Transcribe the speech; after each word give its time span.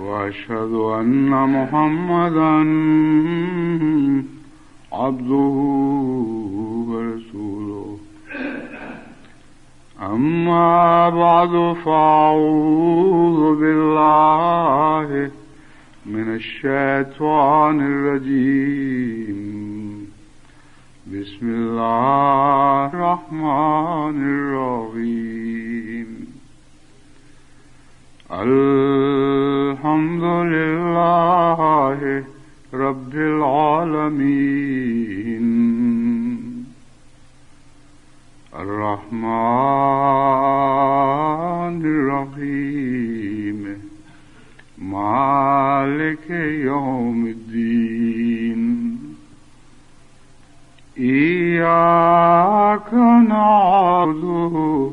وأشهد 0.00 0.72
أن 0.72 1.30
محمدا 1.30 2.56
عبده 4.92 5.56
ورسوله. 6.88 7.98
أما 10.02 11.08
بعد، 11.08 11.76
فأعوذ 11.84 13.60
بالله 13.60 15.30
من 16.06 16.34
الشيطان 16.34 17.80
الرجيم. 17.80 19.42
بسم 21.06 21.46
الله 21.48 22.86
الرحمن 22.86 24.18
الرحيم. 24.24 25.61
الحمد 28.32 30.24
لله 30.24 32.24
رب 32.74 33.14
العالمين 33.14 34.62
الرحمن 40.32 41.80
الرحيم 41.84 43.60
مالك 44.78 46.30
يوم 46.64 47.26
الدين 47.26 48.62
إياك 50.98 52.94
نعبد 53.28 54.92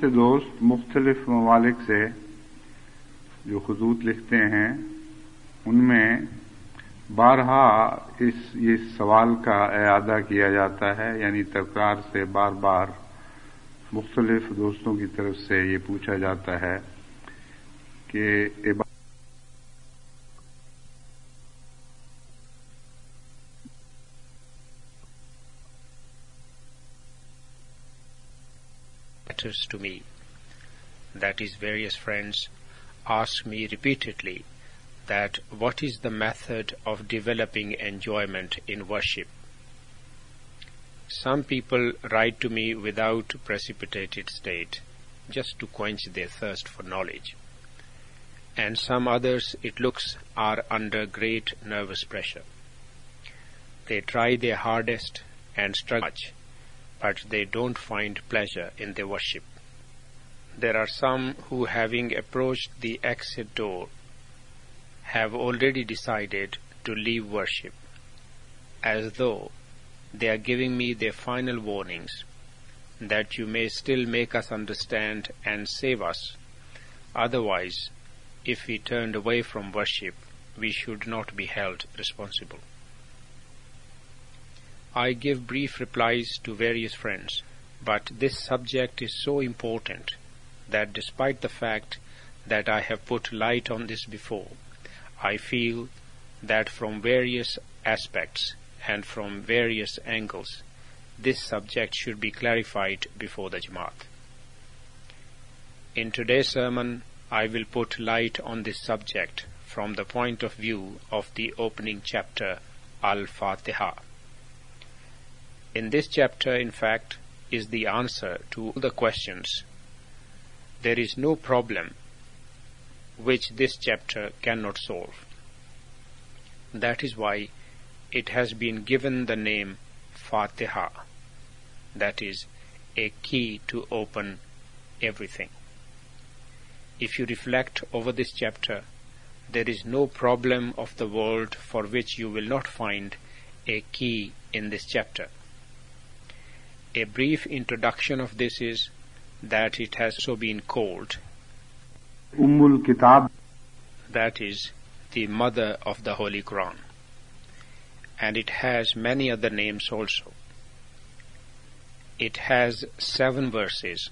سے 0.00 0.08
دوست 0.08 0.62
مختلف 0.62 1.28
ممالک 1.28 1.74
سے 1.86 2.06
جو 3.44 3.58
خطوط 3.58 4.04
لکھتے 4.04 4.36
ہیں، 4.36 4.68
ان 5.66 5.76
میں 5.76 6.18
بارہا 7.14 7.66
اس، 8.18 8.34
یہ 8.54 8.76
سوال 8.96 9.34
کا 9.44 9.64
اعادہ 9.64 10.18
کیا 10.28 10.50
جاتا 10.50 10.96
ہے 10.96 11.10
یعنی 11.20 11.42
تکرار 11.42 11.96
سے 12.12 12.24
بار 12.24 12.52
بار 12.52 12.86
مختلف 13.92 14.42
دوستوں 14.56 14.94
کی 14.94 15.06
طرف 15.06 15.36
سے 15.36 15.58
یہ 15.66 15.78
پوچھا 15.86 16.16
جاتا 16.16 16.60
ہے 16.60 16.76
کہ 18.06 18.48
matters 29.48 29.66
to 29.70 29.78
me. 29.78 30.02
That 31.14 31.40
is, 31.40 31.54
various 31.54 31.96
friends 31.96 32.50
ask 33.06 33.46
me 33.46 33.66
repeatedly 33.66 34.44
that 35.06 35.38
what 35.48 35.82
is 35.82 36.00
the 36.00 36.10
method 36.10 36.76
of 36.84 37.08
developing 37.08 37.72
enjoyment 37.72 38.58
in 38.66 38.86
worship. 38.86 39.26
Some 41.08 41.44
people 41.44 41.92
write 42.10 42.40
to 42.40 42.50
me 42.50 42.74
without 42.74 43.32
precipitated 43.46 44.28
state, 44.28 44.82
just 45.30 45.58
to 45.60 45.66
quench 45.66 46.04
their 46.12 46.28
thirst 46.28 46.68
for 46.68 46.82
knowledge. 46.82 47.34
And 48.54 48.78
some 48.78 49.08
others, 49.08 49.56
it 49.62 49.80
looks, 49.80 50.18
are 50.36 50.62
under 50.70 51.06
great 51.06 51.54
nervous 51.64 52.04
pressure. 52.04 52.44
They 53.86 54.02
try 54.02 54.36
their 54.36 54.56
hardest 54.56 55.22
and 55.56 55.74
struggle 55.74 56.08
much, 56.08 56.34
but 57.00 57.24
they 57.28 57.44
don't 57.44 57.78
find 57.78 58.26
pleasure 58.28 58.72
in 58.78 58.94
their 58.94 59.06
worship. 59.06 59.44
There 60.56 60.76
are 60.76 60.86
some 60.86 61.34
who, 61.48 61.66
having 61.66 62.16
approached 62.16 62.80
the 62.80 62.98
exit 63.02 63.54
door, 63.54 63.88
have 65.04 65.34
already 65.34 65.84
decided 65.84 66.58
to 66.84 66.94
leave 66.94 67.26
worship, 67.26 67.72
as 68.82 69.12
though 69.12 69.50
they 70.12 70.28
are 70.28 70.38
giving 70.38 70.76
me 70.76 70.94
their 70.94 71.12
final 71.12 71.60
warnings 71.60 72.24
that 73.00 73.38
you 73.38 73.46
may 73.46 73.68
still 73.68 74.04
make 74.06 74.34
us 74.34 74.50
understand 74.50 75.28
and 75.44 75.68
save 75.68 76.02
us. 76.02 76.36
Otherwise, 77.14 77.90
if 78.44 78.66
we 78.66 78.78
turned 78.78 79.14
away 79.14 79.42
from 79.42 79.72
worship, 79.72 80.14
we 80.56 80.72
should 80.72 81.06
not 81.06 81.36
be 81.36 81.46
held 81.46 81.84
responsible. 81.96 82.58
I 84.94 85.12
give 85.12 85.46
brief 85.46 85.80
replies 85.80 86.38
to 86.44 86.54
various 86.54 86.94
friends, 86.94 87.42
but 87.84 88.10
this 88.10 88.38
subject 88.38 89.02
is 89.02 89.22
so 89.22 89.40
important 89.40 90.16
that 90.68 90.92
despite 90.92 91.40
the 91.40 91.48
fact 91.48 91.98
that 92.46 92.68
I 92.68 92.80
have 92.80 93.06
put 93.06 93.32
light 93.32 93.70
on 93.70 93.86
this 93.86 94.04
before, 94.04 94.48
I 95.22 95.36
feel 95.36 95.88
that 96.42 96.68
from 96.68 97.02
various 97.02 97.58
aspects 97.84 98.54
and 98.86 99.04
from 99.04 99.42
various 99.42 99.98
angles, 100.06 100.62
this 101.18 101.42
subject 101.42 101.94
should 101.94 102.20
be 102.20 102.30
clarified 102.30 103.06
before 103.16 103.50
the 103.50 103.60
Jamaat. 103.60 104.06
In 105.94 106.12
today's 106.12 106.48
sermon, 106.48 107.02
I 107.30 107.46
will 107.46 107.64
put 107.64 107.98
light 107.98 108.40
on 108.40 108.62
this 108.62 108.80
subject 108.80 109.44
from 109.66 109.94
the 109.94 110.04
point 110.04 110.42
of 110.42 110.54
view 110.54 111.00
of 111.10 111.34
the 111.34 111.52
opening 111.58 112.02
chapter, 112.04 112.60
Al-Fatiha. 113.02 113.94
In 115.78 115.90
this 115.90 116.08
chapter, 116.08 116.56
in 116.56 116.72
fact, 116.72 117.18
is 117.52 117.68
the 117.68 117.86
answer 117.86 118.40
to 118.50 118.70
all 118.70 118.80
the 118.82 118.90
questions. 118.90 119.62
There 120.82 120.98
is 120.98 121.16
no 121.16 121.36
problem 121.36 121.94
which 123.16 123.50
this 123.50 123.76
chapter 123.76 124.32
cannot 124.42 124.76
solve. 124.76 125.24
That 126.74 127.04
is 127.04 127.16
why 127.16 127.50
it 128.10 128.30
has 128.30 128.54
been 128.54 128.82
given 128.82 129.26
the 129.26 129.36
name 129.36 129.78
Fatiha, 130.14 130.88
that 131.94 132.20
is, 132.20 132.46
a 132.96 133.10
key 133.22 133.60
to 133.68 133.86
open 133.88 134.40
everything. 135.00 135.50
If 136.98 137.20
you 137.20 137.26
reflect 137.26 137.84
over 137.92 138.10
this 138.10 138.32
chapter, 138.32 138.82
there 139.48 139.70
is 139.70 139.84
no 139.84 140.08
problem 140.08 140.74
of 140.76 140.96
the 140.96 141.06
world 141.06 141.54
for 141.54 141.84
which 141.84 142.18
you 142.18 142.28
will 142.28 142.48
not 142.56 142.66
find 142.66 143.14
a 143.68 143.82
key 143.92 144.32
in 144.52 144.70
this 144.70 144.84
chapter. 144.84 145.28
A 146.98 147.04
brief 147.04 147.46
introduction 147.46 148.18
of 148.18 148.38
this 148.38 148.60
is 148.60 148.90
that 149.40 149.78
it 149.78 149.94
has 149.94 150.20
so 150.20 150.34
been 150.34 150.62
called 150.62 151.18
Ummul 152.36 152.84
Kitab, 152.84 153.30
that 154.10 154.40
is 154.40 154.72
the 155.12 155.28
mother 155.28 155.76
of 155.82 156.02
the 156.02 156.16
Holy 156.16 156.42
Quran. 156.42 156.74
And 158.20 158.36
it 158.36 158.50
has 158.50 158.96
many 158.96 159.30
other 159.30 159.48
names 159.48 159.92
also. 159.92 160.32
It 162.18 162.38
has 162.38 162.84
seven 162.98 163.52
verses 163.52 164.10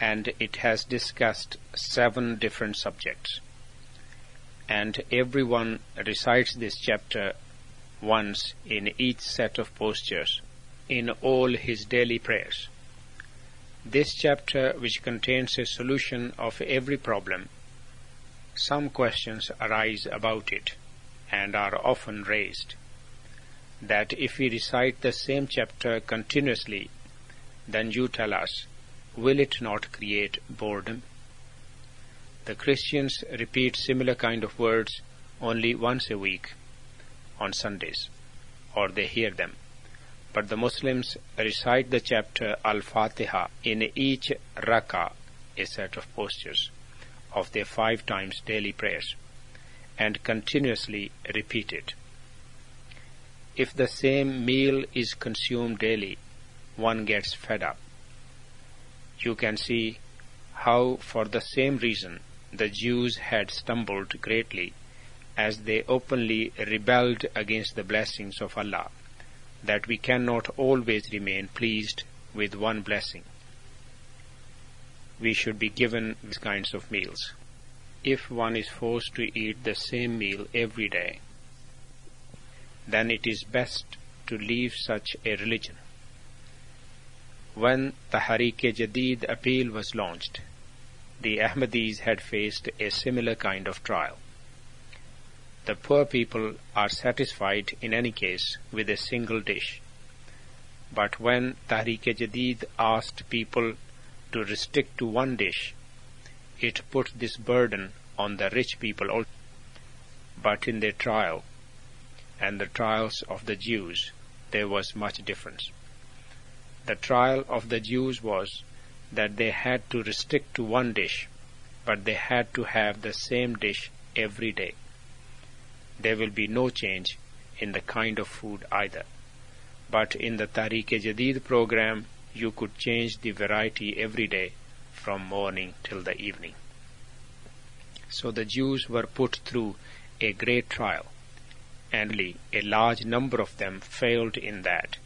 and 0.00 0.32
it 0.40 0.56
has 0.64 0.84
discussed 0.84 1.58
seven 1.74 2.36
different 2.36 2.78
subjects. 2.78 3.40
And 4.66 5.02
everyone 5.12 5.80
recites 6.06 6.54
this 6.54 6.78
chapter 6.78 7.34
once 8.00 8.54
in 8.64 8.94
each 8.96 9.20
set 9.20 9.58
of 9.58 9.74
postures 9.74 10.40
in 10.88 11.10
all 11.20 11.54
his 11.54 11.84
daily 11.84 12.18
prayers. 12.18 12.68
This 13.84 14.14
chapter, 14.14 14.72
which 14.78 15.02
contains 15.02 15.58
a 15.58 15.66
solution 15.66 16.32
of 16.38 16.60
every 16.62 16.96
problem, 16.96 17.48
some 18.54 18.90
questions 18.90 19.50
arise 19.60 20.06
about 20.06 20.52
it 20.52 20.74
and 21.30 21.56
are 21.56 21.74
often 21.84 22.22
raised. 22.22 22.74
That 23.80 24.12
if 24.12 24.38
we 24.38 24.50
recite 24.50 25.00
the 25.00 25.12
same 25.12 25.48
chapter 25.48 25.98
continuously, 26.00 26.90
then 27.66 27.90
you 27.90 28.08
tell 28.08 28.34
us, 28.34 28.66
will 29.16 29.40
it 29.40 29.60
not 29.60 29.90
create 29.90 30.38
boredom? 30.48 31.02
The 32.44 32.54
Christians 32.54 33.24
repeat 33.38 33.76
similar 33.76 34.14
kind 34.14 34.44
of 34.44 34.58
words 34.58 35.00
only 35.40 35.74
once 35.74 36.10
a 36.10 36.18
week 36.18 36.52
on 37.40 37.52
Sundays, 37.52 38.08
or 38.76 38.88
they 38.88 39.06
hear 39.06 39.30
them. 39.30 39.56
But 40.32 40.48
the 40.48 40.56
Muslims 40.56 41.16
recite 41.36 41.90
the 41.90 42.00
chapter 42.00 42.56
Al-Fatiha 42.64 43.48
in 43.64 43.90
each 43.94 44.32
rak'ah, 44.56 45.12
a 45.58 45.64
set 45.66 45.96
of 45.96 46.12
postures, 46.14 46.70
of 47.34 47.52
their 47.52 47.66
five 47.66 48.06
times 48.06 48.40
daily 48.46 48.72
prayers, 48.72 49.14
and 49.98 50.22
continuously 50.22 51.10
repeat 51.34 51.72
it. 51.72 51.94
If 53.56 53.74
the 53.74 53.88
same 53.88 54.46
meal 54.46 54.84
is 54.94 55.12
consumed 55.12 55.78
daily, 55.78 56.16
one 56.76 57.04
gets 57.04 57.34
fed 57.34 57.62
up. 57.62 57.76
You 59.18 59.34
can 59.34 59.58
see 59.58 59.98
how, 60.54 60.96
for 60.96 61.26
the 61.26 61.40
same 61.40 61.76
reason, 61.76 62.20
the 62.50 62.70
Jews 62.70 63.18
had 63.18 63.50
stumbled 63.50 64.20
greatly 64.22 64.72
as 65.36 65.58
they 65.58 65.82
openly 65.82 66.52
rebelled 66.58 67.26
against 67.34 67.76
the 67.76 67.84
blessings 67.84 68.40
of 68.40 68.56
Allah, 68.56 68.90
that 69.64 69.86
we 69.86 69.96
cannot 69.96 70.48
always 70.56 71.12
remain 71.12 71.48
pleased 71.48 72.02
with 72.34 72.54
one 72.54 72.80
blessing. 72.82 73.22
We 75.20 75.34
should 75.34 75.58
be 75.58 75.68
given 75.68 76.16
these 76.22 76.38
kinds 76.38 76.74
of 76.74 76.90
meals. 76.90 77.32
If 78.02 78.30
one 78.30 78.56
is 78.56 78.68
forced 78.68 79.14
to 79.14 79.38
eat 79.38 79.62
the 79.62 79.74
same 79.74 80.18
meal 80.18 80.48
every 80.52 80.88
day, 80.88 81.20
then 82.88 83.10
it 83.10 83.26
is 83.26 83.44
best 83.44 83.84
to 84.26 84.36
leave 84.36 84.74
such 84.74 85.16
a 85.24 85.36
religion. 85.36 85.76
When 87.54 87.92
the 88.10 88.18
Tahrik-e-Jadid 88.18 89.28
appeal 89.28 89.70
was 89.70 89.94
launched, 89.94 90.40
the 91.20 91.38
Ahmadis 91.38 92.00
had 92.00 92.20
faced 92.20 92.68
a 92.80 92.90
similar 92.90 93.36
kind 93.36 93.68
of 93.68 93.84
trial. 93.84 94.18
The 95.64 95.76
poor 95.76 96.04
people 96.04 96.56
are 96.74 96.88
satisfied 96.88 97.76
in 97.80 97.94
any 97.94 98.10
case 98.10 98.58
with 98.72 98.90
a 98.90 98.96
single 98.96 99.40
dish. 99.40 99.80
But 100.92 101.20
when 101.20 101.56
Tahrik-e-Jadid 101.68 102.64
asked 102.78 103.30
people 103.30 103.74
to 104.32 104.44
restrict 104.44 104.98
to 104.98 105.06
one 105.06 105.36
dish, 105.36 105.74
it 106.60 106.82
put 106.90 107.12
this 107.14 107.36
burden 107.36 107.92
on 108.18 108.38
the 108.38 108.50
rich 108.50 108.80
people 108.80 109.10
also. 109.10 109.28
But 110.36 110.66
in 110.66 110.80
their 110.80 110.92
trial 110.92 111.44
and 112.40 112.60
the 112.60 112.66
trials 112.66 113.22
of 113.28 113.46
the 113.46 113.54
Jews, 113.54 114.10
there 114.50 114.66
was 114.66 114.96
much 114.96 115.24
difference. 115.24 115.70
The 116.86 116.96
trial 116.96 117.44
of 117.48 117.68
the 117.68 117.78
Jews 117.78 118.20
was 118.20 118.64
that 119.12 119.36
they 119.36 119.50
had 119.50 119.88
to 119.90 120.02
restrict 120.02 120.54
to 120.56 120.64
one 120.64 120.92
dish, 120.92 121.28
but 121.84 122.04
they 122.04 122.14
had 122.14 122.52
to 122.54 122.64
have 122.64 123.02
the 123.02 123.12
same 123.12 123.54
dish 123.54 123.90
every 124.16 124.50
day. 124.50 124.74
There 126.02 126.16
will 126.16 126.30
be 126.30 126.48
no 126.48 126.68
change 126.68 127.18
in 127.58 127.72
the 127.72 127.80
kind 127.80 128.18
of 128.18 128.28
food 128.28 128.64
either. 128.70 129.04
But 129.90 130.14
in 130.16 130.36
the 130.36 130.46
Tahrik-e-Jadid 130.46 131.44
program, 131.44 132.06
you 132.34 132.50
could 132.50 132.76
change 132.76 133.18
the 133.18 133.30
variety 133.30 133.98
every 133.98 134.26
day 134.26 134.52
from 134.92 135.24
morning 135.24 135.74
till 135.84 136.02
the 136.02 136.16
evening. 136.16 136.54
So 138.08 138.30
the 138.30 138.44
Jews 138.44 138.88
were 138.88 139.06
put 139.06 139.36
through 139.44 139.76
a 140.20 140.32
great 140.32 140.68
trial, 140.68 141.06
and 141.92 142.18
a 142.52 142.60
large 142.62 143.04
number 143.04 143.40
of 143.40 143.56
them 143.58 143.80
failed 143.80 144.36
in 144.36 144.62
that. 144.62 144.96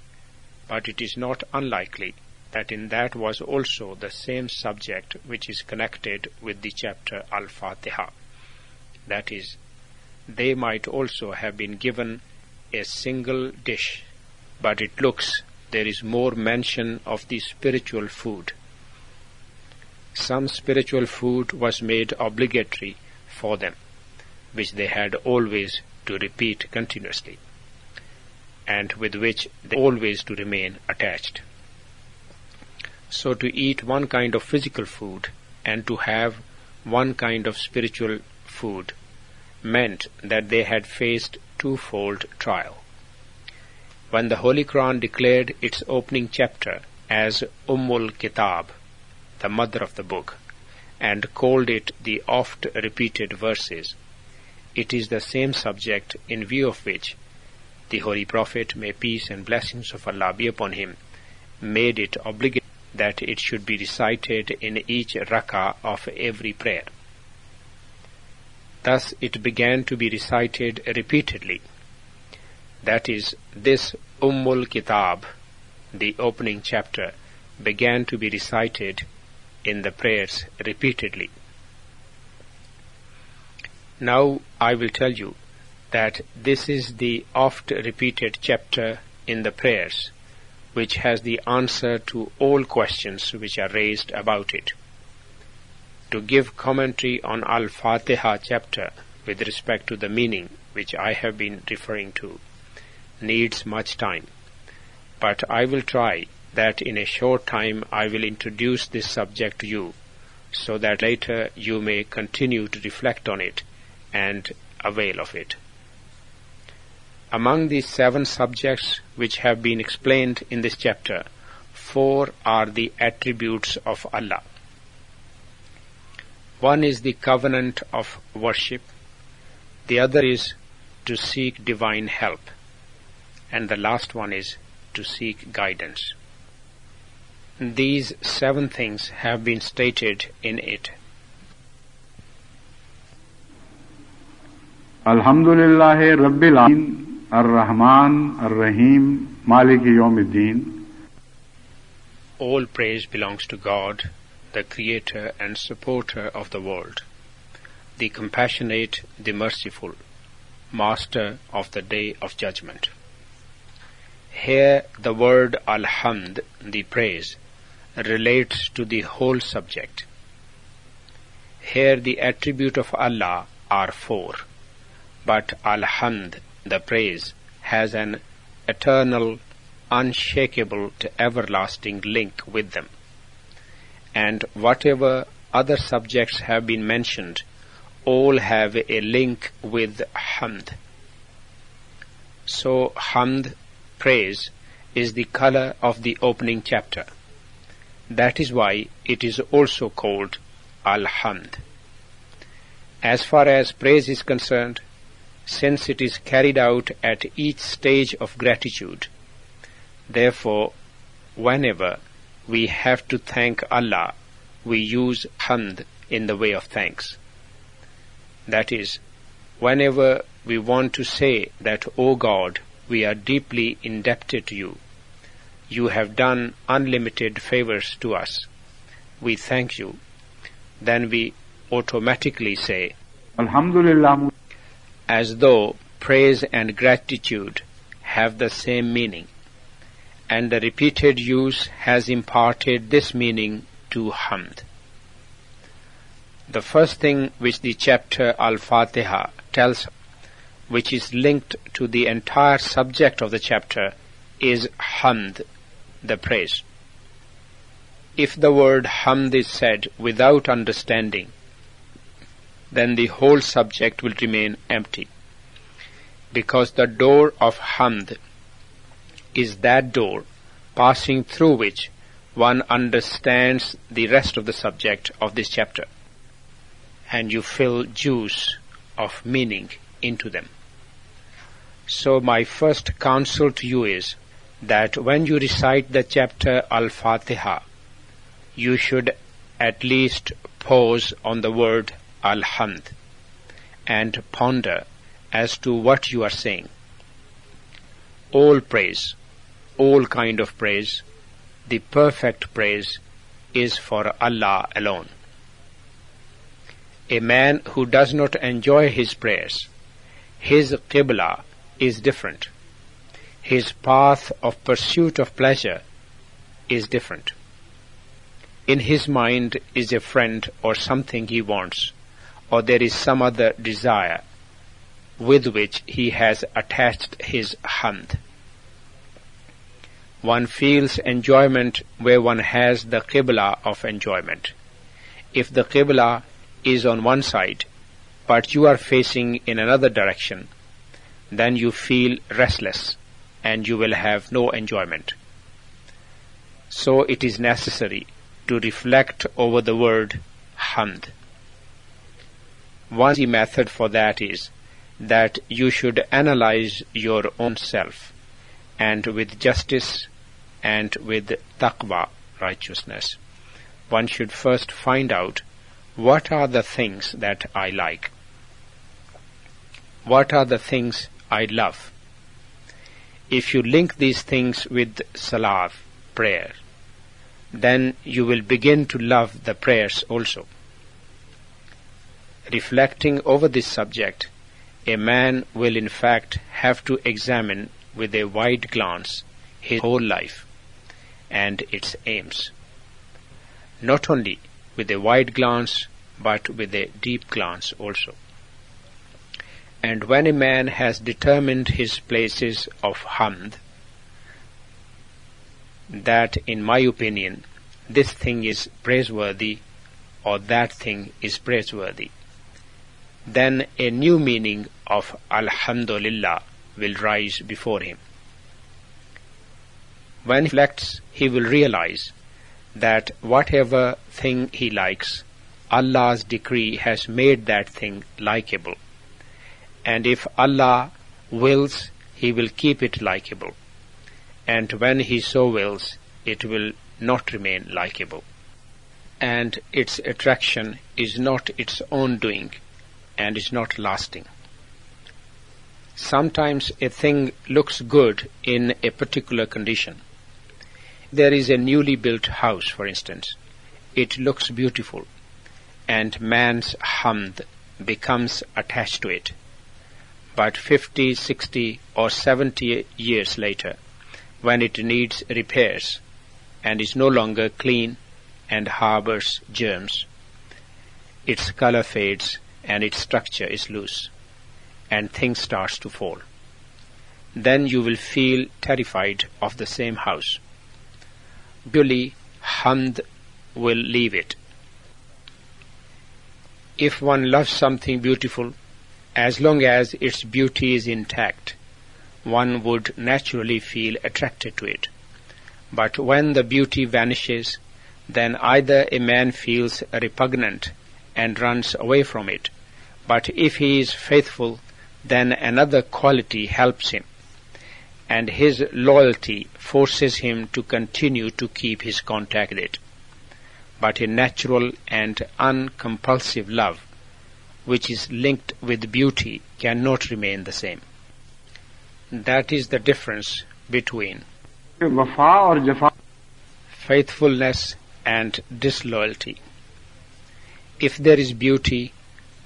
But 0.68 0.88
it 0.88 1.00
is 1.00 1.16
not 1.16 1.42
unlikely 1.52 2.14
that 2.52 2.72
in 2.72 2.88
that 2.88 3.14
was 3.14 3.40
also 3.40 3.94
the 3.94 4.10
same 4.10 4.48
subject 4.48 5.16
which 5.26 5.48
is 5.50 5.62
connected 5.62 6.28
with 6.40 6.62
the 6.62 6.72
chapter 6.74 7.22
Al-Fatiha. 7.30 8.10
That 9.06 9.30
is, 9.30 9.56
they 10.28 10.54
might 10.54 10.88
also 10.88 11.32
have 11.32 11.56
been 11.56 11.76
given 11.76 12.20
a 12.72 12.82
single 12.82 13.50
dish, 13.50 14.02
but 14.60 14.80
it 14.80 15.00
looks 15.00 15.42
there 15.70 15.86
is 15.86 16.02
more 16.02 16.32
mention 16.32 17.00
of 17.06 17.26
the 17.28 17.38
spiritual 17.38 18.08
food. 18.08 18.52
Some 20.14 20.48
spiritual 20.48 21.06
food 21.06 21.52
was 21.52 21.82
made 21.82 22.14
obligatory 22.18 22.96
for 23.28 23.56
them, 23.56 23.74
which 24.52 24.72
they 24.72 24.86
had 24.86 25.14
always 25.16 25.82
to 26.06 26.18
repeat 26.18 26.70
continuously, 26.70 27.38
and 28.66 28.92
with 28.94 29.14
which 29.14 29.48
they 29.62 29.76
always 29.76 30.22
to 30.24 30.34
remain 30.34 30.78
attached. 30.88 31.42
So 33.10 33.34
to 33.34 33.54
eat 33.56 33.84
one 33.84 34.06
kind 34.06 34.34
of 34.34 34.42
physical 34.42 34.84
food 34.84 35.28
and 35.64 35.86
to 35.86 35.96
have 35.96 36.36
one 36.84 37.14
kind 37.14 37.46
of 37.46 37.56
spiritual 37.56 38.18
food 38.44 38.92
meant 39.62 40.06
that 40.22 40.48
they 40.48 40.62
had 40.62 40.86
faced 40.86 41.38
twofold 41.58 42.24
trial. 42.38 42.82
When 44.10 44.28
the 44.28 44.36
Holy 44.36 44.64
Quran 44.64 45.00
declared 45.00 45.54
its 45.60 45.82
opening 45.88 46.28
chapter 46.28 46.82
as 47.10 47.44
Ummul 47.68 48.16
Kitab, 48.18 48.70
the 49.40 49.48
mother 49.48 49.82
of 49.82 49.94
the 49.94 50.02
book, 50.02 50.38
and 51.00 51.32
called 51.34 51.68
it 51.68 51.92
the 52.02 52.22
oft 52.26 52.66
repeated 52.74 53.32
verses, 53.32 53.94
it 54.74 54.92
is 54.92 55.08
the 55.08 55.20
same 55.20 55.52
subject 55.52 56.16
in 56.28 56.44
view 56.44 56.68
of 56.68 56.84
which 56.84 57.16
the 57.88 57.98
Holy 58.00 58.24
Prophet, 58.24 58.74
may 58.74 58.92
peace 58.92 59.30
and 59.30 59.44
blessings 59.44 59.92
of 59.92 60.08
Allah 60.08 60.32
be 60.32 60.48
upon 60.48 60.72
him, 60.72 60.96
made 61.60 61.98
it 61.98 62.16
obligatory 62.24 62.66
that 62.92 63.22
it 63.22 63.38
should 63.38 63.64
be 63.64 63.76
recited 63.76 64.50
in 64.60 64.82
each 64.88 65.14
rak'ah 65.14 65.76
of 65.84 66.08
every 66.08 66.52
prayer. 66.52 66.84
Thus 68.86 69.14
it 69.20 69.42
began 69.42 69.82
to 69.86 69.96
be 69.96 70.08
recited 70.08 70.80
repeatedly. 70.86 71.60
That 72.84 73.08
is, 73.08 73.34
this 73.52 73.96
Ummul 74.22 74.70
Kitab, 74.70 75.26
the 75.92 76.14
opening 76.20 76.62
chapter, 76.62 77.12
began 77.60 78.04
to 78.04 78.16
be 78.16 78.30
recited 78.30 79.02
in 79.64 79.82
the 79.82 79.90
prayers 79.90 80.44
repeatedly. 80.64 81.30
Now 83.98 84.40
I 84.60 84.74
will 84.74 84.90
tell 84.90 85.12
you 85.12 85.34
that 85.90 86.20
this 86.36 86.68
is 86.68 86.98
the 86.98 87.26
oft 87.34 87.72
repeated 87.72 88.38
chapter 88.40 89.00
in 89.26 89.42
the 89.42 89.50
prayers 89.50 90.12
which 90.74 90.98
has 90.98 91.22
the 91.22 91.40
answer 91.44 91.98
to 91.98 92.30
all 92.38 92.62
questions 92.64 93.32
which 93.32 93.58
are 93.58 93.70
raised 93.70 94.12
about 94.12 94.54
it. 94.54 94.74
To 96.16 96.22
give 96.22 96.56
commentary 96.56 97.22
on 97.22 97.44
Al-Fatiha 97.44 98.38
chapter 98.38 98.90
with 99.26 99.42
respect 99.42 99.86
to 99.88 99.98
the 99.98 100.08
meaning 100.08 100.48
which 100.72 100.94
I 100.94 101.12
have 101.12 101.36
been 101.36 101.62
referring 101.68 102.12
to 102.12 102.40
needs 103.20 103.66
much 103.66 103.98
time. 103.98 104.26
But 105.20 105.44
I 105.50 105.66
will 105.66 105.82
try 105.82 106.24
that 106.54 106.80
in 106.80 106.96
a 106.96 107.04
short 107.04 107.46
time 107.46 107.84
I 107.92 108.06
will 108.06 108.24
introduce 108.24 108.86
this 108.86 109.10
subject 109.10 109.58
to 109.58 109.66
you 109.66 109.92
so 110.52 110.78
that 110.78 111.02
later 111.02 111.50
you 111.54 111.82
may 111.82 112.02
continue 112.04 112.66
to 112.68 112.80
reflect 112.80 113.28
on 113.28 113.42
it 113.42 113.62
and 114.10 114.50
avail 114.82 115.20
of 115.20 115.34
it. 115.34 115.56
Among 117.30 117.68
these 117.68 117.90
seven 117.90 118.24
subjects 118.24 119.02
which 119.16 119.36
have 119.44 119.60
been 119.60 119.80
explained 119.80 120.44
in 120.48 120.62
this 120.62 120.78
chapter, 120.78 121.24
four 121.74 122.30
are 122.46 122.64
the 122.64 122.90
attributes 122.98 123.76
of 123.84 124.06
Allah. 124.14 124.42
One 126.60 126.84
is 126.84 127.02
the 127.02 127.12
covenant 127.12 127.82
of 127.92 128.18
worship, 128.34 128.82
the 129.86 129.98
other 129.98 130.24
is 130.24 130.54
to 131.04 131.16
seek 131.16 131.64
divine 131.64 132.08
help, 132.08 132.40
and 133.52 133.68
the 133.68 133.76
last 133.76 134.14
one 134.14 134.32
is 134.32 134.56
to 134.94 135.04
seek 135.04 135.52
guidance. 135.52 136.14
These 137.60 138.14
seven 138.20 138.68
things 138.68 139.08
have 139.08 139.44
been 139.44 139.60
stated 139.60 140.26
in 140.42 140.58
it. 140.58 140.90
Alhamdulillah 145.06 145.96
Rabbil 145.96 146.58
Alameen 146.66 147.06
Ar-Rahman, 147.32 148.38
Ar-Rahim, 148.40 149.38
Malik 149.46 149.80
Yawmiddin. 149.80 150.84
All 152.38 152.66
praise 152.66 153.04
belongs 153.04 153.46
to 153.48 153.56
God, 153.56 154.10
the 154.56 154.64
Creator 154.64 155.32
and 155.38 155.58
Supporter 155.58 156.28
of 156.28 156.48
the 156.48 156.62
world, 156.62 157.02
the 157.98 158.08
Compassionate, 158.08 159.02
the 159.18 159.32
Merciful, 159.32 159.92
Master 160.72 161.38
of 161.52 161.70
the 161.72 161.82
Day 161.82 162.16
of 162.22 162.38
Judgment. 162.38 162.88
Here 164.30 164.86
the 164.98 165.12
word 165.12 165.58
Alhamd, 165.68 166.40
the 166.62 166.84
praise, 166.84 167.36
relates 167.96 168.70
to 168.70 168.86
the 168.86 169.02
whole 169.02 169.40
subject. 169.40 170.06
Here 171.60 171.96
the 171.96 172.18
attribute 172.20 172.78
of 172.78 172.94
Allah 172.94 173.48
are 173.70 173.92
four, 173.92 174.36
but 175.26 175.52
Alhamd, 175.66 176.40
the 176.64 176.80
praise, 176.80 177.34
has 177.60 177.94
an 177.94 178.20
eternal, 178.66 179.38
unshakable, 179.90 180.92
to 181.00 181.20
everlasting 181.20 182.00
link 182.00 182.40
with 182.46 182.70
them. 182.70 182.88
And 184.16 184.46
whatever 184.54 185.26
other 185.52 185.76
subjects 185.76 186.40
have 186.40 186.66
been 186.66 186.86
mentioned, 186.86 187.42
all 188.06 188.38
have 188.38 188.74
a 188.74 189.00
link 189.02 189.52
with 189.60 190.00
Hamd. 190.14 190.70
So 192.46 192.94
Hamd, 192.96 193.54
praise, 193.98 194.48
is 194.94 195.12
the 195.12 195.24
color 195.24 195.74
of 195.82 196.02
the 196.02 196.16
opening 196.22 196.62
chapter. 196.62 197.04
That 198.08 198.40
is 198.40 198.50
why 198.54 198.86
it 199.04 199.22
is 199.22 199.38
also 199.50 199.90
called 199.90 200.38
Al-Hamd. 200.86 201.56
As 203.02 203.22
far 203.22 203.46
as 203.46 203.72
praise 203.72 204.08
is 204.08 204.22
concerned, 204.22 204.80
since 205.44 205.90
it 205.90 206.00
is 206.00 206.16
carried 206.16 206.56
out 206.56 206.90
at 207.02 207.26
each 207.36 207.58
stage 207.58 208.14
of 208.14 208.38
gratitude, 208.38 209.08
therefore, 210.08 210.72
whenever 211.34 211.98
we 212.48 212.66
have 212.66 213.06
to 213.08 213.18
thank 213.18 213.62
Allah, 213.70 214.14
we 214.64 214.78
use 214.78 215.26
hamd 215.40 215.84
in 216.08 216.26
the 216.26 216.36
way 216.36 216.52
of 216.52 216.64
thanks. 216.64 217.16
That 218.46 218.70
is, 218.72 218.98
whenever 219.58 220.22
we 220.44 220.58
want 220.58 220.92
to 220.94 221.04
say 221.04 221.50
that, 221.60 221.86
O 221.98 222.14
God, 222.14 222.60
we 222.88 223.04
are 223.04 223.14
deeply 223.14 223.78
indebted 223.82 224.46
to 224.46 224.54
you, 224.54 224.78
you 225.68 225.88
have 225.88 226.14
done 226.14 226.54
unlimited 226.68 227.42
favors 227.42 227.96
to 227.96 228.14
us. 228.14 228.46
We 229.20 229.34
thank 229.34 229.78
you. 229.78 229.98
Then 230.80 231.10
we 231.10 231.34
automatically 231.72 232.54
say, 232.54 232.94
Alhamdulillah, 233.38 234.30
as 235.08 235.36
though 235.38 235.76
praise 235.98 236.44
and 236.44 236.76
gratitude 236.76 237.62
have 238.02 238.38
the 238.38 238.50
same 238.50 238.92
meaning, 238.92 239.26
and 240.28 240.50
the 240.50 240.60
repeated 240.60 241.20
use 241.20 241.66
has 241.66 242.08
imparted 242.08 242.90
this 242.90 243.14
meaning 243.14 243.66
to 243.90 244.10
Hamd. 244.10 244.62
The 246.48 246.62
first 246.62 247.00
thing 247.00 247.32
which 247.38 247.60
the 247.60 247.74
chapter 247.74 248.34
Al-Fatiha 248.38 249.30
tells, 249.52 249.88
which 250.68 250.92
is 250.92 251.14
linked 251.14 251.56
to 251.74 251.86
the 251.86 252.06
entire 252.06 252.58
subject 252.58 253.20
of 253.20 253.30
the 253.30 253.38
chapter, 253.38 253.94
is 254.40 254.68
Hamd, 254.78 255.42
the 256.02 256.16
praise. 256.16 256.62
If 258.16 258.34
the 258.34 258.52
word 258.52 258.84
Hamd 258.84 259.34
is 259.34 259.46
said 259.46 259.88
without 259.98 260.48
understanding, 260.48 261.32
then 262.72 262.94
the 262.94 263.06
whole 263.06 263.40
subject 263.40 264.02
will 264.02 264.14
remain 264.20 264.56
empty. 264.68 265.08
Because 266.32 266.72
the 266.72 266.86
door 266.86 267.34
of 267.40 267.58
Hamd 267.58 268.16
is 269.36 269.58
that 269.58 269.92
door 269.92 270.24
passing 270.74 271.22
through 271.22 271.54
which 271.54 271.90
one 272.34 272.62
understands 272.68 273.76
the 273.90 274.06
rest 274.08 274.36
of 274.36 274.46
the 274.46 274.52
subject 274.52 275.10
of 275.20 275.34
this 275.34 275.48
chapter 275.48 275.84
and 277.12 277.32
you 277.32 277.42
fill 277.42 277.84
juice 277.84 278.56
of 278.98 279.24
meaning 279.24 279.70
into 280.02 280.28
them. 280.28 280.48
So 281.86 282.20
my 282.20 282.44
first 282.44 282.98
counsel 282.98 283.52
to 283.52 283.66
you 283.66 283.84
is 283.84 284.16
that 284.62 284.96
when 284.96 285.26
you 285.26 285.38
recite 285.38 285.92
the 285.92 286.02
chapter 286.02 286.64
Al-Fatiha, 286.70 287.60
you 288.54 288.76
should 288.76 289.14
at 289.60 289.84
least 289.84 290.32
pause 290.58 291.14
on 291.24 291.42
the 291.42 291.52
word 291.52 291.92
Alhamd 292.24 292.92
and 293.86 294.22
ponder 294.32 294.84
as 295.32 295.56
to 295.58 295.72
what 295.72 296.10
you 296.10 296.24
are 296.24 296.30
saying. 296.30 296.68
All 298.32 298.60
praise, 298.60 299.14
all 299.78 300.06
kind 300.06 300.40
of 300.40 300.56
praise, 300.58 301.02
the 301.68 301.78
perfect 301.78 302.52
praise 302.54 302.98
is 303.54 303.76
for 303.76 304.12
Allah 304.20 304.68
alone. 304.76 305.08
A 307.08 307.20
man 307.20 307.62
who 307.70 307.86
does 307.86 308.12
not 308.12 308.36
enjoy 308.36 308.90
his 308.90 309.14
prayers, 309.14 309.68
his 310.38 310.76
qibla 310.90 311.42
is 311.78 312.00
different. 312.00 312.48
His 313.42 313.72
path 313.72 314.32
of 314.42 314.62
pursuit 314.64 315.18
of 315.18 315.36
pleasure 315.36 315.82
is 316.68 316.88
different. 316.88 317.32
In 318.66 318.80
his 318.80 319.06
mind 319.06 319.58
is 319.74 319.92
a 319.92 320.00
friend 320.00 320.48
or 320.62 320.74
something 320.74 321.28
he 321.28 321.40
wants, 321.40 321.92
or 322.50 322.62
there 322.62 322.82
is 322.82 322.94
some 322.94 323.22
other 323.22 323.52
desire 323.60 324.22
with 325.18 325.46
which 325.46 325.82
he 325.86 326.10
has 326.10 326.44
attached 326.54 327.22
his 327.22 327.56
hamd. 327.64 328.18
One 330.26 330.48
feels 330.48 330.98
enjoyment 330.98 331.82
where 331.98 332.20
one 332.20 332.40
has 332.40 332.86
the 332.86 333.00
qibla 333.00 333.58
of 333.64 333.84
enjoyment. 333.84 334.54
If 335.32 335.52
the 335.52 335.62
qibla 335.62 336.24
is 336.64 336.84
on 336.84 337.04
one 337.04 337.22
side, 337.22 337.64
but 338.26 338.52
you 338.52 338.66
are 338.66 338.76
facing 338.76 339.36
in 339.46 339.60
another 339.60 339.88
direction, 339.88 340.48
then 341.30 341.54
you 341.54 341.70
feel 341.70 342.18
restless 342.28 342.96
and 343.44 343.68
you 343.68 343.78
will 343.78 343.94
have 343.94 344.32
no 344.32 344.50
enjoyment. 344.50 345.12
So 346.70 347.02
it 347.04 347.22
is 347.22 347.38
necessary 347.38 348.08
to 348.48 348.58
reflect 348.58 349.28
over 349.36 349.60
the 349.60 349.76
word 349.76 350.18
hamd. 350.58 351.10
One 352.88 353.30
method 353.30 353.70
for 353.70 353.88
that 353.90 354.20
is 354.20 354.50
that 354.98 355.38
you 355.48 355.70
should 355.70 356.04
analyze 356.10 356.82
your 356.92 357.30
own 357.38 357.56
self 357.56 358.12
and 358.76 359.06
with 359.06 359.38
justice 359.38 360.08
and 360.66 360.96
with 360.96 361.28
taqwa, 361.60 362.08
righteousness. 362.40 363.16
One 363.88 364.08
should 364.08 364.32
first 364.32 364.72
find 364.72 365.12
out 365.12 365.42
what 365.94 366.32
are 366.32 366.48
the 366.48 366.64
things 366.64 367.12
that 367.12 367.48
I 367.54 367.70
like? 367.70 368.10
What 370.02 370.32
are 370.32 370.44
the 370.44 370.58
things 370.58 371.08
I 371.30 371.44
love? 371.44 371.92
If 373.30 373.54
you 373.54 373.62
link 373.62 373.98
these 373.98 374.22
things 374.22 374.66
with 374.66 375.02
salah, 375.14 375.70
prayer, 376.16 376.52
then 377.52 377.94
you 378.02 378.26
will 378.26 378.42
begin 378.42 378.86
to 378.86 378.98
love 378.98 379.44
the 379.44 379.54
prayers 379.54 380.02
also. 380.08 380.46
Reflecting 382.52 383.20
over 383.24 383.46
this 383.46 383.68
subject, 383.68 384.28
a 384.84 384.96
man 384.96 385.44
will 385.54 385.76
in 385.76 385.88
fact 385.88 386.40
have 386.64 386.84
to 386.86 386.98
examine 387.04 387.70
with 387.94 388.16
a 388.16 388.24
wide 388.24 388.68
glance 388.72 389.22
his 389.60 389.80
whole 389.80 390.02
life 390.02 390.45
and 391.30 391.62
its 391.72 391.96
aims. 392.06 392.50
Not 393.82 394.08
only 394.08 394.38
with 394.76 394.90
a 394.90 395.00
wide 395.00 395.34
glance, 395.34 395.86
but 396.18 396.48
with 396.48 396.74
a 396.74 396.90
deep 397.00 397.28
glance 397.28 397.72
also. 397.78 398.14
And 399.82 400.04
when 400.04 400.26
a 400.26 400.32
man 400.32 400.68
has 400.68 400.98
determined 400.98 401.68
his 401.68 402.00
places 402.00 402.68
of 402.82 402.98
hamd, 402.98 403.54
that 405.88 406.36
in 406.46 406.62
my 406.62 406.78
opinion, 406.78 407.44
this 407.88 408.12
thing 408.12 408.44
is 408.44 408.68
praiseworthy 408.82 409.58
or 410.24 410.38
that 410.38 410.72
thing 410.72 411.12
is 411.22 411.38
praiseworthy, 411.38 412.10
then 413.26 413.66
a 413.78 413.90
new 413.90 414.18
meaning 414.18 414.66
of 414.86 415.14
Alhamdulillah 415.30 416.42
will 416.76 416.94
rise 416.94 417.40
before 417.40 417.80
him. 417.80 417.98
When 420.26 420.42
he 420.42 420.48
reflects, 420.48 421.00
he 421.12 421.28
will 421.28 421.44
realize 421.44 422.10
that 422.74 423.12
whatever 423.20 423.94
thing 424.10 424.50
he 424.52 424.70
likes, 424.70 425.22
Allah's 425.70 426.24
decree 426.24 426.78
has 426.78 427.08
made 427.08 427.46
that 427.46 427.68
thing 427.68 428.02
likable. 428.18 428.74
And 429.84 430.04
if 430.04 430.26
Allah 430.36 430.90
wills, 431.30 431.92
He 432.16 432.32
will 432.32 432.48
keep 432.48 432.82
it 432.82 433.00
likable. 433.00 433.54
And 434.48 434.72
when 434.72 434.98
He 434.98 435.20
so 435.20 435.48
wills, 435.48 435.96
it 436.24 436.44
will 436.44 436.72
not 436.98 437.32
remain 437.32 437.68
likable. 437.70 438.24
And 439.20 439.60
its 439.72 440.00
attraction 440.00 440.80
is 440.96 441.20
not 441.20 441.50
its 441.56 441.82
own 441.92 442.18
doing 442.18 442.50
and 443.16 443.36
is 443.36 443.52
not 443.52 443.78
lasting. 443.78 444.24
Sometimes 445.94 446.72
a 446.80 446.88
thing 446.88 447.30
looks 447.48 447.80
good 447.80 448.28
in 448.42 448.74
a 448.82 448.90
particular 448.90 449.46
condition 449.46 450.00
there 451.12 451.32
is 451.32 451.48
a 451.50 451.56
newly 451.56 451.96
built 451.96 452.26
house, 452.26 452.68
for 452.68 452.86
instance. 452.86 453.34
It 453.94 454.18
looks 454.18 454.50
beautiful, 454.50 455.06
and 455.88 456.20
man's 456.20 456.74
hamd 456.80 457.42
becomes 457.84 458.42
attached 458.56 459.02
to 459.02 459.08
it. 459.08 459.32
But 460.34 460.56
50, 460.56 461.14
60, 461.14 461.80
or 461.94 462.10
70 462.10 462.86
years 462.96 463.38
later, 463.38 463.76
when 464.42 464.62
it 464.62 464.82
needs 464.82 465.22
repairs, 465.28 466.00
and 466.62 466.80
is 466.80 466.96
no 466.96 467.08
longer 467.08 467.48
clean 467.48 467.96
and 468.50 468.68
harbors 468.68 469.40
germs. 469.52 470.04
Its 471.26 471.50
color 471.52 471.82
fades 471.82 472.38
and 472.64 472.82
its 472.82 472.98
structure 472.98 473.46
is 473.46 473.70
loose, 473.70 474.10
and 474.90 475.10
things 475.10 475.38
starts 475.38 475.78
to 475.78 475.88
fall. 475.88 476.18
Then 477.34 477.66
you 477.66 477.82
will 477.82 477.96
feel 477.96 478.46
terrified 478.60 479.26
of 479.40 479.56
the 479.56 479.66
same 479.66 479.96
house. 479.96 480.38
Surely 481.72 482.14
Hamd 482.42 483.00
will 483.54 483.76
leave 483.76 484.14
it. 484.14 484.36
If 486.78 487.00
one 487.02 487.30
loves 487.30 487.50
something 487.50 488.00
beautiful, 488.00 488.54
as 489.14 489.40
long 489.40 489.64
as 489.64 489.94
its 489.94 490.22
beauty 490.24 490.74
is 490.74 490.86
intact, 490.86 491.54
one 492.22 492.62
would 492.62 492.96
naturally 492.98 493.60
feel 493.60 493.96
attracted 494.04 494.56
to 494.58 494.66
it. 494.66 494.88
But 495.72 495.98
when 495.98 496.34
the 496.34 496.44
beauty 496.44 496.84
vanishes, 496.84 497.58
then 498.08 498.36
either 498.36 498.86
a 498.92 498.98
man 498.98 499.32
feels 499.32 499.82
repugnant 499.92 500.70
and 501.14 501.40
runs 501.40 501.74
away 501.78 502.02
from 502.02 502.28
it, 502.28 502.50
but 503.06 503.28
if 503.30 503.56
he 503.56 503.80
is 503.80 503.92
faithful, 503.92 504.60
then 505.04 505.32
another 505.32 505.82
quality 505.82 506.46
helps 506.46 506.90
him, 506.90 507.04
and 508.08 508.30
his 508.30 508.64
loyalty 508.72 509.48
forces 509.58 510.16
him 510.18 510.48
to 510.48 510.62
continue 510.62 511.30
to 511.30 511.48
keep 511.48 511.82
his 511.82 512.00
contact 512.00 512.50
with 512.50 512.58
it. 512.60 512.78
But 513.80 514.00
a 514.00 514.06
natural 514.06 514.72
and 514.88 515.20
uncompulsive 515.38 516.48
love, 516.48 516.86
which 517.64 517.90
is 517.90 518.10
linked 518.10 518.52
with 518.60 518.92
beauty, 518.92 519.42
cannot 519.58 520.10
remain 520.10 520.44
the 520.44 520.52
same. 520.52 520.80
That 522.12 522.52
is 522.52 522.68
the 522.68 522.78
difference 522.78 523.42
between 523.68 524.24
faithfulness 526.68 527.74
and 528.04 528.40
disloyalty. 528.56 529.38
If 530.78 530.98
there 530.98 531.18
is 531.18 531.32
beauty, 531.32 531.92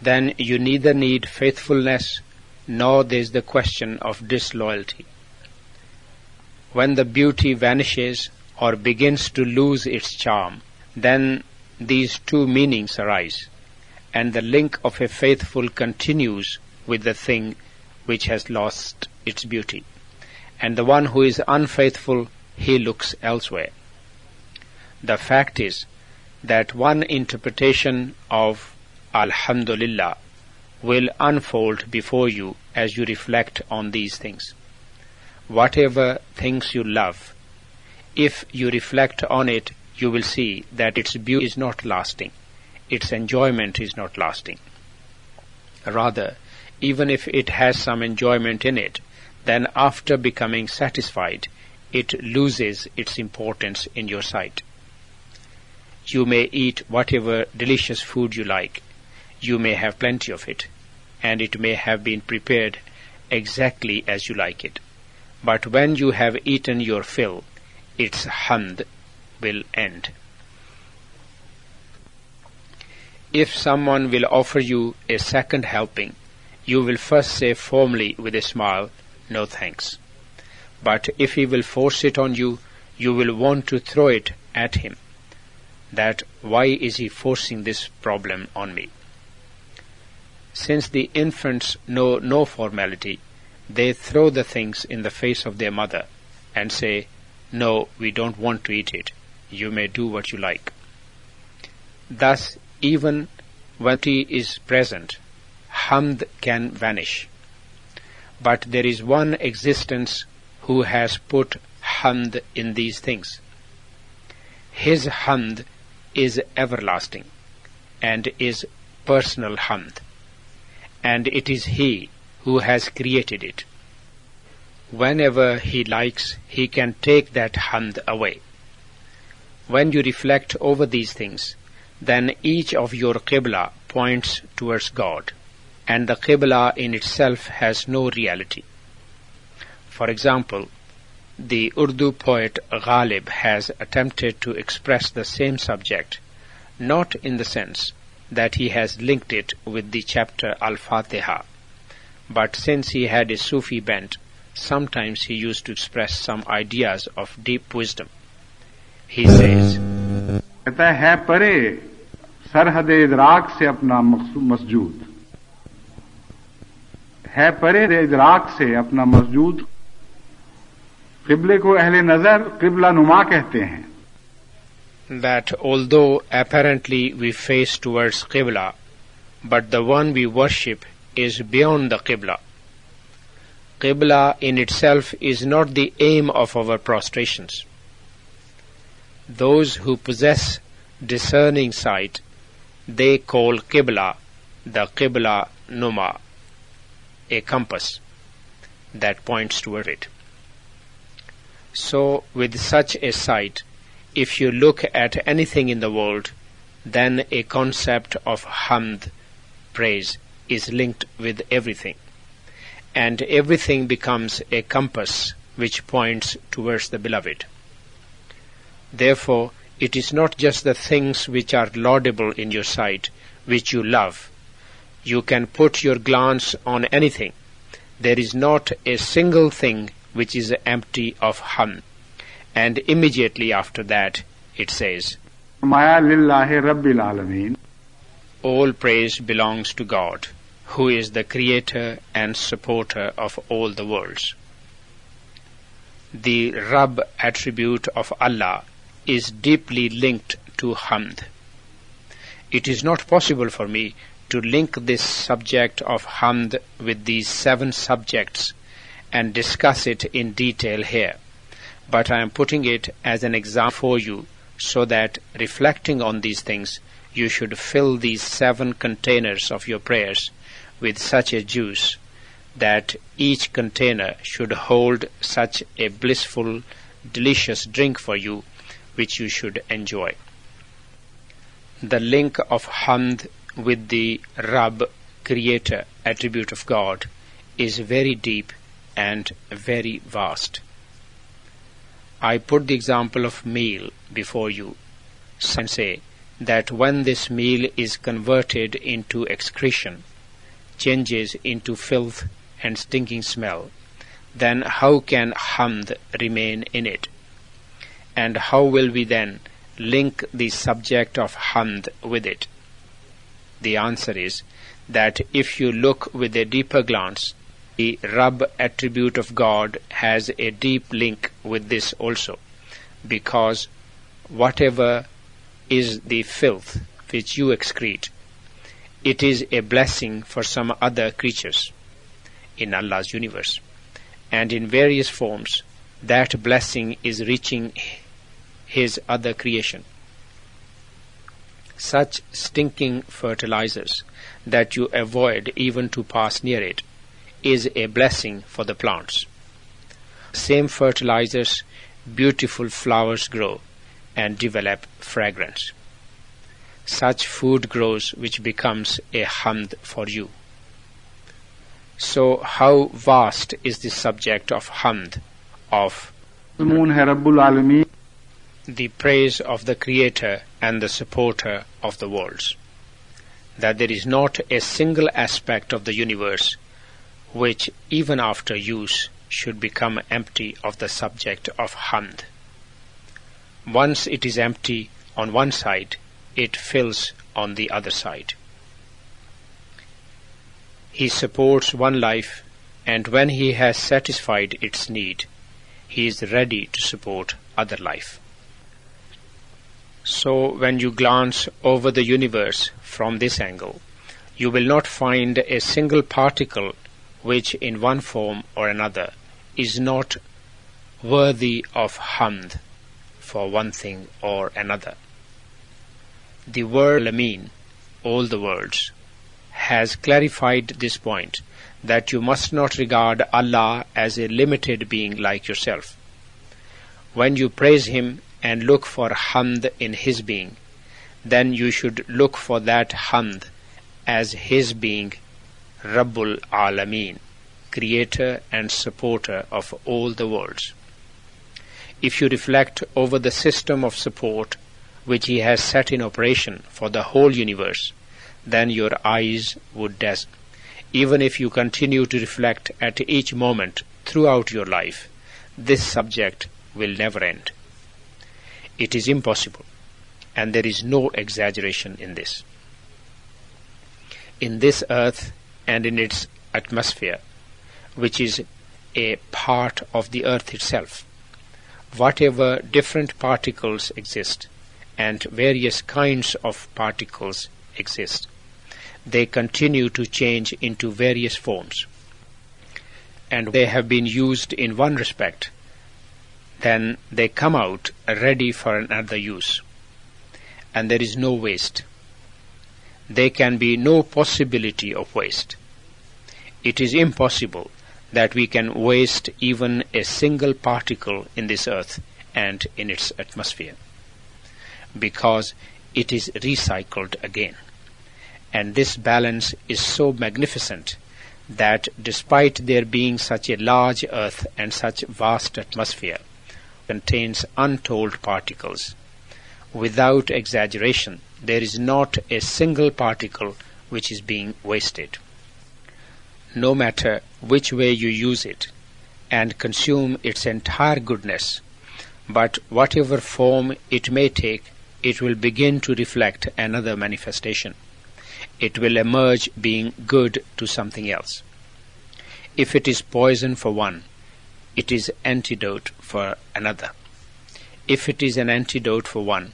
then 0.00 0.34
you 0.38 0.58
neither 0.58 0.94
need 0.94 1.28
faithfulness 1.28 2.20
nor 2.66 3.04
there 3.04 3.18
is 3.18 3.32
the 3.32 3.42
question 3.42 3.98
of 3.98 4.26
disloyalty. 4.26 5.04
When 6.72 6.94
the 6.94 7.04
beauty 7.04 7.54
vanishes 7.54 8.30
or 8.60 8.76
begins 8.76 9.28
to 9.30 9.44
lose 9.44 9.86
its 9.86 10.14
charm, 10.14 10.62
then 10.94 11.42
these 11.80 12.18
two 12.18 12.46
meanings 12.46 12.98
arise, 12.98 13.48
and 14.14 14.32
the 14.32 14.42
link 14.42 14.78
of 14.84 15.00
a 15.00 15.08
faithful 15.08 15.68
continues 15.68 16.58
with 16.86 17.02
the 17.02 17.14
thing 17.14 17.56
which 18.06 18.26
has 18.26 18.50
lost 18.50 19.08
its 19.26 19.44
beauty. 19.44 19.84
And 20.60 20.76
the 20.76 20.84
one 20.84 21.06
who 21.06 21.22
is 21.22 21.42
unfaithful, 21.48 22.28
he 22.56 22.78
looks 22.78 23.14
elsewhere. 23.22 23.70
The 25.02 25.16
fact 25.16 25.58
is 25.58 25.86
that 26.44 26.74
one 26.74 27.02
interpretation 27.02 28.14
of 28.30 28.76
Alhamdulillah 29.14 30.18
will 30.82 31.08
unfold 31.18 31.90
before 31.90 32.28
you 32.28 32.56
as 32.74 32.96
you 32.96 33.04
reflect 33.06 33.62
on 33.70 33.90
these 33.90 34.16
things. 34.16 34.54
Whatever 35.50 36.20
things 36.36 36.76
you 36.76 36.84
love, 36.84 37.34
if 38.14 38.44
you 38.52 38.70
reflect 38.70 39.24
on 39.24 39.48
it, 39.48 39.72
you 39.96 40.08
will 40.08 40.22
see 40.22 40.64
that 40.70 40.96
its 40.96 41.16
beauty 41.16 41.44
is 41.44 41.56
not 41.56 41.84
lasting, 41.84 42.30
its 42.88 43.10
enjoyment 43.10 43.80
is 43.80 43.96
not 43.96 44.16
lasting. 44.16 44.60
Rather, 45.84 46.36
even 46.80 47.10
if 47.10 47.26
it 47.26 47.48
has 47.48 47.76
some 47.76 48.00
enjoyment 48.00 48.64
in 48.64 48.78
it, 48.78 49.00
then 49.44 49.66
after 49.74 50.16
becoming 50.16 50.68
satisfied, 50.68 51.48
it 51.92 52.22
loses 52.22 52.86
its 52.96 53.18
importance 53.18 53.88
in 53.96 54.06
your 54.06 54.22
sight. 54.22 54.62
You 56.06 56.26
may 56.26 56.44
eat 56.52 56.84
whatever 56.86 57.46
delicious 57.56 58.00
food 58.00 58.36
you 58.36 58.44
like. 58.44 58.84
You 59.40 59.58
may 59.58 59.74
have 59.74 59.98
plenty 59.98 60.30
of 60.30 60.48
it, 60.48 60.68
and 61.24 61.42
it 61.42 61.58
may 61.58 61.74
have 61.74 62.04
been 62.04 62.20
prepared 62.20 62.78
exactly 63.32 64.04
as 64.06 64.28
you 64.28 64.36
like 64.36 64.64
it. 64.64 64.78
But 65.42 65.66
when 65.66 65.96
you 65.96 66.10
have 66.10 66.36
eaten 66.44 66.80
your 66.80 67.02
fill, 67.02 67.44
its 67.96 68.26
hamd 68.26 68.82
will 69.40 69.62
end. 69.74 70.10
If 73.32 73.54
someone 73.54 74.10
will 74.10 74.26
offer 74.26 74.60
you 74.60 74.96
a 75.08 75.18
second 75.18 75.64
helping, 75.64 76.14
you 76.64 76.82
will 76.82 76.96
first 76.96 77.32
say 77.32 77.54
firmly 77.54 78.14
with 78.18 78.34
a 78.34 78.42
smile, 78.42 78.90
no 79.28 79.46
thanks. 79.46 79.98
But 80.82 81.08
if 81.18 81.34
he 81.34 81.46
will 81.46 81.62
force 81.62 82.04
it 82.04 82.18
on 82.18 82.34
you, 82.34 82.58
you 82.98 83.14
will 83.14 83.34
want 83.34 83.66
to 83.68 83.78
throw 83.78 84.08
it 84.08 84.32
at 84.54 84.76
him 84.76 84.96
that 85.92 86.22
why 86.40 86.66
is 86.66 86.96
he 86.96 87.08
forcing 87.08 87.64
this 87.64 87.88
problem 88.00 88.48
on 88.54 88.74
me? 88.74 88.88
Since 90.52 90.88
the 90.88 91.10
infants 91.14 91.76
know 91.86 92.18
no 92.18 92.44
formality, 92.44 93.20
they 93.74 93.92
throw 93.92 94.30
the 94.30 94.44
things 94.44 94.84
in 94.84 95.02
the 95.02 95.10
face 95.10 95.46
of 95.46 95.58
their 95.58 95.70
mother 95.70 96.06
and 96.54 96.72
say, 96.72 97.06
No, 97.52 97.88
we 97.98 98.10
don't 98.10 98.38
want 98.38 98.64
to 98.64 98.72
eat 98.72 98.92
it. 98.92 99.12
You 99.50 99.70
may 99.70 99.86
do 99.86 100.06
what 100.06 100.32
you 100.32 100.38
like. 100.38 100.72
Thus, 102.10 102.58
even 102.80 103.28
when 103.78 103.98
he 104.02 104.26
is 104.28 104.58
present, 104.58 105.18
Hamd 105.70 106.24
can 106.40 106.70
vanish. 106.70 107.28
But 108.42 108.64
there 108.68 108.86
is 108.86 109.02
one 109.02 109.34
existence 109.34 110.24
who 110.62 110.82
has 110.82 111.18
put 111.18 111.56
Hamd 111.82 112.40
in 112.54 112.74
these 112.74 112.98
things. 112.98 113.40
His 114.72 115.06
Hamd 115.06 115.64
is 116.14 116.40
everlasting 116.56 117.24
and 118.02 118.28
is 118.38 118.66
personal 119.04 119.56
hamd. 119.56 119.98
And 121.02 121.28
it 121.28 121.48
is 121.48 121.64
He 121.66 122.10
who 122.44 122.58
has 122.58 122.88
created 122.88 123.44
it. 123.44 123.64
Whenever 124.90 125.58
He 125.58 125.84
likes, 125.84 126.36
He 126.48 126.68
can 126.68 126.94
take 127.02 127.32
that 127.32 127.52
hamd 127.52 127.98
away. 128.08 128.40
When 129.68 129.92
you 129.92 130.02
reflect 130.02 130.56
over 130.60 130.86
these 130.86 131.12
things, 131.12 131.54
then 132.02 132.32
each 132.42 132.74
of 132.74 132.94
your 132.94 133.14
qibla 133.14 133.70
points 133.88 134.40
towards 134.56 134.88
God, 134.88 135.32
and 135.86 136.08
the 136.08 136.16
qibla 136.16 136.76
in 136.76 136.94
itself 136.94 137.46
has 137.46 137.86
no 137.86 138.10
reality. 138.10 138.62
For 139.88 140.08
example, 140.08 140.68
the 141.38 141.72
Urdu 141.76 142.12
poet 142.12 142.58
Ghalib 142.70 143.28
has 143.28 143.70
attempted 143.78 144.40
to 144.40 144.52
express 144.52 145.10
the 145.10 145.24
same 145.24 145.58
subject, 145.58 146.18
not 146.78 147.14
in 147.16 147.36
the 147.36 147.44
sense 147.44 147.92
that 148.30 148.56
he 148.56 148.70
has 148.70 149.00
linked 149.00 149.32
it 149.32 149.52
with 149.64 149.90
the 149.90 150.02
chapter 150.02 150.54
Al-Fatiha, 150.60 151.42
but 152.29 152.55
since 152.55 152.89
he 152.89 153.07
had 153.07 153.31
a 153.31 153.37
Sufi 153.37 153.79
bent, 153.79 154.17
sometimes 154.53 155.23
he 155.23 155.35
used 155.35 155.65
to 155.65 155.71
express 155.71 156.15
some 156.15 156.43
ideas 156.47 157.07
of 157.15 157.37
deep 157.43 157.73
wisdom. 157.73 158.09
He 159.07 159.27
says, 159.27 159.77
कहता 160.65 160.91
है 160.99 161.15
परे 161.25 161.55
सरहद 162.53 162.89
इदराक 162.89 163.49
से 163.59 163.65
अपना 163.65 164.01
मसजूद 164.01 165.05
है 167.35 167.49
परे 167.61 167.83
इदराक 168.03 168.49
से 168.57 168.73
अपना 168.75 169.05
मसजूद 169.05 169.65
किबले 171.27 171.57
को 171.57 171.73
अहले 171.73 172.01
नजर 172.01 172.49
किबला 172.61 172.91
नुमा 172.91 173.23
कहते 173.23 173.61
हैं 173.61 173.83
that 175.09 175.53
although 175.59 176.23
apparently 176.31 177.13
we 177.13 177.31
face 177.31 177.77
towards 177.77 178.23
Qibla, 178.23 178.73
but 179.43 179.69
the 179.69 179.83
one 179.83 180.13
we 180.13 180.25
worship 180.25 180.85
is 181.22 181.42
beyond 181.42 181.90
the 181.90 181.98
Qibla. 181.98 182.38
Qibla 183.80 184.36
in 184.40 184.58
itself 184.58 185.14
is 185.20 185.46
not 185.46 185.74
the 185.74 185.92
aim 186.00 186.30
of 186.30 186.56
our 186.56 186.78
prostrations. 186.78 187.64
Those 189.28 189.76
who 189.76 189.96
possess 189.96 190.60
discerning 191.04 191.72
sight, 191.72 192.20
they 192.86 193.18
call 193.18 193.58
Qibla 193.58 194.16
the 194.66 194.86
Qibla 194.86 195.48
Numa, 195.68 196.20
a 197.30 197.40
compass 197.40 198.00
that 198.94 199.24
points 199.24 199.60
toward 199.60 199.86
it. 199.86 200.08
So, 201.72 202.24
with 202.34 202.58
such 202.60 202.96
a 202.96 203.12
sight, 203.12 203.62
if 204.14 204.40
you 204.40 204.50
look 204.50 204.84
at 204.92 205.26
anything 205.26 205.68
in 205.68 205.80
the 205.80 205.90
world, 205.90 206.32
then 206.84 207.24
a 207.30 207.44
concept 207.44 208.16
of 208.26 208.44
hamd, 208.44 209.10
praise, 209.72 210.18
is 210.50 210.70
linked 210.72 211.06
with 211.18 211.40
everything. 211.50 211.94
And 212.94 213.22
everything 213.22 213.86
becomes 213.86 214.42
a 214.50 214.62
compass 214.62 215.32
which 215.56 215.86
points 215.86 216.36
towards 216.50 216.88
the 216.90 216.98
beloved. 216.98 217.46
Therefore, 218.92 219.52
it 219.78 219.96
is 219.96 220.12
not 220.12 220.36
just 220.36 220.64
the 220.64 220.74
things 220.74 221.28
which 221.28 221.54
are 221.54 221.70
laudable 221.74 222.32
in 222.32 222.50
your 222.50 222.64
sight 222.64 223.08
which 223.46 223.72
you 223.72 223.82
love. 223.82 224.30
You 225.04 225.22
can 225.22 225.46
put 225.46 225.82
your 225.82 225.98
glance 225.98 226.54
on 226.66 226.84
anything. 226.86 227.32
There 227.98 228.18
is 228.18 228.34
not 228.34 228.72
a 228.84 228.96
single 228.96 229.50
thing 229.50 229.90
which 230.12 230.34
is 230.34 230.54
empty 230.66 231.16
of 231.20 231.40
hamd, 231.40 231.82
And 232.54 232.78
immediately 232.78 233.52
after 233.52 233.82
that, 233.84 234.22
it 234.56 234.70
says, 234.70 235.16
Maya 235.62 236.00
lillahi 236.02 236.60
rabbil 236.62 237.00
alameen. 237.00 237.56
All 238.42 238.72
praise 238.72 239.18
belongs 239.18 239.72
to 239.74 239.84
God, 239.84 240.28
who 240.74 240.88
is 240.88 241.10
the 241.10 241.24
creator 241.24 241.98
and 242.14 242.36
supporter 242.36 243.12
of 243.18 243.40
all 243.48 243.70
the 243.70 243.84
worlds. 243.84 244.34
The 246.14 246.52
Rabb 246.52 247.00
attribute 247.18 247.88
of 247.88 248.12
Allah 248.20 248.62
is 249.04 249.32
deeply 249.32 249.88
linked 249.88 250.36
to 250.58 250.74
Hamd. 250.74 251.24
It 252.52 252.68
is 252.68 252.84
not 252.84 253.08
possible 253.08 253.50
for 253.50 253.66
me 253.66 253.96
to 254.28 254.40
link 254.40 254.76
this 254.76 255.02
subject 255.02 255.82
of 255.82 256.06
Hamd 256.06 256.56
with 256.78 257.04
these 257.04 257.26
seven 257.26 257.72
subjects 257.72 258.52
and 259.12 259.34
discuss 259.34 259.88
it 259.88 260.04
in 260.04 260.34
detail 260.34 260.84
here, 260.84 261.16
but 261.90 262.12
I 262.12 262.20
am 262.20 262.30
putting 262.30 262.64
it 262.64 262.94
as 263.04 263.24
an 263.24 263.34
example 263.34 263.72
for 263.72 263.98
you 263.98 264.26
so 264.56 264.84
that 264.84 265.18
reflecting 265.36 266.00
on 266.00 266.20
these 266.20 266.42
things 266.42 266.78
you 267.12 267.28
should 267.28 267.58
fill 267.58 267.96
these 267.96 268.22
seven 268.22 268.74
containers 268.74 269.50
of 269.50 269.66
your 269.66 269.80
prayers 269.80 270.30
with 270.80 270.98
such 270.98 271.32
a 271.32 271.42
juice 271.42 271.96
that 272.56 272.96
each 273.16 273.52
container 273.52 274.16
should 274.22 274.52
hold 274.52 275.04
such 275.20 275.62
a 275.78 275.88
blissful, 275.88 276.62
delicious 277.12 277.64
drink 277.64 277.98
for 277.98 278.16
you 278.16 278.42
which 278.94 279.20
you 279.20 279.28
should 279.28 279.62
enjoy. 279.70 280.14
The 281.82 282.00
link 282.00 282.38
of 282.50 282.66
Hamd 282.66 283.28
with 283.56 283.88
the 283.88 284.20
Rab, 284.36 284.90
Creator, 285.24 285.84
attribute 286.04 286.52
of 286.52 286.66
God, 286.66 287.06
is 287.56 287.78
very 287.78 288.14
deep 288.14 288.52
and 288.96 289.30
very 289.50 289.98
vast. 289.98 290.60
I 292.20 292.38
put 292.38 292.66
the 292.66 292.74
example 292.74 293.24
of 293.24 293.46
meal 293.46 293.90
before 294.12 294.50
you 294.50 294.76
and 295.56 295.70
say 295.70 296.00
that 296.38 296.70
when 296.70 297.04
this 297.04 297.30
meal 297.30 297.70
is 297.76 297.96
converted 297.96 298.74
into 298.74 299.24
excretion, 299.24 300.04
changes 300.80 301.36
into 301.44 301.76
filth 301.76 302.24
and 302.62 302.76
stinking 302.76 303.22
smell, 303.22 303.70
then 304.34 304.62
how 304.62 304.98
can 304.98 305.32
hamd 305.32 305.96
remain 306.20 306.64
in 306.72 306.86
it? 306.86 307.06
And 308.16 308.36
how 308.36 308.64
will 308.64 308.90
we 308.90 309.04
then 309.04 309.40
link 309.78 310.24
the 310.34 310.48
subject 310.48 311.18
of 311.18 311.36
hamd 311.36 311.88
with 312.02 312.26
it? 312.26 312.48
The 313.60 313.76
answer 313.76 314.12
is 314.12 314.42
that 314.88 315.20
if 315.32 315.60
you 315.60 315.70
look 315.70 316.12
with 316.12 316.34
a 316.34 316.44
deeper 316.44 316.82
glance, 316.82 317.34
the 317.76 317.98
Rabb 318.02 318.42
attribute 318.58 319.16
of 319.16 319.34
God 319.34 319.78
has 319.90 320.30
a 320.38 320.50
deep 320.50 320.92
link 320.92 321.30
with 321.42 321.68
this 321.68 321.92
also, 321.94 322.38
because 323.06 323.68
whatever 324.28 325.06
is 325.68 326.00
the 326.00 326.22
filth 326.22 326.80
which 327.10 327.38
you 327.38 327.46
excrete, 327.46 328.08
it 329.02 329.22
is 329.22 329.46
a 329.50 329.60
blessing 329.60 330.22
for 330.22 330.42
some 330.42 330.74
other 330.80 331.10
creatures 331.10 331.72
in 332.58 332.74
Allah's 332.74 333.12
universe. 333.14 333.60
And 334.30 334.52
in 334.52 334.66
various 334.66 335.08
forms, 335.08 335.62
that 336.02 336.42
blessing 336.42 336.96
is 337.02 337.26
reaching 337.26 337.72
His 338.66 339.00
other 339.08 339.34
creation. 339.34 339.84
Such 341.76 342.20
stinking 342.32 343.02
fertilizers 343.02 344.04
that 344.46 344.76
you 344.76 344.90
avoid 344.92 345.52
even 345.56 345.88
to 345.90 346.04
pass 346.04 346.42
near 346.42 346.62
it 346.62 346.82
is 347.42 347.70
a 347.74 347.86
blessing 347.86 348.42
for 348.42 348.64
the 348.64 348.74
plants. 348.74 349.24
Same 350.32 350.68
fertilizers, 350.68 351.62
beautiful 352.14 352.68
flowers 352.68 353.28
grow 353.28 353.60
and 354.14 354.38
develop 354.38 354.86
fragrance. 354.98 355.72
Such 356.92 357.24
food 357.24 357.68
grows 357.68 358.14
which 358.14 358.42
becomes 358.42 358.98
a 359.12 359.24
hamd 359.24 359.78
for 359.78 360.08
you. 360.08 360.28
So 361.96 362.38
how 362.38 362.90
vast 362.92 363.54
is 363.62 363.78
the 363.78 363.90
subject 363.90 364.50
of 364.50 364.68
hamd, 364.68 365.20
of 365.70 366.12
the 366.58 366.64
praise 368.98 369.40
of 369.40 369.66
the 369.66 369.76
Creator 369.76 370.42
and 370.60 370.82
the 370.82 370.88
supporter 370.88 371.64
of 371.80 371.98
the 371.98 372.08
worlds. 372.08 372.56
That 373.56 373.78
there 373.78 373.92
is 373.92 374.04
not 374.04 374.40
a 374.50 374.60
single 374.60 375.08
aspect 375.14 375.72
of 375.72 375.84
the 375.84 375.94
universe 375.94 376.56
which, 377.32 377.70
even 377.88 378.18
after 378.18 378.56
use, 378.56 379.10
should 379.28 379.60
become 379.60 380.00
empty 380.10 380.56
of 380.64 380.78
the 380.78 380.88
subject 380.88 381.48
of 381.56 381.74
hamd. 381.74 382.24
Once 383.64 384.08
it 384.08 384.26
is 384.26 384.36
empty 384.36 384.90
on 385.16 385.32
one 385.32 385.52
side, 385.52 385.96
it 386.36 386.56
fills 386.56 387.12
on 387.34 387.54
the 387.54 387.70
other 387.70 387.90
side. 387.90 388.34
He 390.92 391.08
supports 391.08 391.72
one 391.72 392.00
life, 392.00 392.42
and 392.86 393.08
when 393.08 393.28
he 393.28 393.52
has 393.52 393.76
satisfied 393.76 394.58
its 394.60 394.90
need, 394.90 395.26
he 395.86 396.06
is 396.06 396.32
ready 396.32 396.66
to 396.66 396.80
support 396.80 397.34
other 397.56 397.76
life. 397.76 398.20
So, 400.04 400.52
when 400.52 400.78
you 400.78 400.90
glance 400.90 401.48
over 401.62 401.90
the 401.90 402.04
universe 402.04 402.70
from 402.80 403.18
this 403.18 403.40
angle, 403.40 403.80
you 404.36 404.50
will 404.50 404.64
not 404.64 404.86
find 404.86 405.38
a 405.38 405.60
single 405.60 406.02
particle 406.02 406.74
which 407.22 407.54
in 407.56 407.80
one 407.80 408.00
form 408.00 408.44
or 408.56 408.68
another 408.68 409.12
is 409.56 409.78
not 409.78 410.16
worthy 411.02 411.64
of 411.74 411.98
hamd 411.98 412.58
for 413.18 413.50
one 413.50 413.72
thing 413.72 414.08
or 414.22 414.52
another. 414.56 414.94
The 416.52 416.64
word 416.64 417.02
Alameen, 417.02 417.50
all 418.02 418.26
the 418.26 418.40
words, 418.40 418.90
has 419.50 419.94
clarified 419.94 420.66
this 420.80 420.96
point 420.96 421.42
that 421.84 422.10
you 422.10 422.20
must 422.20 422.52
not 422.52 422.76
regard 422.76 423.22
Allah 423.32 423.84
as 423.94 424.18
a 424.18 424.26
limited 424.26 424.88
being 424.88 425.16
like 425.16 425.46
yourself. 425.46 425.96
When 427.14 427.36
you 427.36 427.50
praise 427.50 427.86
Him 427.86 428.22
and 428.42 428.64
look 428.64 428.84
for 428.84 429.10
hamd 429.10 429.70
in 429.78 429.92
His 429.92 430.22
being, 430.22 430.56
then 431.24 431.52
you 431.52 431.70
should 431.70 432.04
look 432.08 432.36
for 432.36 432.58
that 432.58 432.90
hamd 432.90 433.44
as 434.04 434.32
His 434.32 434.72
being 434.72 435.12
Rabbul 435.84 436.40
Alameen, 436.52 437.20
creator 437.70 438.42
and 438.50 438.72
supporter 438.72 439.46
of 439.52 439.72
all 439.84 440.10
the 440.14 440.26
worlds. 440.26 440.72
If 442.02 442.20
you 442.20 442.28
reflect 442.28 442.82
over 442.96 443.20
the 443.20 443.30
system 443.30 443.84
of 443.84 443.96
support 443.96 444.56
which 445.10 445.26
He 445.26 445.40
has 445.40 445.60
set 445.60 445.90
in 445.90 446.00
operation 446.00 446.62
for 446.68 446.88
the 446.88 447.02
whole 447.02 447.34
universe, 447.36 447.92
then 448.46 448.70
your 448.70 448.92
eyes 449.04 449.56
would 449.74 449.98
dazzle. 449.98 450.30
Even 450.92 451.20
if 451.20 451.40
you 451.40 451.50
continue 451.50 452.06
to 452.06 452.20
reflect 452.20 452.70
at 452.80 453.00
each 453.10 453.34
moment 453.34 453.82
throughout 454.04 454.52
your 454.52 454.66
life, 454.66 455.08
this 455.58 455.82
subject 455.82 456.46
will 456.76 456.94
never 456.94 457.24
end. 457.24 457.50
It 458.78 458.94
is 458.94 459.08
impossible, 459.08 459.64
and 460.36 460.52
there 460.52 460.64
is 460.64 460.84
no 460.84 461.08
exaggeration 461.08 461.96
in 461.98 462.14
this. 462.14 462.44
In 464.40 464.60
this 464.60 464.84
earth 464.88 465.32
and 465.66 465.86
in 465.86 465.98
its 465.98 466.28
atmosphere, 466.54 467.18
which 467.96 468.20
is 468.20 468.44
a 468.94 469.16
part 469.32 469.82
of 469.92 470.12
the 470.12 470.24
earth 470.24 470.54
itself. 470.54 471.04
Whatever 471.96 472.60
different 472.60 473.18
particles 473.18 473.90
exist, 473.96 474.46
and 474.98 475.22
various 475.24 475.82
kinds 475.82 476.34
of 476.36 476.68
particles 476.74 477.48
exist, 477.76 478.28
they 479.06 479.26
continue 479.26 479.88
to 479.88 480.04
change 480.04 480.52
into 480.60 480.90
various 480.90 481.36
forms. 481.36 481.86
And 483.30 483.48
they 483.48 483.66
have 483.66 483.88
been 483.88 484.06
used 484.06 484.52
in 484.52 484.76
one 484.76 484.96
respect, 484.96 485.50
then 486.60 486.98
they 487.10 487.28
come 487.28 487.56
out 487.56 487.90
ready 488.06 488.52
for 488.52 488.78
another 488.78 489.16
use. 489.16 489.62
And 490.74 490.90
there 490.90 491.02
is 491.02 491.16
no 491.16 491.32
waste. 491.32 491.82
There 493.08 493.30
can 493.30 493.56
be 493.56 493.76
no 493.76 494.02
possibility 494.02 494.94
of 494.94 495.14
waste. 495.14 495.56
It 496.62 496.80
is 496.80 496.92
impossible 496.92 497.70
that 498.12 498.34
we 498.34 498.46
can 498.46 498.74
waste 498.74 499.30
even 499.40 499.84
a 499.94 500.02
single 500.02 500.52
particle 500.52 501.26
in 501.36 501.46
this 501.46 501.66
earth 501.66 502.00
and 502.34 502.66
in 502.76 502.90
its 502.90 503.12
atmosphere 503.18 503.74
because 504.98 505.54
it 505.94 506.12
is 506.12 506.30
recycled 506.34 507.22
again. 507.22 507.56
And 508.52 508.74
this 508.74 508.96
balance 508.96 509.54
is 509.68 509.80
so 509.80 510.12
magnificent 510.12 510.96
that 511.48 511.88
despite 512.00 512.66
there 512.66 512.84
being 512.84 513.18
such 513.18 513.48
a 513.48 513.56
large 513.56 514.04
earth 514.12 514.46
and 514.56 514.72
such 514.72 515.02
vast 515.02 515.58
atmosphere, 515.58 516.18
contains 516.86 517.44
untold 517.56 518.20
particles. 518.22 518.94
Without 519.72 520.30
exaggeration, 520.30 521.20
there 521.42 521.60
is 521.60 521.78
not 521.78 522.18
a 522.30 522.40
single 522.40 522.90
particle 522.90 523.56
which 523.88 524.10
is 524.10 524.20
being 524.20 524.54
wasted 524.62 525.18
no 526.54 526.74
matter 526.74 527.20
which 527.40 527.72
way 527.72 527.92
you 527.92 528.08
use 528.08 528.44
it, 528.44 528.68
and 529.30 529.58
consume 529.58 530.18
its 530.22 530.46
entire 530.46 530.98
goodness, 530.98 531.60
but 532.28 532.58
whatever 532.68 533.18
form 533.18 533.76
it 533.90 534.10
may 534.10 534.28
take, 534.28 534.64
it 535.02 535.20
will 535.20 535.34
begin 535.34 535.80
to 535.80 535.94
reflect 535.94 536.48
another 536.58 536.96
manifestation. 536.96 537.74
It 538.58 538.78
will 538.78 538.96
emerge 538.96 539.48
being 539.60 539.92
good 540.06 540.44
to 540.56 540.66
something 540.66 541.10
else. 541.10 541.42
If 542.56 542.74
it 542.74 542.86
is 542.86 543.02
poison 543.02 543.54
for 543.54 543.72
one, 543.72 544.04
it 544.76 544.92
is 544.92 545.12
antidote 545.24 545.90
for 546.00 546.36
another. 546.54 546.90
If 547.88 548.08
it 548.08 548.22
is 548.22 548.36
an 548.36 548.50
antidote 548.50 549.08
for 549.08 549.24
one, 549.24 549.52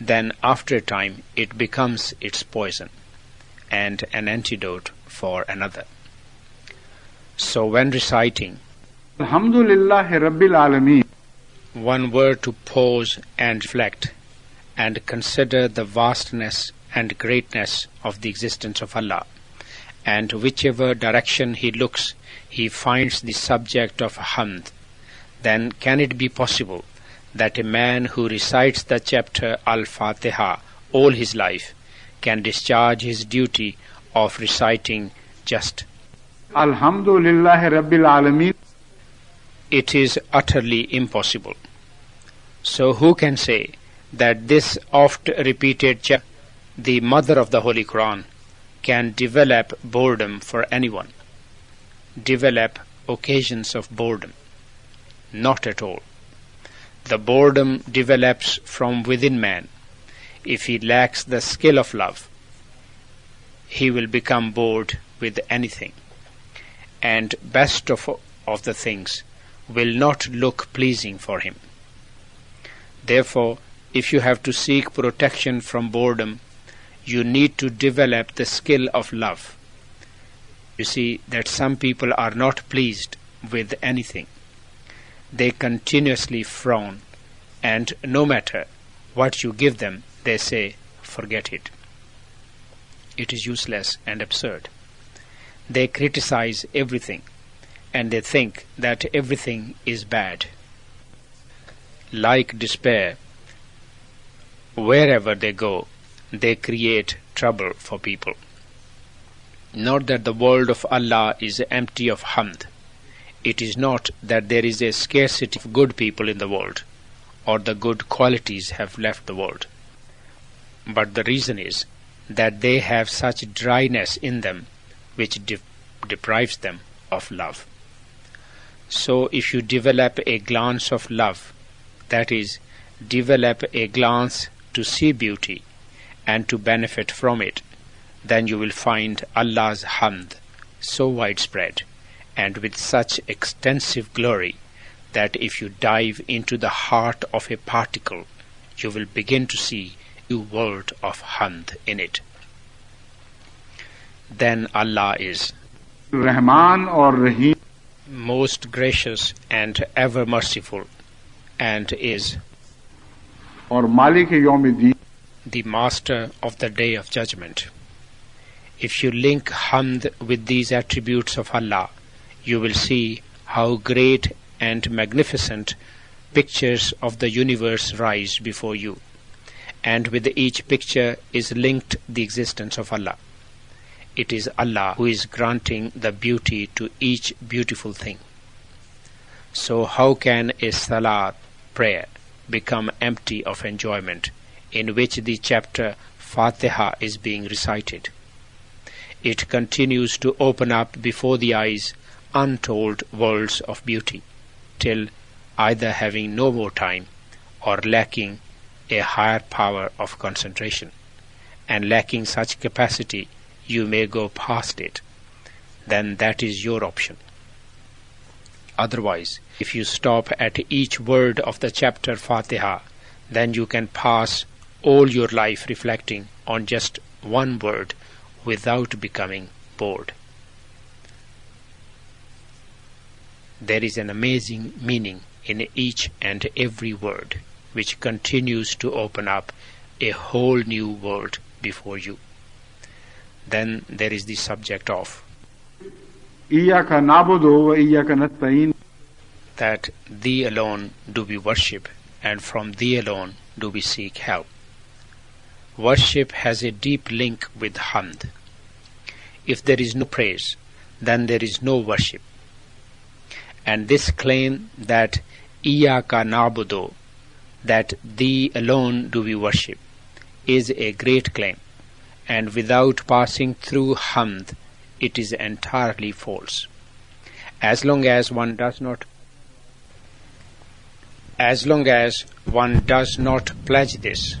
then 0.00 0.32
after 0.42 0.76
a 0.76 0.80
time 0.80 1.22
it 1.36 1.58
becomes 1.58 2.14
its 2.20 2.42
poison 2.42 2.88
and 3.70 4.04
an 4.12 4.28
antidote 4.28 4.90
for 5.06 5.44
another. 5.48 5.84
So 7.36 7.66
when 7.66 7.90
reciting, 7.90 8.58
Alhamdulillah 9.20 10.04
Rabbil 10.04 10.56
Alameen, 10.64 11.04
one 11.74 12.10
were 12.10 12.34
to 12.36 12.52
pause 12.64 13.18
and 13.36 13.64
reflect 13.64 14.12
and 14.78 15.04
consider 15.06 15.66
the 15.66 15.84
vastness 15.84 16.70
and 16.94 17.18
greatness 17.18 17.88
of 18.04 18.20
the 18.20 18.30
existence 18.30 18.80
of 18.80 18.94
Allah. 18.94 19.26
And 20.06 20.32
whichever 20.32 20.94
direction 20.94 21.54
he 21.54 21.72
looks, 21.72 22.14
he 22.48 22.68
finds 22.68 23.20
the 23.20 23.32
subject 23.32 24.00
of 24.00 24.16
hamd. 24.16 24.70
Then 25.42 25.72
can 25.72 25.98
it 26.00 26.16
be 26.16 26.28
possible 26.28 26.84
that 27.34 27.58
a 27.58 27.64
man 27.64 28.06
who 28.06 28.28
recites 28.28 28.84
the 28.84 29.00
chapter 29.00 29.58
Al-Fatiha 29.66 30.60
all 30.92 31.10
his 31.10 31.34
life 31.34 31.74
can 32.20 32.42
discharge 32.42 33.02
his 33.02 33.24
duty 33.24 33.76
of 34.14 34.38
reciting 34.38 35.10
just 35.44 35.84
Alhamdulillah 36.54 37.68
Rabbil 37.70 38.06
Alameen? 38.06 38.54
It 39.70 39.94
is 39.94 40.18
utterly 40.32 40.92
impossible. 40.94 41.54
So 42.62 42.94
who 42.94 43.14
can 43.14 43.36
say 43.36 43.72
that 44.12 44.48
this 44.48 44.78
oft 44.92 45.28
repeated 45.38 46.02
chapter, 46.02 46.24
the 46.76 47.00
mother 47.00 47.38
of 47.38 47.50
the 47.50 47.60
Holy 47.62 47.84
Quran, 47.84 48.24
can 48.82 49.12
develop 49.12 49.78
boredom 49.82 50.40
for 50.40 50.66
anyone? 50.72 51.08
Develop 52.22 52.78
occasions 53.08 53.74
of 53.74 53.90
boredom? 53.90 54.32
Not 55.32 55.66
at 55.66 55.82
all. 55.82 56.02
The 57.04 57.18
boredom 57.18 57.78
develops 57.90 58.58
from 58.64 59.02
within 59.02 59.40
man. 59.40 59.68
If 60.44 60.66
he 60.66 60.78
lacks 60.78 61.24
the 61.24 61.40
skill 61.40 61.78
of 61.78 61.94
love, 61.94 62.28
he 63.66 63.90
will 63.90 64.06
become 64.06 64.52
bored 64.52 64.98
with 65.20 65.38
anything. 65.50 65.92
And 67.02 67.34
best 67.42 67.90
of, 67.90 68.08
of 68.46 68.62
the 68.62 68.74
things 68.74 69.22
will 69.68 69.92
not 69.92 70.28
look 70.28 70.72
pleasing 70.72 71.18
for 71.18 71.40
him. 71.40 71.56
Therefore, 73.04 73.58
if 73.98 74.12
you 74.12 74.20
have 74.20 74.40
to 74.44 74.52
seek 74.52 74.94
protection 74.94 75.60
from 75.60 75.90
boredom, 75.90 76.38
you 77.04 77.24
need 77.24 77.58
to 77.58 77.68
develop 77.68 78.32
the 78.34 78.44
skill 78.44 78.88
of 78.94 79.12
love. 79.12 79.56
You 80.76 80.84
see 80.84 81.20
that 81.26 81.48
some 81.48 81.76
people 81.76 82.12
are 82.16 82.30
not 82.30 82.68
pleased 82.68 83.16
with 83.50 83.74
anything. 83.82 84.28
They 85.32 85.50
continuously 85.50 86.44
frown, 86.44 87.00
and 87.60 87.92
no 88.04 88.24
matter 88.24 88.66
what 89.14 89.42
you 89.42 89.52
give 89.52 89.78
them, 89.78 90.04
they 90.22 90.38
say, 90.38 90.76
forget 91.02 91.52
it. 91.52 91.70
It 93.16 93.32
is 93.32 93.46
useless 93.46 93.98
and 94.06 94.22
absurd. 94.22 94.68
They 95.68 95.88
criticize 95.88 96.64
everything, 96.72 97.22
and 97.92 98.12
they 98.12 98.20
think 98.20 98.64
that 98.78 99.06
everything 99.12 99.74
is 99.84 100.04
bad. 100.04 100.46
Like 102.12 102.58
despair, 102.58 103.16
wherever 104.84 105.34
they 105.34 105.52
go, 105.52 105.86
they 106.30 106.54
create 106.54 107.16
trouble 107.34 107.72
for 107.74 107.98
people. 107.98 108.34
Not 109.74 110.06
that 110.06 110.24
the 110.24 110.32
world 110.32 110.70
of 110.70 110.86
Allah 110.90 111.36
is 111.40 111.62
empty 111.70 112.08
of 112.08 112.22
hamd. 112.22 112.64
It 113.44 113.62
is 113.62 113.76
not 113.76 114.10
that 114.22 114.48
there 114.48 114.64
is 114.64 114.82
a 114.82 114.92
scarcity 114.92 115.60
of 115.60 115.72
good 115.72 115.96
people 115.96 116.28
in 116.28 116.38
the 116.38 116.48
world, 116.48 116.82
or 117.46 117.58
the 117.58 117.74
good 117.74 118.08
qualities 118.08 118.70
have 118.70 118.98
left 118.98 119.26
the 119.26 119.34
world. 119.34 119.66
But 120.86 121.14
the 121.14 121.22
reason 121.24 121.58
is 121.58 121.84
that 122.28 122.60
they 122.60 122.78
have 122.80 123.08
such 123.08 123.52
dryness 123.54 124.16
in 124.16 124.40
them 124.40 124.66
which 125.14 125.44
de- 125.44 125.58
deprives 126.06 126.58
them 126.58 126.80
of 127.10 127.30
love. 127.30 127.66
So 128.88 129.28
if 129.32 129.52
you 129.52 129.62
develop 129.62 130.18
a 130.26 130.38
glance 130.38 130.92
of 130.92 131.10
love, 131.10 131.52
that 132.08 132.32
is, 132.32 132.58
develop 133.06 133.64
a 133.74 133.86
glance 133.86 134.48
to 134.78 134.84
see 134.84 135.10
beauty 135.10 135.60
and 136.24 136.48
to 136.48 136.56
benefit 136.56 137.10
from 137.10 137.42
it, 137.42 137.62
then 138.24 138.46
you 138.46 138.56
will 138.56 138.70
find 138.70 139.24
Allah's 139.34 139.82
hamd 139.82 140.34
so 140.78 141.08
widespread 141.08 141.82
and 142.36 142.58
with 142.58 142.76
such 142.76 143.20
extensive 143.26 144.14
glory 144.14 144.54
that 145.14 145.34
if 145.34 145.60
you 145.60 145.68
dive 145.68 146.20
into 146.28 146.56
the 146.56 146.68
heart 146.68 147.24
of 147.34 147.50
a 147.50 147.56
particle, 147.56 148.24
you 148.76 148.88
will 148.92 149.06
begin 149.06 149.48
to 149.48 149.56
see 149.56 149.96
a 150.30 150.36
world 150.36 150.92
of 151.02 151.22
hamd 151.22 151.74
in 151.84 151.98
it. 151.98 152.20
Then 154.30 154.68
Allah 154.72 155.16
is 155.18 155.52
Rahman 156.12 156.86
or 156.86 157.16
Rahim, 157.16 157.56
most 158.06 158.70
gracious 158.70 159.34
and 159.50 159.84
ever 159.96 160.24
merciful, 160.24 160.86
and 161.58 161.92
is 161.94 162.36
or 162.36 162.38
Malik 162.38 162.38
Yawmiddin, 162.38 162.47
the 165.44 165.62
master 165.64 166.30
of 166.42 166.58
the 166.58 166.70
day 166.70 166.94
of 166.94 167.10
judgment. 167.10 167.68
If 168.80 169.04
you 169.04 169.10
link 169.10 169.50
hamd 169.50 170.10
with 170.26 170.46
these 170.46 170.72
attributes 170.72 171.36
of 171.36 171.50
Allah, 171.54 171.90
you 172.42 172.60
will 172.60 172.72
see 172.72 173.20
how 173.44 173.76
great 173.76 174.32
and 174.58 174.90
magnificent 174.90 175.74
pictures 176.32 176.94
of 177.02 177.18
the 177.18 177.28
universe 177.28 177.92
rise 177.92 178.38
before 178.38 178.74
you. 178.74 179.00
And 179.84 180.08
with 180.08 180.26
each 180.34 180.66
picture 180.66 181.16
is 181.34 181.52
linked 181.52 181.96
the 182.08 182.22
existence 182.22 182.78
of 182.78 182.90
Allah. 182.90 183.18
It 184.16 184.32
is 184.32 184.48
Allah 184.56 184.94
who 184.96 185.04
is 185.04 185.26
granting 185.26 185.92
the 185.94 186.12
beauty 186.12 186.68
to 186.76 186.88
each 187.00 187.34
beautiful 187.46 187.92
thing. 187.92 188.18
So 189.52 189.84
how 189.84 190.14
can 190.14 190.52
a 190.62 190.70
salat 190.70 191.34
prayer 191.74 192.06
become 192.48 192.90
empty 193.00 193.44
of 193.44 193.64
enjoyment 193.64 194.30
in 194.72 194.94
which 194.94 195.16
the 195.16 195.36
chapter 195.36 195.96
Fatiha 196.18 196.92
is 197.00 197.16
being 197.16 197.44
recited? 197.44 198.10
It 199.22 199.48
continues 199.48 200.16
to 200.18 200.36
open 200.38 200.70
up 200.70 201.00
before 201.00 201.38
the 201.38 201.54
eyes 201.54 201.94
untold 202.34 203.02
worlds 203.12 203.60
of 203.62 203.84
beauty 203.84 204.22
till 204.78 205.08
either 205.56 205.92
having 205.92 206.34
no 206.36 206.52
more 206.52 206.70
time 206.70 207.06
or 207.60 207.78
lacking 207.78 208.40
a 208.90 208.98
higher 208.98 209.40
power 209.40 209.90
of 209.98 210.18
concentration 210.18 210.92
and 211.68 211.88
lacking 211.88 212.24
such 212.24 212.60
capacity 212.60 213.28
you 213.66 213.86
may 213.86 214.06
go 214.06 214.28
past 214.28 214.80
it 214.80 215.00
then 215.86 216.16
that 216.16 216.42
is 216.42 216.64
your 216.64 216.84
option 216.84 217.16
otherwise 218.78 219.40
if 219.60 219.74
you 219.74 219.84
stop 219.84 220.30
at 220.38 220.58
each 220.70 221.00
word 221.00 221.40
of 221.40 221.60
the 221.60 221.70
chapter 221.70 222.16
Fatiha 222.16 222.80
then 223.30 223.54
you 223.54 223.66
can 223.66 223.86
pass 223.88 224.44
all 224.82 225.10
your 225.10 225.28
life 225.28 225.66
reflecting 225.68 226.28
on 226.46 226.66
just 226.66 226.98
one 227.22 227.58
word 227.58 227.94
without 228.44 229.00
becoming 229.00 229.48
bored 229.76 230.12
there 233.60 233.82
is 233.82 233.98
an 233.98 234.08
amazing 234.08 234.72
meaning 234.80 235.20
in 235.44 235.66
each 235.74 236.10
and 236.22 236.46
every 236.56 236.94
word, 236.94 237.40
which 237.72 237.98
continues 238.00 238.74
to 238.76 238.92
open 238.92 239.26
up 239.26 239.52
a 240.00 240.10
whole 240.10 240.58
new 240.58 240.88
world 240.88 241.38
before 241.60 241.98
you. 241.98 242.18
Then 243.46 243.84
there 243.88 244.12
is 244.12 244.26
the 244.26 244.36
subject 244.36 244.90
of. 244.90 245.24
That 249.58 249.90
thee 250.08 250.44
alone 250.44 250.92
do 251.12 251.22
we 251.24 251.36
worship, 251.36 251.88
and 252.22 252.42
from 252.42 252.72
thee 252.72 252.96
alone 252.98 253.34
do 253.58 253.68
we 253.68 253.80
seek 253.80 254.18
help. 254.18 254.46
Worship 255.76 256.32
has 256.32 256.62
a 256.62 256.72
deep 256.72 257.10
link 257.10 257.46
with 257.58 257.74
hamd. 257.74 258.30
If 259.46 259.62
there 259.62 259.80
is 259.80 259.94
no 259.94 260.04
praise, 260.04 260.56
then 261.00 261.26
there 261.26 261.42
is 261.42 261.62
no 261.62 261.76
worship. 261.78 262.22
And 263.64 263.86
this 263.86 264.10
claim 264.10 264.70
that 264.76 265.20
Iyaka 265.64 266.24
nabudu, 266.24 266.92
that 267.64 267.94
thee 268.02 268.50
alone 268.54 269.08
do 269.08 269.22
we 269.22 269.34
worship, 269.34 269.78
is 270.46 270.70
a 270.76 270.92
great 270.92 271.34
claim. 271.34 271.58
And 272.28 272.54
without 272.54 273.06
passing 273.06 273.54
through 273.54 273.94
hamd, 273.94 274.54
it 275.00 275.18
is 275.18 275.32
entirely 275.32 276.12
false. 276.12 276.66
As 277.62 277.84
long 277.84 278.06
as 278.06 278.30
one 278.30 278.56
does 278.56 278.80
not 278.80 279.04
as 281.38 281.66
long 281.66 281.86
as 281.86 282.22
one 282.44 282.80
does 282.84 283.18
not 283.18 283.52
pledge 283.64 283.94
this, 283.98 284.36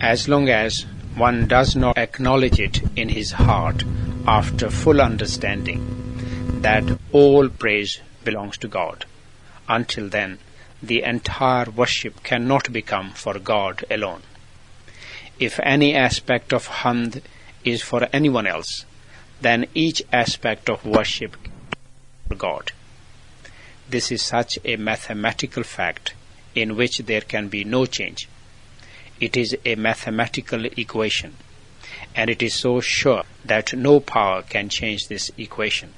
as 0.00 0.28
long 0.28 0.48
as 0.48 0.82
one 1.16 1.46
does 1.46 1.74
not 1.74 1.96
acknowledge 1.96 2.60
it 2.60 2.82
in 2.96 3.08
his 3.08 3.32
heart 3.32 3.84
after 4.26 4.70
full 4.70 5.00
understanding 5.00 5.80
that 6.60 6.98
all 7.12 7.48
praise 7.48 8.00
belongs 8.24 8.56
to 8.58 8.68
God, 8.68 9.04
until 9.68 10.08
then 10.08 10.38
the 10.82 11.02
entire 11.02 11.70
worship 11.70 12.22
cannot 12.22 12.72
become 12.72 13.10
for 13.12 13.38
God 13.38 13.84
alone. 13.90 14.22
If 15.38 15.58
any 15.60 15.94
aspect 15.94 16.52
of 16.52 16.68
hamd 16.68 17.22
is 17.64 17.82
for 17.82 18.08
anyone 18.12 18.46
else, 18.46 18.84
then 19.40 19.66
each 19.74 20.02
aspect 20.12 20.68
of 20.68 20.84
worship 20.84 21.36
for 22.28 22.34
God. 22.34 22.72
This 23.92 24.10
is 24.10 24.22
such 24.22 24.58
a 24.64 24.76
mathematical 24.76 25.62
fact 25.62 26.14
in 26.54 26.76
which 26.76 26.96
there 27.00 27.20
can 27.20 27.48
be 27.48 27.62
no 27.62 27.84
change. 27.84 28.26
It 29.20 29.36
is 29.36 29.54
a 29.66 29.74
mathematical 29.74 30.64
equation, 30.64 31.36
and 32.16 32.30
it 32.30 32.42
is 32.42 32.54
so 32.54 32.80
sure 32.80 33.24
that 33.44 33.74
no 33.74 34.00
power 34.00 34.40
can 34.40 34.70
change 34.70 35.08
this 35.08 35.30
equation. 35.36 35.92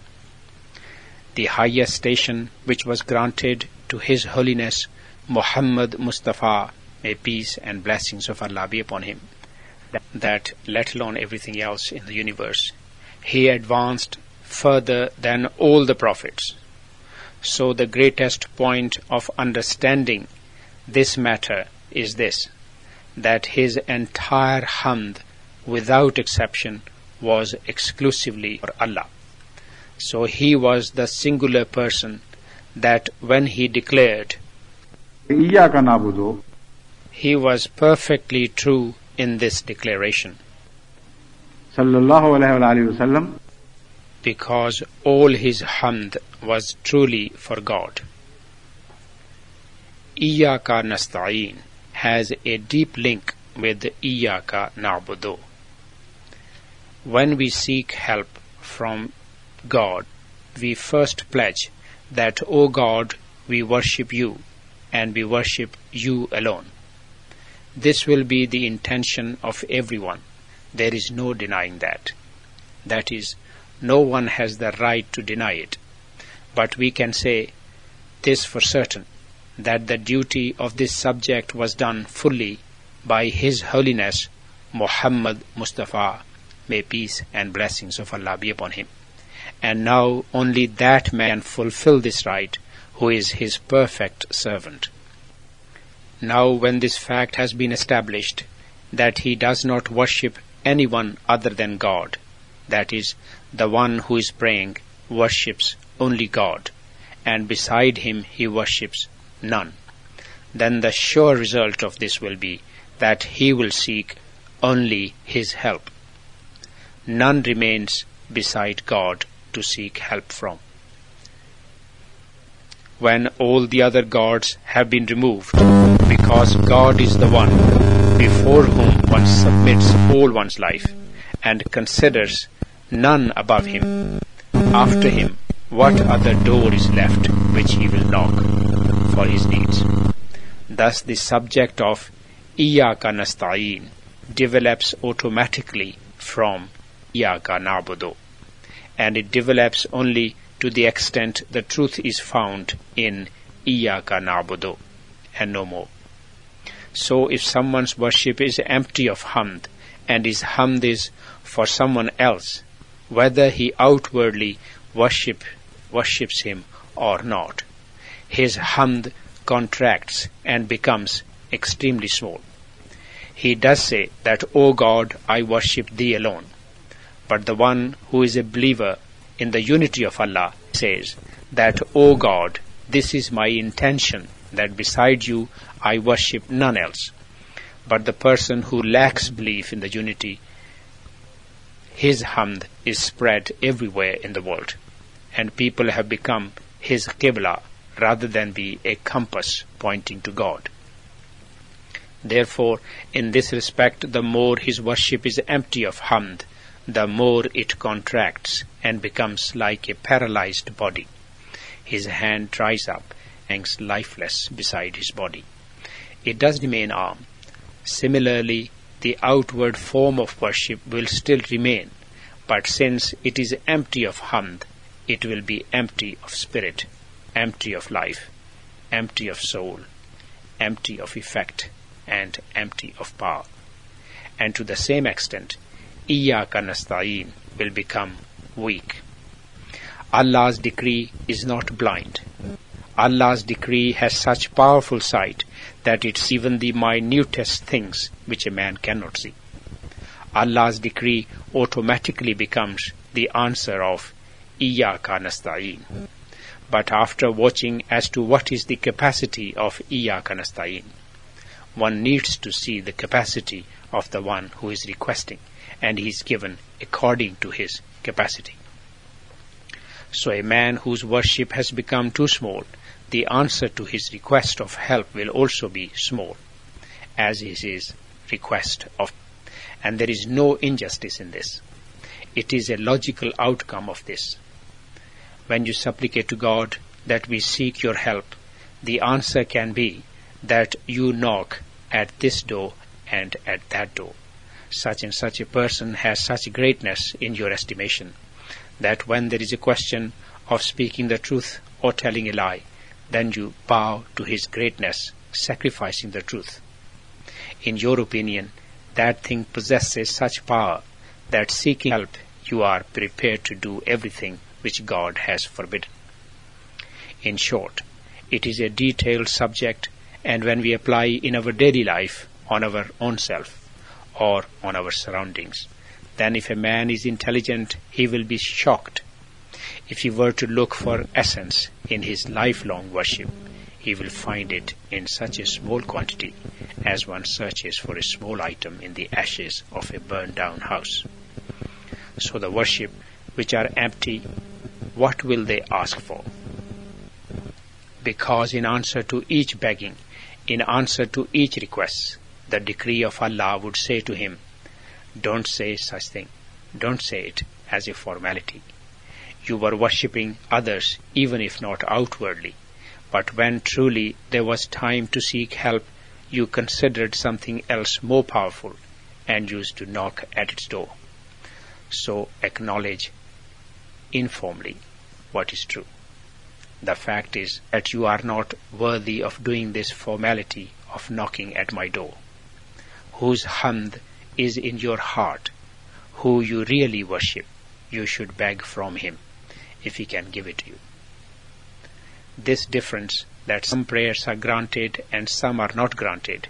The 1.36 1.46
highest 1.46 1.94
station 1.94 2.50
which 2.64 2.84
was 2.84 3.02
granted 3.02 3.66
to 3.90 3.98
His 3.98 4.24
Holiness 4.24 4.88
Muhammad 5.28 5.96
Mustafa, 6.00 6.72
may 7.04 7.14
peace 7.14 7.58
and 7.58 7.84
blessings 7.84 8.28
of 8.28 8.42
Allah 8.42 8.66
be 8.66 8.80
upon 8.80 9.04
him, 9.04 9.20
that 10.12 10.52
let 10.66 10.96
alone 10.96 11.16
everything 11.16 11.60
else 11.60 11.92
in 11.92 12.06
the 12.06 12.14
universe, 12.14 12.72
he 13.22 13.46
advanced 13.46 14.18
further 14.42 15.10
than 15.16 15.46
all 15.58 15.86
the 15.86 15.94
prophets. 15.94 16.54
So 17.44 17.74
the 17.74 17.86
greatest 17.86 18.48
point 18.56 18.96
of 19.10 19.30
understanding 19.36 20.28
this 20.88 21.18
matter 21.18 21.66
is 21.90 22.14
this, 22.14 22.48
that 23.18 23.46
his 23.46 23.76
entire 23.86 24.62
hamd, 24.62 25.18
without 25.66 26.18
exception, 26.18 26.80
was 27.20 27.54
exclusively 27.66 28.56
for 28.58 28.72
Allah. 28.80 29.06
So 29.98 30.24
he 30.24 30.56
was 30.56 30.92
the 30.92 31.06
singular 31.06 31.66
person 31.66 32.22
that 32.74 33.10
when 33.20 33.46
he 33.46 33.68
declared, 33.68 34.36
he 37.10 37.36
was 37.36 37.66
perfectly 37.66 38.48
true 38.48 38.94
in 39.18 39.36
this 39.38 39.60
declaration. 39.60 40.38
Because 44.24 44.82
all 45.04 45.32
his 45.34 45.62
hamd 45.62 46.16
was 46.42 46.76
truly 46.82 47.28
for 47.36 47.60
God. 47.60 48.00
Iyaka 50.16 50.82
nasta'in 50.82 51.58
has 51.92 52.32
a 52.44 52.56
deep 52.56 52.96
link 52.96 53.34
with 53.56 53.82
Iyaka 54.02 54.72
na'budu. 54.72 55.38
When 57.04 57.36
we 57.36 57.50
seek 57.50 57.92
help 57.92 58.38
from 58.60 59.12
God, 59.68 60.06
we 60.60 60.74
first 60.74 61.30
pledge 61.30 61.70
that, 62.10 62.40
O 62.46 62.68
God, 62.68 63.16
we 63.46 63.62
worship 63.62 64.12
you 64.12 64.38
and 64.92 65.14
we 65.14 65.24
worship 65.24 65.76
you 65.92 66.28
alone. 66.32 66.66
This 67.76 68.06
will 68.06 68.24
be 68.24 68.46
the 68.46 68.66
intention 68.66 69.36
of 69.42 69.64
everyone. 69.68 70.20
There 70.72 70.94
is 70.94 71.10
no 71.10 71.34
denying 71.34 71.78
that. 71.78 72.12
That 72.86 73.10
is, 73.10 73.34
no 73.80 74.00
one 74.00 74.26
has 74.26 74.58
the 74.58 74.72
right 74.72 75.10
to 75.12 75.22
deny 75.22 75.52
it. 75.52 75.76
But 76.54 76.76
we 76.76 76.90
can 76.90 77.12
say 77.12 77.50
this 78.22 78.44
for 78.44 78.60
certain 78.60 79.06
that 79.58 79.86
the 79.86 79.98
duty 79.98 80.54
of 80.58 80.76
this 80.76 80.94
subject 80.94 81.54
was 81.54 81.74
done 81.74 82.04
fully 82.04 82.58
by 83.04 83.26
His 83.26 83.60
Holiness 83.60 84.28
Muhammad 84.72 85.44
Mustafa, 85.54 86.22
may 86.66 86.82
peace 86.82 87.22
and 87.32 87.52
blessings 87.52 88.00
of 88.00 88.12
Allah 88.12 88.36
be 88.36 88.50
upon 88.50 88.72
him. 88.72 88.88
And 89.62 89.84
now 89.84 90.24
only 90.34 90.66
that 90.66 91.12
man 91.12 91.42
fulfill 91.42 92.00
this 92.00 92.26
right 92.26 92.58
who 92.94 93.08
is 93.08 93.38
his 93.38 93.58
perfect 93.58 94.34
servant. 94.34 94.88
Now, 96.20 96.50
when 96.50 96.80
this 96.80 96.96
fact 96.96 97.36
has 97.36 97.52
been 97.52 97.70
established 97.70 98.44
that 98.92 99.18
he 99.20 99.36
does 99.36 99.64
not 99.64 99.90
worship 99.90 100.38
anyone 100.64 101.18
other 101.28 101.50
than 101.50 101.76
God, 101.76 102.16
that 102.68 102.92
is, 102.92 103.14
the 103.54 103.68
one 103.68 104.00
who 104.00 104.16
is 104.16 104.30
praying 104.32 104.76
worships 105.08 105.76
only 106.00 106.26
God, 106.26 106.70
and 107.24 107.46
beside 107.46 107.98
him 107.98 108.24
he 108.24 108.46
worships 108.48 109.06
none, 109.40 109.74
then 110.54 110.80
the 110.80 110.90
sure 110.90 111.36
result 111.36 111.82
of 111.84 111.98
this 111.98 112.20
will 112.20 112.36
be 112.36 112.60
that 112.98 113.22
he 113.22 113.52
will 113.52 113.70
seek 113.70 114.16
only 114.62 115.14
his 115.24 115.52
help. 115.52 115.90
None 117.06 117.42
remains 117.42 118.04
beside 118.32 118.84
God 118.86 119.24
to 119.52 119.62
seek 119.62 119.98
help 119.98 120.32
from 120.32 120.58
when 122.98 123.26
all 123.38 123.66
the 123.66 123.82
other 123.82 124.02
gods 124.02 124.56
have 124.64 124.88
been 124.88 125.06
removed, 125.06 125.52
because 126.08 126.54
God 126.56 127.00
is 127.00 127.18
the 127.18 127.28
one 127.28 127.50
before 128.16 128.62
whom 128.62 128.94
one 129.10 129.26
submits 129.26 129.92
all 130.10 130.30
one's 130.32 130.58
life 130.58 130.86
and 131.42 131.62
considers 131.70 132.48
none 132.90 133.32
above 133.36 133.66
him. 133.66 134.20
After 134.52 135.08
him, 135.08 135.38
what 135.70 136.00
other 136.00 136.34
door 136.44 136.72
is 136.72 136.90
left 136.90 137.26
which 137.54 137.72
he 137.72 137.88
will 137.88 138.04
knock 138.04 138.34
for 139.14 139.26
his 139.26 139.46
needs? 139.46 139.82
Thus, 140.68 141.02
the 141.02 141.14
subject 141.14 141.80
of 141.80 142.10
Iyaka 142.58 143.12
Nasta'in 143.12 143.88
develops 144.32 144.94
automatically 145.02 145.96
from 146.16 146.68
Iyaka 147.14 147.60
Nabudu, 147.60 148.16
and 148.98 149.16
it 149.16 149.30
develops 149.30 149.86
only 149.92 150.36
to 150.60 150.70
the 150.70 150.86
extent 150.86 151.42
the 151.50 151.62
truth 151.62 151.98
is 152.00 152.18
found 152.20 152.74
in 152.96 153.28
Iyaka 153.66 154.22
Na'budu 154.22 154.78
and 155.38 155.52
no 155.52 155.64
more. 155.64 155.88
So 156.92 157.28
if 157.28 157.42
someone's 157.42 157.98
worship 157.98 158.40
is 158.40 158.60
empty 158.64 159.08
of 159.08 159.24
hamd 159.24 159.66
and 160.06 160.24
his 160.24 160.42
hamd 160.42 160.84
is 160.84 161.10
for 161.42 161.66
someone 161.66 162.10
else, 162.18 162.62
whether 163.14 163.48
he 163.50 163.72
outwardly 163.78 164.58
worship, 164.92 165.44
worships 165.90 166.42
him 166.42 166.64
or 166.96 167.22
not, 167.22 167.62
his 168.28 168.56
hamd 168.56 169.12
contracts 169.46 170.28
and 170.44 170.68
becomes 170.68 171.22
extremely 171.52 172.08
small. 172.08 172.40
He 173.34 173.54
does 173.54 173.82
say 173.82 174.10
that, 174.22 174.44
O 174.54 174.72
God, 174.72 175.16
I 175.28 175.42
worship 175.42 175.90
thee 175.90 176.14
alone. 176.14 176.46
But 177.26 177.46
the 177.46 177.54
one 177.54 177.96
who 178.10 178.22
is 178.22 178.36
a 178.36 178.44
believer 178.44 178.98
in 179.38 179.50
the 179.50 179.62
unity 179.62 180.04
of 180.04 180.20
Allah 180.20 180.54
says 180.72 181.16
that, 181.52 181.80
O 181.94 182.16
God, 182.16 182.60
this 182.88 183.14
is 183.14 183.32
my 183.32 183.46
intention 183.46 184.28
that 184.52 184.76
beside 184.76 185.26
you 185.26 185.48
I 185.82 185.98
worship 185.98 186.48
none 186.50 186.76
else. 186.76 187.10
But 187.86 188.04
the 188.04 188.12
person 188.12 188.62
who 188.62 188.82
lacks 188.82 189.30
belief 189.30 189.72
in 189.72 189.80
the 189.80 189.88
unity, 189.88 190.40
his 191.94 192.22
hamd 192.22 192.64
is 192.84 192.98
spread 192.98 193.52
everywhere 193.62 194.14
in 194.14 194.32
the 194.32 194.42
world, 194.42 194.74
and 195.36 195.56
people 195.56 195.92
have 195.92 196.08
become 196.08 196.52
his 196.80 197.06
qibla 197.06 197.62
rather 198.00 198.26
than 198.26 198.50
be 198.50 198.80
a 198.84 198.96
compass 198.96 199.62
pointing 199.78 200.20
to 200.20 200.32
God. 200.32 200.68
Therefore, 202.24 202.80
in 203.12 203.30
this 203.30 203.52
respect, 203.52 204.10
the 204.12 204.22
more 204.22 204.56
his 204.56 204.80
worship 204.80 205.24
is 205.24 205.40
empty 205.46 205.84
of 205.84 206.00
hamd, 206.00 206.42
the 206.86 207.06
more 207.06 207.44
it 207.54 207.78
contracts 207.78 208.64
and 208.82 209.00
becomes 209.00 209.54
like 209.54 209.88
a 209.88 209.94
paralyzed 209.94 210.76
body. 210.76 211.06
His 211.84 212.06
hand 212.06 212.50
dries 212.50 212.88
up, 212.88 213.14
hangs 213.48 213.80
lifeless 213.80 214.48
beside 214.48 214.96
his 214.96 215.12
body. 215.12 215.44
It 216.24 216.38
does 216.38 216.60
remain 216.60 216.90
arm. 216.90 217.26
Similarly, 217.84 218.70
the 219.04 219.18
outward 219.22 219.76
form 219.76 220.18
of 220.18 220.40
worship 220.40 220.80
will 220.86 221.04
still 221.04 221.40
remain, 221.50 221.90
but 222.46 222.66
since 222.66 223.14
it 223.22 223.38
is 223.38 223.54
empty 223.66 224.02
of 224.02 224.18
hamd, 224.18 224.62
it 225.06 225.26
will 225.26 225.42
be 225.42 225.62
empty 225.74 226.16
of 226.22 226.32
spirit, 226.32 226.86
empty 227.36 227.74
of 227.74 227.90
life, 227.90 228.30
empty 228.90 229.28
of 229.28 229.38
soul, 229.38 229.80
empty 230.58 230.98
of 230.98 231.18
effect, 231.18 231.68
and 232.06 232.38
empty 232.54 232.94
of 232.98 233.16
power. 233.18 233.44
And 234.38 234.54
to 234.54 234.64
the 234.64 234.74
same 234.74 235.06
extent, 235.06 235.58
Iyaka 236.08 236.64
nasta'in 236.64 237.32
will 237.58 237.70
become 237.70 238.16
weak. 238.56 239.02
Allah's 240.14 240.58
decree 240.58 241.12
is 241.28 241.44
not 241.44 241.76
blind. 241.76 242.22
Allah's 242.96 243.42
decree 243.42 243.92
has 243.92 244.16
such 244.16 244.54
powerful 244.54 245.00
sight 245.00 245.44
that 245.84 246.04
it's 246.04 246.32
even 246.32 246.58
the 246.58 246.72
minutest 246.72 247.64
things 247.64 248.10
which 248.26 248.46
a 248.46 248.50
man 248.50 248.76
cannot 248.76 249.16
see. 249.16 249.34
Allah's 250.34 250.80
decree 250.80 251.26
automatically 251.54 252.34
becomes 252.34 252.92
the 253.12 253.30
answer 253.34 253.82
of 253.82 254.12
Iyaka 254.60 255.20
nasta'in. 255.20 256.08
but 256.70 256.90
after 256.90 257.30
watching 257.30 257.82
as 257.90 258.08
to 258.08 258.22
what 258.22 258.50
is 258.50 258.64
the 258.64 258.76
capacity 258.76 259.54
of 259.54 259.80
Iyaka 259.90 260.34
Nasta'in. 260.36 260.84
One 261.74 262.02
needs 262.02 262.36
to 262.38 262.50
see 262.52 262.80
the 262.80 262.92
capacity 262.92 263.64
of 263.92 264.10
the 264.10 264.22
one 264.22 264.50
who 264.56 264.70
is 264.70 264.86
requesting, 264.86 265.38
and 265.82 265.98
he 265.98 266.08
is 266.08 266.22
given 266.22 266.58
according 266.80 267.36
to 267.42 267.50
his 267.50 267.80
capacity. 268.02 268.56
So 270.10 270.30
a 270.32 270.42
man 270.42 270.76
whose 270.76 271.04
worship 271.04 271.52
has 271.52 271.70
become 271.70 272.10
too 272.10 272.28
small, 272.28 272.64
the 273.10 273.26
answer 273.26 273.68
to 273.68 273.84
his 273.84 274.10
request 274.12 274.60
of 274.60 274.74
help 274.74 275.14
will 275.14 275.28
also 275.28 275.68
be 275.68 275.90
small, 275.94 276.36
as 277.16 277.42
is 277.42 277.60
his 277.60 277.92
request 278.30 278.86
of 278.98 279.12
and 279.84 279.98
there 279.98 280.10
is 280.10 280.26
no 280.26 280.54
injustice 280.56 281.20
in 281.20 281.30
this. 281.30 281.60
It 282.34 282.54
is 282.54 282.70
a 282.70 282.78
logical 282.78 283.32
outcome 283.38 283.90
of 283.90 284.02
this. 284.06 284.38
When 285.46 285.66
you 285.66 285.74
supplicate 285.74 286.28
to 286.28 286.36
God 286.36 286.78
that 287.06 287.28
we 287.28 287.38
seek 287.38 287.82
your 287.82 287.94
help, 287.94 288.34
the 288.82 289.00
answer 289.00 289.44
can 289.44 289.72
be 289.72 290.02
that 290.42 290.74
you 290.86 291.12
knock 291.12 291.60
at 291.92 292.18
this 292.18 292.40
door 292.40 292.72
and 293.10 293.36
at 293.46 293.68
that 293.70 293.94
door. 293.94 294.14
Such 294.70 295.04
and 295.04 295.14
such 295.14 295.38
a 295.38 295.46
person 295.46 295.94
has 295.94 296.24
such 296.24 296.50
greatness 296.52 297.14
in 297.20 297.34
your 297.34 297.52
estimation 297.52 298.14
that 298.80 299.06
when 299.06 299.28
there 299.28 299.42
is 299.42 299.52
a 299.52 299.58
question 299.58 300.12
of 300.48 300.62
speaking 300.62 301.08
the 301.08 301.18
truth 301.18 301.60
or 301.82 301.92
telling 301.92 302.28
a 302.28 302.32
lie, 302.32 302.62
then 303.14 303.30
you 303.30 303.54
bow 303.68 304.02
to 304.16 304.24
his 304.24 304.48
greatness, 304.48 305.12
sacrificing 305.32 306.10
the 306.10 306.20
truth. 306.20 306.60
In 307.62 307.76
your 307.76 308.00
opinion, 308.00 308.50
that 308.96 309.22
thing 309.22 309.44
possesses 309.44 310.10
such 310.10 310.44
power 310.46 310.82
that 311.30 311.48
seeking 311.48 311.92
help 311.92 312.18
you 312.46 312.64
are 312.64 312.82
prepared 312.82 313.44
to 313.44 313.54
do 313.54 313.80
everything 313.86 314.40
which 314.62 314.84
God 314.84 315.18
has 315.18 315.44
forbidden. 315.44 315.88
In 317.22 317.36
short, 317.36 317.82
it 318.32 318.46
is 318.46 318.58
a 318.58 318.68
detailed 318.68 319.28
subject 319.28 319.90
and 320.24 320.42
when 320.42 320.60
we 320.60 320.72
apply 320.72 321.04
in 321.04 321.36
our 321.36 321.52
daily 321.52 321.84
life 321.84 322.26
on 322.48 322.64
our 322.64 322.86
own 323.00 323.18
self 323.18 323.68
or 324.18 324.44
on 324.60 324.74
our 324.74 324.90
surroundings, 324.90 325.68
then 326.16 326.34
if 326.34 326.50
a 326.50 326.56
man 326.56 326.90
is 326.90 327.06
intelligent, 327.06 327.76
he 327.92 328.08
will 328.08 328.24
be 328.24 328.38
shocked 328.38 329.02
if 329.88 330.00
he 330.00 330.10
were 330.10 330.32
to 330.32 330.46
look 330.46 330.74
for 330.74 331.06
essence 331.14 331.68
in 331.88 332.02
his 332.02 332.28
lifelong 332.28 332.92
worship 332.92 333.30
he 333.84 333.94
will 333.94 334.08
find 334.08 334.50
it 334.50 334.72
in 334.90 335.06
such 335.06 335.38
a 335.38 335.44
small 335.44 335.82
quantity 335.82 336.32
as 336.86 337.06
one 337.06 337.24
searches 337.26 337.76
for 337.76 337.98
a 337.98 338.02
small 338.02 338.40
item 338.40 338.80
in 338.80 338.94
the 338.94 339.10
ashes 339.12 339.62
of 339.70 339.92
a 339.92 340.00
burned 340.00 340.34
down 340.34 340.58
house. 340.60 341.04
So 342.18 342.38
the 342.38 342.50
worship 342.50 342.90
which 343.34 343.52
are 343.52 343.68
empty, 343.76 344.20
what 344.94 345.22
will 345.22 345.44
they 345.44 345.60
ask 345.70 346.00
for? 346.00 346.24
Because 348.02 348.54
in 348.54 348.64
answer 348.64 349.02
to 349.02 349.22
each 349.28 349.60
begging, 349.60 349.96
in 350.46 350.62
answer 350.62 351.04
to 351.04 351.28
each 351.34 351.56
request, 351.56 352.16
the 352.48 352.60
decree 352.60 353.02
of 353.02 353.20
Allah 353.20 353.58
would 353.58 353.76
say 353.76 354.00
to 354.00 354.14
him, 354.14 354.38
Don't 355.20 355.46
say 355.46 355.76
such 355.76 356.08
thing. 356.08 356.28
Don't 356.76 357.02
say 357.02 357.26
it 357.28 357.42
as 357.70 357.86
a 357.86 357.92
formality. 357.92 358.62
You 359.46 359.56
were 359.56 359.76
worshipping 359.76 360.38
others 360.50 360.98
even 361.14 361.40
if 361.40 361.60
not 361.60 361.84
outwardly 361.86 362.54
but 363.14 363.36
when 363.36 363.60
truly 363.60 364.16
there 364.30 364.42
was 364.42 364.66
time 364.66 365.06
to 365.06 365.20
seek 365.20 365.54
help, 365.54 365.86
you 366.30 366.48
considered 366.48 367.14
something 367.14 367.62
else 367.68 368.02
more 368.02 368.24
powerful 368.24 368.74
and 369.28 369.48
used 369.48 369.76
to 369.76 369.86
knock 369.86 370.24
at 370.34 370.50
its 370.50 370.66
door. 370.66 370.94
So 371.90 372.28
acknowledge 372.42 373.12
informally 374.10 374.78
what 375.30 375.52
is 375.52 375.64
true. 375.64 375.86
The 376.82 376.96
fact 376.96 377.36
is 377.36 377.60
that 377.70 377.92
you 377.92 378.04
are 378.04 378.20
not 378.24 378.54
worthy 378.72 379.22
of 379.22 379.44
doing 379.44 379.74
this 379.74 379.92
formality 379.92 380.72
of 380.92 381.08
knocking 381.08 381.56
at 381.56 381.72
my 381.72 381.86
door. 381.86 382.14
Whose 383.12 383.44
hamd 383.44 384.00
is 384.36 384.56
in 384.56 384.78
your 384.78 384.98
heart, 384.98 385.50
who 386.14 386.40
you 386.40 386.64
really 386.64 387.04
worship, 387.04 387.46
you 387.90 388.06
should 388.06 388.36
beg 388.36 388.62
from 388.62 388.96
him 388.96 389.18
if 389.84 389.96
he 389.96 390.06
can 390.06 390.30
give 390.30 390.46
it 390.46 390.58
to 390.58 390.70
you 390.70 390.78
this 392.36 392.66
difference 392.66 393.24
that 393.46 393.64
some 393.64 393.84
prayers 393.84 394.26
are 394.26 394.34
granted 394.34 395.04
and 395.12 395.28
some 395.28 395.60
are 395.60 395.70
not 395.74 395.96
granted, 395.96 396.48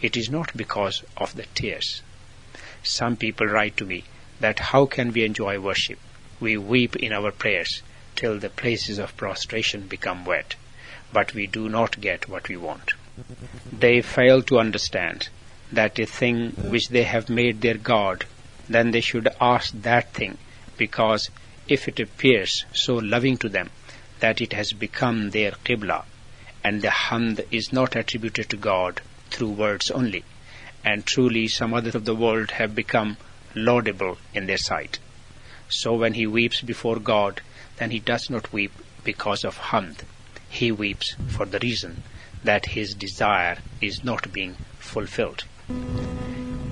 it 0.00 0.16
is 0.16 0.30
not 0.30 0.56
because 0.56 1.02
of 1.16 1.34
the 1.34 1.46
tears. 1.54 2.02
Some 2.82 3.16
people 3.16 3.46
write 3.46 3.76
to 3.78 3.84
me 3.84 4.04
that 4.38 4.60
how 4.60 4.86
can 4.86 5.12
we 5.12 5.24
enjoy 5.24 5.58
worship? 5.58 5.98
We 6.38 6.56
weep 6.56 6.94
in 6.94 7.12
our 7.12 7.32
prayers 7.32 7.82
till 8.14 8.38
the 8.38 8.48
places 8.48 8.98
of 8.98 9.16
prostration 9.16 9.88
become 9.88 10.24
wet, 10.24 10.54
but 11.12 11.34
we 11.34 11.48
do 11.48 11.68
not 11.68 12.00
get 12.00 12.28
what 12.28 12.48
we 12.48 12.56
want. 12.56 12.92
They 13.72 14.00
fail 14.02 14.42
to 14.42 14.60
understand 14.60 15.28
that 15.72 15.98
a 15.98 16.06
thing 16.06 16.52
which 16.52 16.88
they 16.88 17.02
have 17.02 17.28
made 17.28 17.60
their 17.60 17.76
God, 17.76 18.24
then 18.68 18.92
they 18.92 19.00
should 19.00 19.28
ask 19.40 19.72
that 19.82 20.12
thing, 20.12 20.38
because 20.76 21.28
if 21.68 21.86
it 21.86 22.00
appears 22.00 22.64
so 22.72 22.96
loving 22.96 23.36
to 23.36 23.48
them, 23.48 23.70
that 24.20 24.40
it 24.40 24.52
has 24.52 24.72
become 24.72 25.30
their 25.30 25.52
qibla, 25.64 26.04
and 26.64 26.82
the 26.82 26.88
hamd 26.88 27.46
is 27.50 27.72
not 27.72 27.94
attributed 27.94 28.48
to 28.48 28.56
God 28.56 29.00
through 29.30 29.50
words 29.50 29.90
only, 29.90 30.24
and 30.84 31.04
truly 31.04 31.46
some 31.46 31.74
others 31.74 31.94
of 31.94 32.04
the 32.04 32.14
world 32.14 32.52
have 32.52 32.74
become 32.74 33.16
laudable 33.54 34.18
in 34.34 34.46
their 34.46 34.56
sight. 34.56 34.98
So 35.68 35.94
when 35.94 36.14
he 36.14 36.26
weeps 36.26 36.62
before 36.62 36.98
God, 36.98 37.42
then 37.76 37.90
he 37.90 38.00
does 38.00 38.30
not 38.30 38.52
weep 38.52 38.72
because 39.04 39.44
of 39.44 39.58
hamd. 39.58 39.98
He 40.48 40.72
weeps 40.72 41.14
for 41.28 41.44
the 41.44 41.58
reason 41.58 42.02
that 42.42 42.66
his 42.66 42.94
desire 42.94 43.58
is 43.80 44.02
not 44.02 44.32
being 44.32 44.54
fulfilled. 44.78 45.42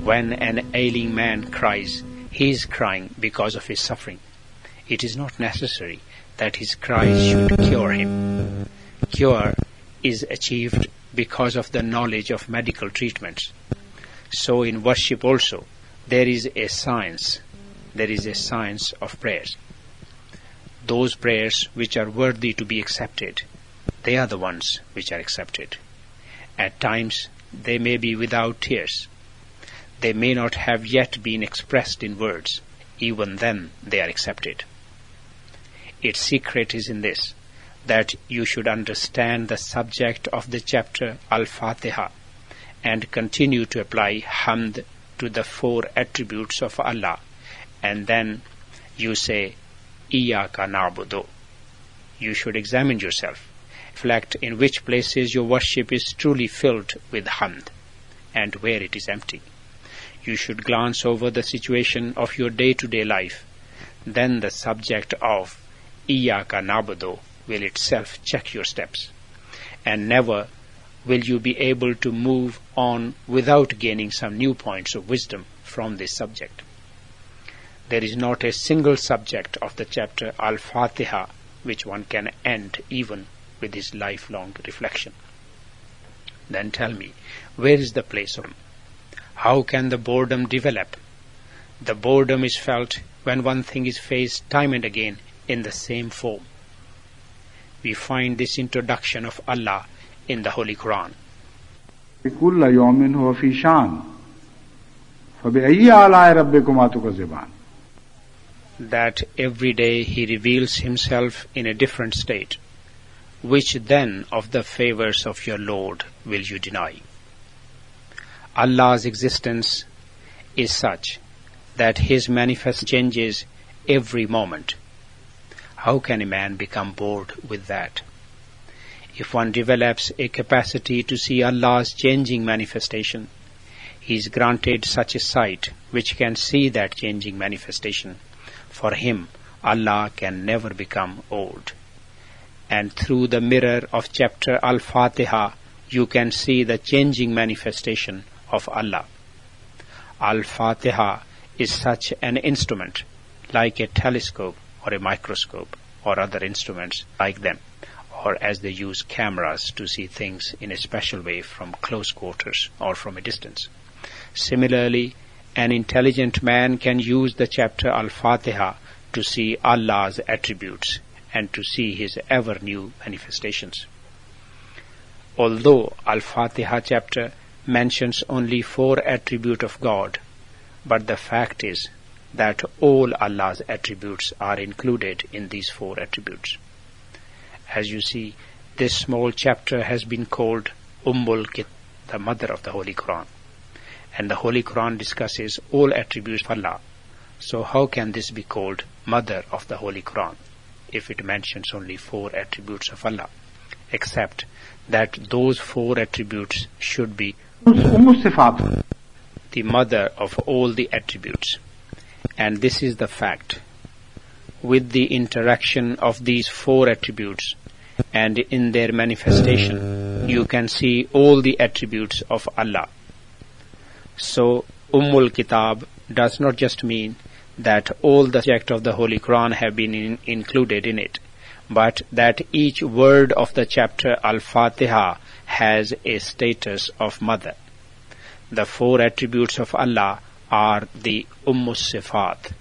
When 0.03 0.33
an 0.33 0.71
ailing 0.75 1.15
man 1.15 1.51
cries, 1.51 2.03
he 2.31 2.51
is 2.51 2.65
crying 2.65 3.15
because 3.19 3.55
of 3.55 3.67
his 3.67 3.81
suffering. 3.81 4.21
It 4.89 5.03
is 5.03 5.17
not 5.17 5.41
necessary 5.41 5.99
that 6.37 6.57
his 6.57 6.77
cries 6.77 7.27
should 7.27 7.59
cure 7.59 7.91
him. 7.91 8.69
Cure 9.11 9.53
is 10.05 10.25
achieved 10.31 10.87
because 11.13 11.57
of 11.57 11.73
the 11.73 11.83
knowledge 11.83 12.31
of 12.31 12.49
medical 12.49 12.89
treatments. 12.91 13.53
So 14.33 14.63
in 14.63 14.85
worship 14.85 15.25
also, 15.25 15.67
there 16.07 16.29
is 16.29 16.49
a 16.55 16.69
science. 16.69 17.41
There 17.97 18.09
is 18.09 18.27
a 18.27 18.35
science 18.35 18.93
of 19.03 19.19
prayers. 19.19 19.57
Those 20.87 21.17
prayers 21.17 21.69
which 21.75 21.97
are 21.97 22.09
worthy 22.09 22.53
to 22.53 22.65
be 22.65 22.79
accepted, 22.79 23.43
they 24.05 24.17
are 24.17 24.29
the 24.29 24.39
ones 24.39 24.79
which 24.93 25.11
are 25.11 25.19
accepted. 25.19 25.79
At 26.57 26.79
times, 26.79 27.29
they 27.53 27.79
may 27.79 27.97
be 27.97 28.15
without 28.15 28.61
tears. 28.61 29.09
They 30.01 30.13
may 30.13 30.33
not 30.33 30.55
have 30.55 30.87
yet 30.87 31.21
been 31.25 31.43
expressed 31.43 32.05
in 32.05 32.19
words. 32.19 32.61
Even 33.01 33.37
then, 33.37 33.73
they 33.83 34.01
are 34.01 34.09
accepted. 34.09 34.63
Its 36.09 36.21
secret 36.21 36.73
is 36.73 36.89
in 36.89 37.01
this 37.01 37.35
that 37.85 38.15
you 38.29 38.45
should 38.45 38.69
understand 38.69 39.49
the 39.49 39.57
subject 39.57 40.29
of 40.29 40.49
the 40.53 40.61
chapter 40.61 41.19
Al-Fatiha 41.33 42.11
and 42.85 43.11
continue 43.11 43.67
to 43.67 43.81
apply 43.81 44.21
hamd 44.21 44.85
to 45.19 45.29
the 45.29 45.43
four 45.43 45.83
attributes 45.97 46.63
of 46.63 46.79
Allah 46.79 47.19
and 47.83 48.07
then 48.07 48.43
you 48.97 49.17
say 49.17 49.57
Iyaka 50.13 50.71
na'budu. 50.71 51.27
You 52.21 52.35
should 52.35 52.55
examine 52.55 53.01
yourself, 53.01 53.49
reflect 53.91 54.37
in 54.37 54.59
which 54.59 54.85
places 54.85 55.35
your 55.35 55.43
worship 55.43 55.93
is 55.93 56.13
truly 56.13 56.47
filled 56.47 56.93
with 57.11 57.27
hamd 57.27 57.67
and 58.33 58.55
where 58.57 58.81
it 58.81 58.95
is 58.95 59.09
empty. 59.09 59.43
You 60.23 60.37
should 60.37 60.63
glance 60.63 61.05
over 61.05 61.33
the 61.33 61.43
situation 61.43 62.15
of 62.17 62.39
your 62.39 62.51
day-to-day 62.51 63.03
life, 63.03 63.45
then 64.07 64.39
the 64.39 64.53
subject 64.53 65.13
of 65.15 65.59
Iyaka 66.09 66.63
na'budu 66.63 67.19
will 67.47 67.63
itself 67.63 68.23
check 68.25 68.55
your 68.55 68.65
steps. 68.65 69.11
And 69.85 70.09
never 70.09 70.49
will 71.05 71.25
you 71.25 71.39
be 71.39 71.57
able 71.59 71.95
to 71.95 72.11
move 72.11 72.59
on 72.77 73.15
without 73.27 73.79
gaining 73.79 74.11
some 74.11 74.37
new 74.37 74.55
points 74.55 74.95
of 74.95 75.09
wisdom 75.09 75.47
from 75.63 75.97
this 75.97 76.13
subject. 76.13 76.63
There 77.89 78.03
is 78.03 78.17
not 78.17 78.43
a 78.43 78.53
single 78.53 78.97
subject 78.97 79.57
of 79.59 79.77
the 79.77 79.85
chapter 79.85 80.33
Al-Fatiha 80.41 81.27
which 81.63 81.87
one 81.87 82.05
can 82.05 82.31
end 82.45 82.83
even 82.91 83.27
with 83.61 83.75
his 83.75 83.95
lifelong 83.95 84.55
reflection. 84.65 85.13
Then 86.49 86.71
tell 86.71 86.93
me, 86.93 87.13
where 87.57 87.75
is 87.75 87.93
the 87.93 88.03
place 88.03 88.39
of 88.39 88.45
him? 88.45 88.55
How 89.35 89.63
can 89.63 89.89
the 89.89 89.99
boredom 89.99 90.47
develop? 90.47 90.97
The 91.81 91.95
boredom 91.95 92.45
is 92.45 92.57
felt 92.57 93.01
when 93.25 93.43
one 93.43 93.63
thing 93.63 93.87
is 93.87 93.99
faced 93.99 94.49
time 94.49 94.73
and 94.73 94.85
again 94.85 95.19
in 95.48 95.64
the 95.64 95.72
same 95.72 96.10
form. 96.10 96.42
We 97.84 97.94
find 97.94 98.38
this 98.38 98.60
introduction 98.60 99.26
of 99.26 99.42
Allah 99.48 99.86
in 100.28 100.44
the 100.44 100.52
Holy 100.52 100.76
Quran. 100.76 101.12
كل 102.24 102.64
يوم 102.64 103.16
هو 103.16 103.34
في 103.34 103.54
شان 103.62 104.02
فبأي 105.44 106.06
آلاء 106.06 106.34
ربكما 106.34 106.88
تكذبان 106.88 107.48
That 108.80 109.24
every 109.38 109.74
day 109.74 110.04
He 110.04 110.26
reveals 110.26 110.78
Himself 110.78 111.48
in 111.56 111.66
a 111.66 111.74
different 111.74 112.14
state. 112.16 112.58
which 113.42 113.74
then 113.74 114.26
of 114.32 114.52
the 114.52 114.62
favors 114.64 115.26
of 115.26 115.48
your 115.48 115.58
Lord 115.58 116.04
will 116.26 116.42
you 116.42 116.60
deny? 116.60 117.02
Allah's 118.56 119.06
existence 119.06 119.86
is 120.56 120.72
such 120.72 121.20
that 121.78 121.98
His 121.98 122.30
manifest 122.30 122.86
changes 122.86 123.46
every 123.90 124.28
moment. 124.28 124.76
How 125.77 125.99
can 125.99 126.23
a 126.23 126.27
man 126.27 126.57
become 126.57 126.93
bored 126.93 127.33
with 127.49 127.67
that? 127.67 128.01
If 129.17 129.35
one 129.35 129.53
develops 129.53 130.11
a 130.19 130.29
capacity 130.29 131.03
to 131.03 131.17
see 131.17 131.43
Allah's 131.43 131.93
changing 131.93 132.45
manifestation, 132.45 133.29
he 134.01 134.17
is 134.17 134.29
granted 134.29 134.85
such 134.85 135.15
a 135.15 135.21
sight 135.21 135.71
which 135.91 136.17
can 136.17 136.35
see 136.35 136.71
that 136.71 136.97
changing 136.97 137.37
manifestation. 137.37 138.17
For 138.71 138.95
him, 138.95 139.29
Allah 139.63 140.11
can 140.17 140.45
never 140.45 140.73
become 140.73 141.23
old. 141.31 141.73
And 142.71 142.93
through 142.93 143.29
the 143.29 143.41
mirror 143.41 143.87
of 143.93 144.11
chapter 144.11 144.59
Al-Fatiha, 144.63 145.53
you 145.91 146.07
can 146.07 146.33
see 146.33 146.65
the 146.65 146.79
changing 146.79 147.35
manifestation 147.35 148.25
of 148.51 148.69
Allah. 148.69 149.05
Al-Fatiha 150.21 151.21
is 151.59 151.71
such 151.71 152.15
an 152.23 152.39
instrument, 152.39 153.05
like 153.53 153.79
a 153.79 153.87
telescope 153.87 154.57
or 154.87 154.95
a 154.95 155.01
microscope 155.01 155.77
or 156.05 156.21
other 156.21 156.45
instruments 156.45 157.05
like 157.19 157.41
them 157.41 157.59
or 158.25 158.43
as 158.43 158.61
they 158.61 158.71
use 158.71 159.03
cameras 159.03 159.71
to 159.73 159.87
see 159.87 160.07
things 160.07 160.55
in 160.61 160.73
a 160.73 160.77
special 160.77 161.21
way 161.21 161.43
from 161.43 161.73
close 161.83 162.13
quarters 162.13 162.71
or 162.81 162.95
from 162.95 163.17
a 163.17 163.21
distance. 163.21 163.69
Similarly, 164.35 165.15
an 165.55 165.73
intelligent 165.73 166.43
man 166.43 166.79
can 166.79 166.99
use 166.99 167.35
the 167.35 167.47
chapter 167.47 167.89
Al-Fatiha 167.89 168.75
to 169.13 169.23
see 169.23 169.57
Allah's 169.63 170.21
attributes 170.27 171.01
and 171.33 171.53
to 171.53 171.63
see 171.63 171.95
His 171.95 172.19
ever 172.31 172.59
new 172.61 172.93
manifestations. 173.01 173.87
Although 175.39 175.93
Al-Fatiha 176.07 176.81
chapter 176.81 177.33
mentions 177.67 178.25
only 178.29 178.63
four 178.63 178.99
attributes 179.07 179.65
of 179.65 179.81
God, 179.81 180.19
but 180.85 181.07
the 181.07 181.17
fact 181.17 181.65
is 181.65 181.89
that 182.37 182.63
all 182.81 183.13
Allah's 183.15 183.63
attributes 183.69 184.33
are 184.41 184.59
included 184.59 185.25
in 185.33 185.49
these 185.49 185.69
four 185.69 185.99
attributes. 185.99 186.57
As 187.75 187.91
you 187.91 188.01
see, 188.01 188.35
this 188.77 188.97
small 188.97 189.33
chapter 189.33 189.83
has 189.83 190.05
been 190.05 190.27
called 190.27 190.71
Ummul 191.05 191.47
Kitab, 191.51 191.71
the 192.09 192.19
mother 192.19 192.53
of 192.53 192.63
the 192.63 192.71
Holy 192.71 192.95
Quran. 192.95 193.27
And 194.17 194.31
the 194.31 194.37
Holy 194.37 194.63
Quran 194.63 194.99
discusses 194.99 195.59
all 195.73 195.93
attributes 195.93 196.45
of 196.45 196.51
Allah. 196.53 196.81
So 197.39 197.63
how 197.63 197.87
can 197.87 198.13
this 198.13 198.31
be 198.31 198.43
called 198.43 198.85
mother 199.05 199.45
of 199.51 199.67
the 199.69 199.77
Holy 199.77 200.03
Quran 200.03 200.37
if 200.93 201.11
it 201.11 201.25
mentions 201.25 201.73
only 201.75 201.97
four 201.97 202.35
attributes 202.35 202.91
of 202.91 203.05
Allah? 203.05 203.29
Except 203.93 204.45
that 204.89 205.19
those 205.31 205.59
four 205.59 205.99
attributes 205.99 206.67
should 206.79 207.17
be 207.17 207.35
the 207.65 209.63
mother 209.65 210.11
of 210.17 210.39
all 210.41 210.73
the 210.73 210.89
attributes. 210.93 211.59
And 212.39 212.61
this 212.61 212.83
is 212.83 212.97
the 212.97 213.09
fact 213.09 213.61
with 214.63 214.91
the 214.91 215.07
interaction 215.07 215.97
of 215.99 216.25
these 216.25 216.49
four 216.49 216.89
attributes 216.89 217.55
and 218.13 218.39
in 218.39 218.73
their 218.73 218.93
manifestation 218.93 220.29
you 220.29 220.45
can 220.45 220.69
see 220.69 221.09
all 221.13 221.41
the 221.41 221.59
attributes 221.61 222.23
of 222.31 222.49
Allah. 222.57 222.89
So 224.17 224.65
Ummul 224.93 225.33
Kitab 225.33 225.87
does 226.13 226.41
not 226.41 226.57
just 226.57 226.85
mean 226.85 227.17
that 227.59 227.91
all 228.03 228.27
the 228.27 228.43
subject 228.43 228.71
of 228.71 228.83
the 228.85 228.93
Holy 228.93 229.19
Quran 229.19 229.53
have 229.53 229.77
been 229.77 229.95
in, 229.95 230.19
included 230.27 230.87
in 230.87 230.99
it, 230.99 231.19
but 231.71 232.03
that 232.13 232.43
each 232.53 232.83
word 232.83 233.33
of 233.33 233.55
the 233.55 233.67
chapter 233.67 234.17
Al-Fatiha 234.23 235.17
has 235.47 235.95
a 236.05 236.19
status 236.19 236.91
of 237.01 237.23
mother. 237.23 237.55
The 238.51 238.67
four 238.67 239.01
attributes 239.01 239.59
of 239.59 239.75
Allah 239.75 240.21
are 240.51 240.87
the 240.95 241.27
Ummus 241.47 241.93
Sifat, 241.93 242.53